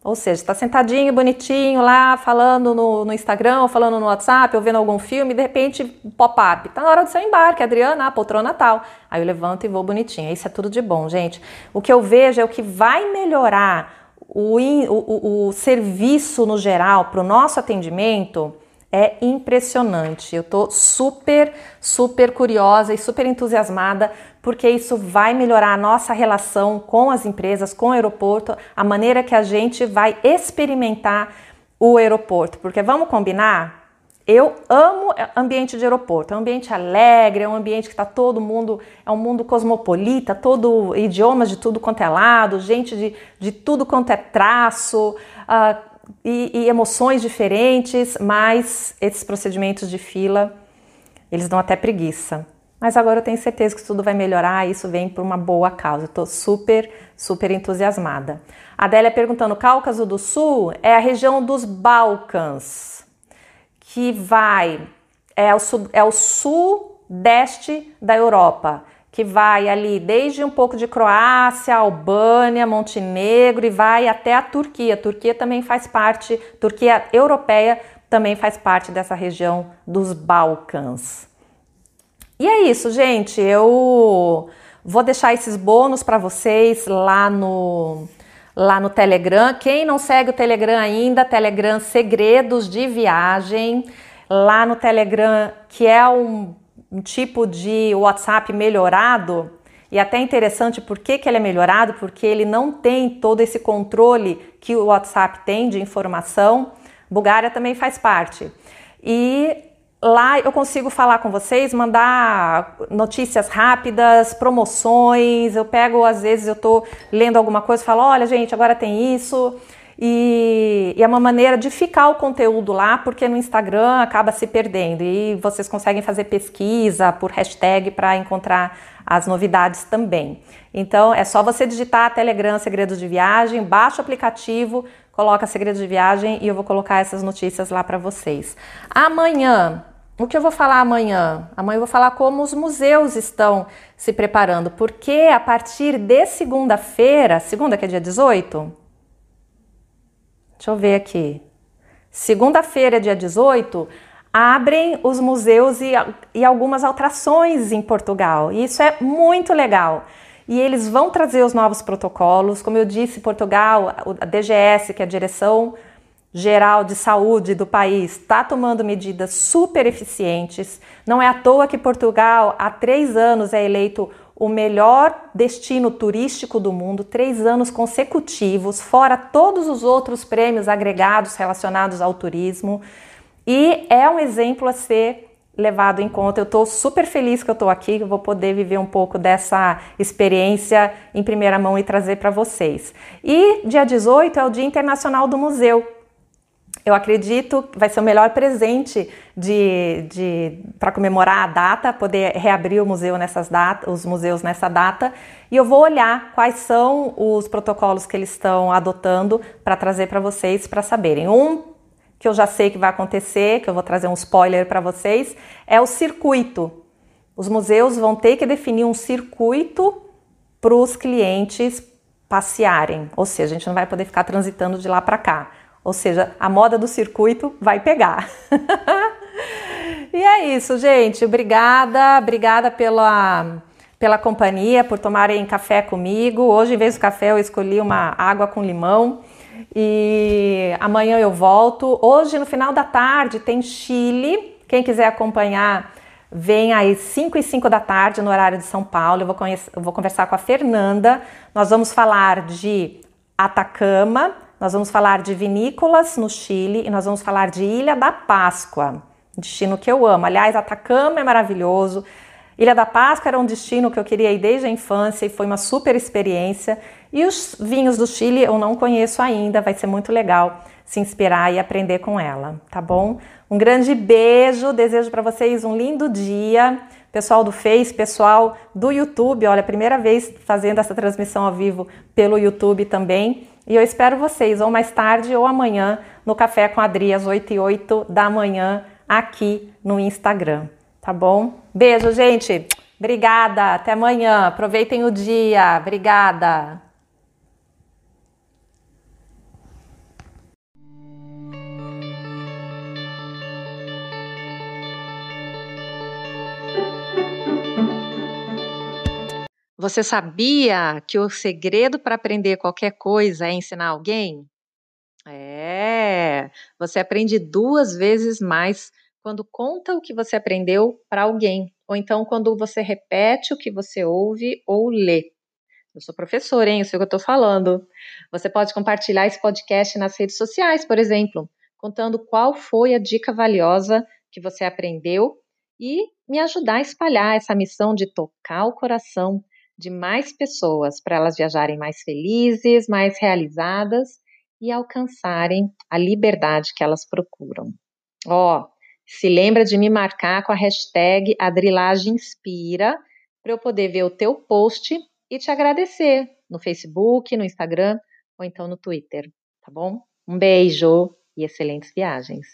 ou 0.09 0.15
seja, 0.15 0.41
está 0.41 0.55
sentadinho, 0.55 1.13
bonitinho 1.13 1.83
lá, 1.83 2.17
falando 2.17 2.75
no, 2.75 3.05
no, 3.05 3.13
Instagram, 3.13 3.61
ou 3.61 3.69
falando 3.69 4.01
no 4.01 4.07
WhatsApp, 4.07 4.57
ou 4.57 4.63
vendo 4.63 4.77
algum 4.77 4.99
filme, 4.99 5.35
de 5.35 5.43
repente, 5.43 5.85
pop-up. 6.17 6.71
Tá 6.71 6.81
na 6.81 6.89
hora 6.89 7.05
do 7.05 7.11
seu 7.11 7.21
embarque, 7.21 7.63
Adriana, 7.63 8.07
a 8.07 8.11
poltrona 8.11 8.55
tal. 8.55 8.83
Aí 9.11 9.21
eu 9.21 9.27
levanto 9.27 9.65
e 9.65 9.69
vou 9.69 9.83
bonitinho. 9.83 10.33
Isso 10.33 10.49
é 10.49 10.51
tudo 10.51 10.71
de 10.71 10.81
bom, 10.81 11.11
gente. 11.11 11.43
O 11.75 11.83
que 11.83 11.93
eu 11.93 12.01
vejo 12.01 12.41
é 12.41 12.45
o 12.45 12.49
que 12.49 12.63
vai 12.63 13.13
melhorar 13.13 14.15
o, 14.27 14.59
o, 14.59 15.49
o 15.49 15.53
serviço 15.53 16.47
no 16.47 16.57
geral 16.57 17.07
para 17.07 17.21
o 17.21 17.25
nosso 17.25 17.61
atendimento 17.61 18.55
é 18.91 19.17
impressionante. 19.21 20.35
Eu 20.35 20.41
estou 20.41 20.71
super, 20.71 21.53
super 21.81 22.33
curiosa 22.33 22.95
e 22.95 22.99
super 22.99 23.27
entusiasmada 23.27 24.11
porque 24.41 24.69
isso 24.69 24.97
vai 24.97 25.35
melhorar 25.35 25.75
a 25.75 25.77
nossa 25.77 26.13
relação 26.13 26.79
com 26.79 27.11
as 27.11 27.27
empresas, 27.27 27.75
com 27.75 27.89
o 27.89 27.93
aeroporto, 27.93 28.57
a 28.77 28.85
maneira 28.85 29.23
que 29.23 29.35
a 29.35 29.43
gente 29.43 29.85
vai 29.85 30.17
experimentar 30.23 31.35
o 31.79 31.97
aeroporto. 31.97 32.59
Porque 32.59 32.83
vamos 32.83 33.09
combinar? 33.09 33.79
Eu 34.27 34.57
amo 34.69 35.15
ambiente 35.35 35.79
de 35.79 35.85
aeroporto, 35.85 36.35
é 36.35 36.37
um 36.37 36.41
ambiente 36.41 36.73
alegre, 36.73 37.45
é 37.45 37.49
um 37.49 37.55
ambiente 37.55 37.85
que 37.85 37.95
está 37.95 38.05
todo 38.05 38.43
mundo, 38.43 38.79
é 39.07 39.11
um 39.11 39.17
mundo 39.17 39.43
cosmopolita, 39.43 40.35
todo 40.35 40.95
idiomas 40.95 41.49
de 41.49 41.57
tudo 41.57 41.81
quanto 41.81 42.03
é 42.03 42.09
lado, 42.11 42.61
gente 42.61 42.95
de, 42.95 43.15
de 43.41 43.51
tudo 43.51 43.87
quanto 43.87 44.11
é 44.11 44.19
traço 44.19 45.17
uh, 45.49 45.79
e, 46.23 46.51
e 46.53 46.69
emoções 46.69 47.23
diferentes, 47.23 48.19
mas 48.21 48.95
esses 49.01 49.25
procedimentos 49.25 49.89
de 49.89 49.97
fila, 49.97 50.55
eles 51.33 51.49
dão 51.49 51.59
até 51.59 51.75
preguiça. 51.75 52.47
Mas 52.81 52.97
agora 52.97 53.19
eu 53.19 53.25
tenho 53.25 53.39
certeza 53.39 53.75
que 53.75 53.83
tudo 53.83 54.03
vai 54.03 54.15
melhorar 54.15 54.67
e 54.67 54.71
isso 54.71 54.89
vem 54.89 55.09
por 55.09 55.23
uma 55.23 55.37
boa 55.37 55.71
causa. 55.71 56.05
Estou 56.05 56.27
super, 56.27 56.91
super 57.17 57.51
entusiasmada. 57.51 58.41
A 58.77 58.85
Adélia 58.85 59.11
perguntando: 59.11 59.57
Cáucaso 59.57 60.07
do 60.07 60.19
Sul 60.19 60.73
é 60.83 60.95
a 60.95 61.01
região 61.01 61.45
dos 61.45 61.65
Balcãs 61.65 62.99
que 63.89 64.13
vai 64.13 64.87
é 65.35 65.55
o, 65.55 65.59
sul, 65.59 65.89
é 65.93 66.05
o 66.05 66.13
sudeste 66.13 67.95
da 68.03 68.17
Europa, 68.17 68.85
que 69.11 69.25
vai 69.25 69.69
ali 69.69 69.99
desde 69.99 70.45
um 70.45 70.51
pouco 70.51 70.77
de 70.77 70.87
Croácia, 70.87 71.75
Albânia, 71.75 72.67
Montenegro 72.67 73.65
e 73.65 73.71
vai 73.71 74.07
até 74.07 74.35
a 74.35 74.43
Turquia. 74.43 74.95
A 74.95 74.97
Turquia 74.97 75.35
também 75.35 75.63
faz 75.63 75.87
parte, 75.87 76.37
Turquia 76.61 77.07
europeia 77.13 77.81
também 78.11 78.37
faz 78.37 78.57
parte 78.57 78.91
dessa 78.91 79.15
região 79.15 79.71
dos 79.87 80.13
Balcãs. 80.13 81.28
E 82.41 82.47
é 82.47 82.63
isso, 82.63 82.93
gente. 82.93 83.41
Eu 83.41 84.49
vou 84.85 85.03
deixar 85.03 85.35
esses 85.35 85.57
bônus 85.57 86.05
para 86.05 86.19
vocês 86.19 86.87
lá 86.87 87.29
no 87.29 88.09
lá 88.55 88.79
no 88.79 88.89
Telegram. 88.91 89.55
Quem 89.55 89.85
não 89.85 89.99
segue 89.99 90.31
o 90.31 90.33
Telegram 90.33 90.79
ainda, 90.79 91.25
Telegram 91.25 91.81
Segredos 91.81 92.69
de 92.69 92.87
Viagem, 92.87 93.85
lá 94.29 94.67
no 94.67 94.77
Telegram, 94.77 95.53
que 95.69 95.87
é 95.87 96.09
um, 96.09 96.55
um 96.91 97.01
tipo 97.01 97.47
de 97.47 97.93
WhatsApp 97.95 98.53
melhorado. 98.53 99.51
E 99.91 99.99
até 99.99 100.19
interessante 100.19 100.81
por 100.81 100.99
que, 100.99 101.19
que 101.19 101.29
ele 101.29 101.39
é 101.39 101.41
melhorado, 101.41 101.95
porque 101.95 102.27
ele 102.27 102.45
não 102.45 102.71
tem 102.71 103.11
todo 103.11 103.41
esse 103.41 103.59
controle 103.59 104.37
que 104.61 104.77
o 104.77 104.87
WhatsApp 104.87 105.41
tem 105.45 105.69
de 105.69 105.81
informação. 105.81 106.73
Bulgária 107.11 107.51
também 107.51 107.75
faz 107.75 107.99
parte. 107.99 108.51
E 109.03 109.68
Lá 110.01 110.39
eu 110.39 110.53
consigo 110.53 110.91
falar 110.91 111.19
com 111.19 111.29
vocês, 111.29 111.75
mandar 111.75 112.77
notícias 112.89 113.49
rápidas, 113.49 114.33
promoções. 114.33 115.57
Eu 115.57 115.65
pego, 115.65 116.05
às 116.05 116.23
vezes, 116.23 116.47
eu 116.47 116.53
estou 116.53 116.87
lendo 117.11 117.37
alguma 117.37 117.61
coisa 117.61 117.83
falo: 117.83 118.03
olha, 118.03 118.25
gente, 118.27 118.55
agora 118.55 118.77
tem 118.77 119.15
isso. 119.17 119.57
E, 120.01 120.95
e, 120.97 121.03
é 121.03 121.07
uma 121.09 121.19
maneira 121.19 121.59
de 121.59 121.69
ficar 121.71 122.09
o 122.11 122.15
conteúdo 122.15 122.73
lá, 122.73 122.99
porque 122.99 123.27
no 123.27 123.37
Instagram 123.37 124.01
acaba 124.01 124.31
se 124.31 124.47
perdendo. 124.47 125.03
E 125.03 125.35
vocês 125.43 125.69
conseguem 125.69 126.01
fazer 126.01 126.25
pesquisa 126.25 127.11
por 127.11 127.33
hashtag 127.33 127.91
para 127.91 128.17
encontrar 128.17 128.79
as 129.05 129.27
novidades 129.27 129.83
também. 129.83 130.41
Então 130.73 131.13
é 131.13 131.25
só 131.25 131.43
você 131.43 131.67
digitar 131.67 132.15
Telegram 132.15 132.57
Segredos 132.61 133.01
de 133.01 133.09
Viagem, 133.09 133.65
baixa 133.65 134.01
o 134.01 134.03
aplicativo, 134.03 134.85
coloca 135.19 135.49
Segredos 135.49 135.81
de 135.81 135.87
Viagem 135.89 136.39
e 136.41 136.47
eu 136.47 136.55
vou 136.55 136.63
colocar 136.63 137.01
essas 137.01 137.25
notícias 137.25 137.71
lá 137.71 137.83
para 137.83 137.99
vocês. 137.99 138.57
Amanhã 138.89 139.85
o 140.17 140.29
que 140.29 140.37
eu 140.37 140.41
vou 140.41 140.53
falar 140.53 140.79
amanhã? 140.79 141.51
Amanhã 141.57 141.75
eu 141.75 141.81
vou 141.81 141.89
falar 141.89 142.13
como 142.13 142.41
os 142.41 142.55
museus 142.55 143.17
estão 143.17 143.67
se 143.97 144.13
preparando, 144.13 144.71
porque 144.71 145.29
a 145.33 145.41
partir 145.41 145.99
de 145.99 146.25
segunda-feira, 146.27 147.41
segunda 147.41 147.77
que 147.77 147.85
é 147.85 147.89
dia 147.89 148.01
18? 148.01 148.73
Deixa 150.57 150.71
eu 150.71 150.77
ver 150.77 150.95
aqui. 150.95 151.43
Segunda-feira, 152.13 153.01
dia 153.01 153.17
18, 153.17 153.89
abrem 154.33 155.01
os 155.03 155.19
museus 155.19 155.81
e, 155.81 155.95
e 156.33 156.45
algumas 156.45 156.85
atrações 156.85 157.73
em 157.73 157.83
Portugal. 157.83 158.53
E 158.53 158.63
isso 158.63 158.81
é 158.81 158.97
muito 159.01 159.53
legal. 159.53 160.05
E 160.49 160.59
eles 160.59 160.89
vão 160.89 161.11
trazer 161.11 161.45
os 161.45 161.53
novos 161.53 161.83
protocolos. 161.83 162.63
Como 162.63 162.79
eu 162.79 162.87
disse, 162.87 163.21
Portugal, 163.21 163.95
a 164.19 164.25
DGS, 164.25 164.95
que 164.95 165.03
é 165.03 165.05
a 165.05 165.09
Direção 165.09 165.75
geral 166.33 166.85
de 166.85 166.95
saúde 166.95 167.55
do 167.55 167.67
país 167.67 168.13
está 168.13 168.45
tomando 168.45 168.85
medidas 168.85 169.33
super 169.33 169.87
eficientes. 169.87 170.81
Não 171.07 171.21
é 171.21 171.27
à 171.27 171.35
toa 171.35 171.67
que 171.67 171.79
Portugal 171.79 172.55
há 172.59 172.71
três 172.71 173.17
anos 173.17 173.53
é 173.53 173.65
eleito 173.65 174.11
o 174.37 174.49
melhor 174.49 175.31
destino 175.35 175.91
turístico 175.91 176.61
do 176.61 176.73
mundo, 176.73 177.03
três 177.03 177.45
anos 177.45 177.71
consecutivos, 177.71 178.81
fora 178.81 179.17
todos 179.17 179.69
os 179.69 179.83
outros 179.83 180.23
prêmios 180.23 180.69
agregados 180.69 181.35
relacionados 181.35 182.01
ao 182.01 182.15
turismo. 182.15 182.81
E 183.47 183.87
é 183.91 184.09
um 184.09 184.19
exemplo 184.19 184.69
a 184.69 184.73
ser 184.73 185.28
levado 185.59 186.01
em 186.01 186.09
conta. 186.09 186.41
Eu 186.41 186.45
estou 186.45 186.65
super 186.65 187.05
feliz 187.05 187.43
que 187.43 187.51
eu 187.51 187.55
estou 187.55 187.69
aqui, 187.69 187.99
que 187.99 188.05
eu 188.05 188.09
vou 188.09 188.21
poder 188.21 188.55
viver 188.55 188.79
um 188.79 188.87
pouco 188.87 189.19
dessa 189.19 189.79
experiência 189.99 190.93
em 191.13 191.23
primeira 191.23 191.59
mão 191.59 191.77
e 191.77 191.83
trazer 191.83 192.17
para 192.17 192.31
vocês. 192.31 192.95
E 193.25 193.67
dia 193.67 193.85
18 193.85 194.39
é 194.39 194.45
o 194.45 194.51
Dia 194.51 194.65
Internacional 194.65 195.27
do 195.27 195.37
Museu. 195.37 195.85
eu 196.87 196.95
acredito 196.95 197.65
que 197.65 197.79
vai 197.79 197.89
ser 197.89 198.01
o 198.01 198.03
melhor 198.03 198.31
presente 198.31 199.11
de, 199.37 200.07
de 200.09 200.65
para 200.79 200.93
comemorar 200.93 201.45
a 201.45 201.47
data, 201.49 201.93
poder 201.93 202.33
reabrir 202.37 202.81
o 202.81 202.87
museu 202.87 203.19
nessas 203.19 203.49
datas, 203.49 203.93
os 203.93 204.07
museus 204.07 204.43
nessa 204.43 204.69
data. 204.69 205.13
E 205.51 205.57
eu 205.57 205.65
vou 205.65 205.81
olhar 205.81 206.33
quais 206.35 206.55
são 206.55 207.13
os 207.17 207.49
protocolos 207.49 208.07
que 208.07 208.17
eles 208.17 208.31
estão 208.31 208.73
adotando 208.73 209.41
para 209.65 209.77
trazer 209.77 210.07
para 210.07 210.21
vocês 210.21 210.67
para 210.67 210.83
saberem. 210.83 211.29
Um 211.29 211.78
que 212.19 212.27
eu 212.27 212.35
já 212.35 212.47
sei 212.47 212.71
que 212.71 212.79
vai 212.79 212.91
acontecer, 212.91 213.61
que 213.61 213.71
eu 213.71 213.75
vou 213.75 213.83
trazer 213.83 214.09
um 214.09 214.15
spoiler 214.15 214.67
para 214.67 214.81
vocês, 214.81 215.37
é 215.67 215.81
o 215.81 215.87
circuito. 215.87 216.73
Os 217.37 217.49
museus 217.49 217.97
vão 217.97 218.17
ter 218.17 218.37
que 218.37 218.45
definir 218.45 218.85
um 218.85 218.95
circuito 218.95 220.03
para 220.61 220.75
os 220.75 220.97
clientes 220.97 221.83
passearem, 222.29 223.09
ou 223.17 223.25
seja, 223.25 223.55
a 223.55 223.59
gente 223.59 223.67
não 223.67 223.75
vai 223.75 223.87
poder 223.87 224.05
ficar 224.05 224.25
transitando 224.25 224.79
de 224.79 224.89
lá 224.89 225.01
para 225.01 225.17
cá. 225.17 225.51
Ou 225.83 225.93
seja, 225.93 226.35
a 226.39 226.49
moda 226.49 226.77
do 226.77 226.87
circuito 226.87 227.55
vai 227.61 227.81
pegar. 227.81 228.29
e 230.13 230.23
é 230.23 230.55
isso, 230.55 230.77
gente. 230.77 231.25
Obrigada, 231.25 232.19
obrigada 232.19 232.71
pela, 232.71 233.63
pela 233.99 234.19
companhia, 234.19 234.85
por 234.85 234.99
tomarem 234.99 235.47
café 235.47 235.81
comigo. 235.81 236.43
Hoje, 236.43 236.75
em 236.75 236.77
vez 236.77 236.97
do 236.97 237.01
café, 237.01 237.31
eu 237.31 237.39
escolhi 237.39 237.81
uma 237.81 238.15
água 238.19 238.47
com 238.47 238.63
limão. 238.63 239.21
E 239.75 240.75
amanhã 240.81 241.19
eu 241.19 241.31
volto. 241.31 241.99
Hoje, 242.03 242.39
no 242.39 242.47
final 242.47 242.73
da 242.73 242.85
tarde, 242.85 243.41
tem 243.41 243.63
Chile. 243.63 244.57
Quem 244.67 244.83
quiser 244.83 245.07
acompanhar, 245.07 245.93
vem 246.31 246.73
às 246.73 246.99
5 246.99 247.39
e 247.39 247.43
5 247.43 247.71
da 247.71 247.81
tarde, 247.81 248.21
no 248.21 248.31
horário 248.31 248.59
de 248.59 248.65
São 248.65 248.85
Paulo. 248.85 249.23
Eu 249.23 249.27
vou, 249.27 249.35
conhecer, 249.35 249.71
eu 249.75 249.83
vou 249.83 249.93
conversar 249.93 250.27
com 250.27 250.35
a 250.35 250.39
Fernanda. 250.39 251.23
Nós 251.55 251.71
vamos 251.71 251.93
falar 251.93 252.47
de 252.47 253.01
Atacama 253.37 254.35
nós 254.61 254.73
vamos 254.73 254.91
falar 254.91 255.23
de 255.23 255.35
vinícolas 255.35 256.17
no 256.17 256.29
Chile 256.29 256.83
e 256.85 256.91
nós 256.91 257.05
vamos 257.05 257.23
falar 257.23 257.49
de 257.49 257.63
Ilha 257.63 257.95
da 257.95 258.11
Páscoa, 258.11 259.03
destino 259.37 259.79
que 259.79 259.91
eu 259.91 260.05
amo. 260.05 260.27
Aliás, 260.27 260.57
Atacama 260.57 261.21
é 261.21 261.25
maravilhoso. 261.25 262.05
Ilha 262.59 262.75
da 262.75 262.85
Páscoa 262.85 263.29
era 263.29 263.39
um 263.39 263.47
destino 263.47 263.89
que 263.89 264.01
eu 264.01 264.03
queria 264.03 264.33
ir 264.33 264.39
desde 264.39 264.67
a 264.67 264.69
infância 264.69 265.27
e 265.27 265.29
foi 265.29 265.47
uma 265.47 265.57
super 265.57 265.95
experiência. 265.95 266.77
E 267.13 267.25
os 267.25 267.57
vinhos 267.59 267.97
do 267.97 268.07
Chile 268.07 268.43
eu 268.43 268.59
não 268.59 268.75
conheço 268.75 269.23
ainda, 269.23 269.61
vai 269.61 269.75
ser 269.75 269.87
muito 269.87 270.13
legal 270.13 270.61
se 270.85 271.01
inspirar 271.01 271.53
e 271.53 271.59
aprender 271.59 271.99
com 271.99 272.19
ela, 272.19 272.61
tá 272.71 272.81
bom? 272.81 273.19
Um 273.51 273.59
grande 273.59 273.95
beijo, 273.95 274.73
desejo 274.73 275.11
para 275.11 275.21
vocês 275.21 275.63
um 275.65 275.77
lindo 275.77 276.09
dia. 276.09 276.79
Pessoal 277.13 277.43
do 277.43 277.53
Face, 277.53 277.93
pessoal 277.93 278.57
do 278.75 278.91
YouTube, 278.91 279.47
olha, 279.47 279.63
primeira 279.63 279.99
vez 279.99 280.33
fazendo 280.45 280.79
essa 280.79 280.95
transmissão 280.95 281.45
ao 281.45 281.53
vivo 281.53 281.87
pelo 282.15 282.39
YouTube 282.39 282.85
também. 282.85 283.49
E 283.67 283.75
eu 283.75 283.83
espero 283.83 284.17
vocês 284.17 284.61
ou 284.61 284.71
mais 284.71 284.91
tarde 284.91 285.35
ou 285.35 285.47
amanhã 285.47 285.99
no 286.25 286.35
Café 286.35 286.69
com 286.69 286.81
Adri, 286.81 287.13
às 287.13 287.27
8 287.27 287.53
e 287.53 287.59
8 287.59 288.07
da 288.09 288.31
manhã, 288.31 288.85
aqui 289.07 289.71
no 289.85 289.99
Instagram. 290.01 290.69
Tá 291.01 291.13
bom? 291.13 291.55
Beijo, 291.75 292.13
gente. 292.13 292.67
Obrigada. 292.99 293.75
Até 293.75 293.93
amanhã. 293.93 294.47
Aproveitem 294.47 295.05
o 295.05 295.11
dia. 295.11 295.79
Obrigada. 295.81 296.88
Você 309.81 310.03
sabia 310.03 311.01
que 311.07 311.21
o 311.21 311.31
segredo 311.31 312.01
para 312.01 312.17
aprender 312.17 312.57
qualquer 312.57 312.91
coisa 312.99 313.47
é 313.47 313.53
ensinar 313.53 313.87
alguém? 313.87 314.45
É, 315.25 316.51
você 316.77 316.99
aprende 316.99 317.39
duas 317.39 317.97
vezes 317.97 318.41
mais 318.41 318.91
quando 319.23 319.47
conta 319.49 319.95
o 319.95 320.01
que 320.01 320.13
você 320.13 320.35
aprendeu 320.35 321.01
para 321.09 321.23
alguém, 321.23 321.73
ou 321.87 321.95
então 321.95 322.25
quando 322.25 322.57
você 322.57 322.81
repete 322.81 323.55
o 323.55 323.57
que 323.57 323.71
você 323.71 324.05
ouve 324.05 324.61
ou 324.67 324.91
lê. 324.91 325.31
Eu 325.95 326.01
sou 326.01 326.13
professora, 326.13 326.69
hein? 326.69 326.81
Eu 326.81 326.85
sei 326.85 326.97
o 326.97 326.99
que 326.99 327.05
eu 327.05 327.17
estou 327.17 327.21
falando. 327.21 327.87
Você 328.33 328.51
pode 328.51 328.75
compartilhar 328.75 329.29
esse 329.29 329.41
podcast 329.41 329.97
nas 329.97 330.19
redes 330.19 330.37
sociais, 330.37 330.85
por 330.85 330.99
exemplo, 330.99 331.49
contando 331.77 332.19
qual 332.19 332.53
foi 332.53 332.97
a 332.97 332.99
dica 332.99 333.33
valiosa 333.33 334.05
que 334.33 334.41
você 334.41 334.65
aprendeu 334.65 335.37
e 335.79 336.03
me 336.29 336.41
ajudar 336.41 336.77
a 336.77 336.81
espalhar 336.81 337.37
essa 337.37 337.55
missão 337.55 337.95
de 337.95 338.13
tocar 338.13 338.67
o 338.67 338.73
coração 338.73 339.45
de 339.79 339.91
mais 339.91 340.33
pessoas 340.33 341.01
para 341.01 341.17
elas 341.17 341.37
viajarem 341.37 341.79
mais 341.79 342.03
felizes, 342.03 342.89
mais 342.89 343.17
realizadas 343.21 344.19
e 344.61 344.73
alcançarem 344.73 345.71
a 345.89 345.97
liberdade 345.97 346.73
que 346.75 346.83
elas 346.83 347.07
procuram. 347.09 347.73
Ó, 348.27 348.61
oh, 348.61 348.69
se 349.07 349.29
lembra 349.29 349.65
de 349.65 349.79
me 349.79 349.89
marcar 349.89 350.45
com 350.45 350.53
a 350.53 350.57
hashtag 350.57 351.35
AdrilagemInspira 351.39 352.99
para 353.43 353.53
eu 353.53 353.59
poder 353.59 353.89
ver 353.89 354.03
o 354.03 354.11
teu 354.11 354.35
post 354.35 354.99
e 355.31 355.39
te 355.39 355.51
agradecer 355.51 356.29
no 356.51 356.59
Facebook, 356.59 357.37
no 357.37 357.45
Instagram 357.45 357.99
ou 358.37 358.45
então 358.45 358.67
no 358.67 358.77
Twitter, 358.77 359.31
tá 359.65 359.71
bom? 359.71 360.01
Um 360.27 360.39
beijo 360.39 361.15
e 361.37 361.45
excelentes 361.45 361.93
viagens! 361.95 362.47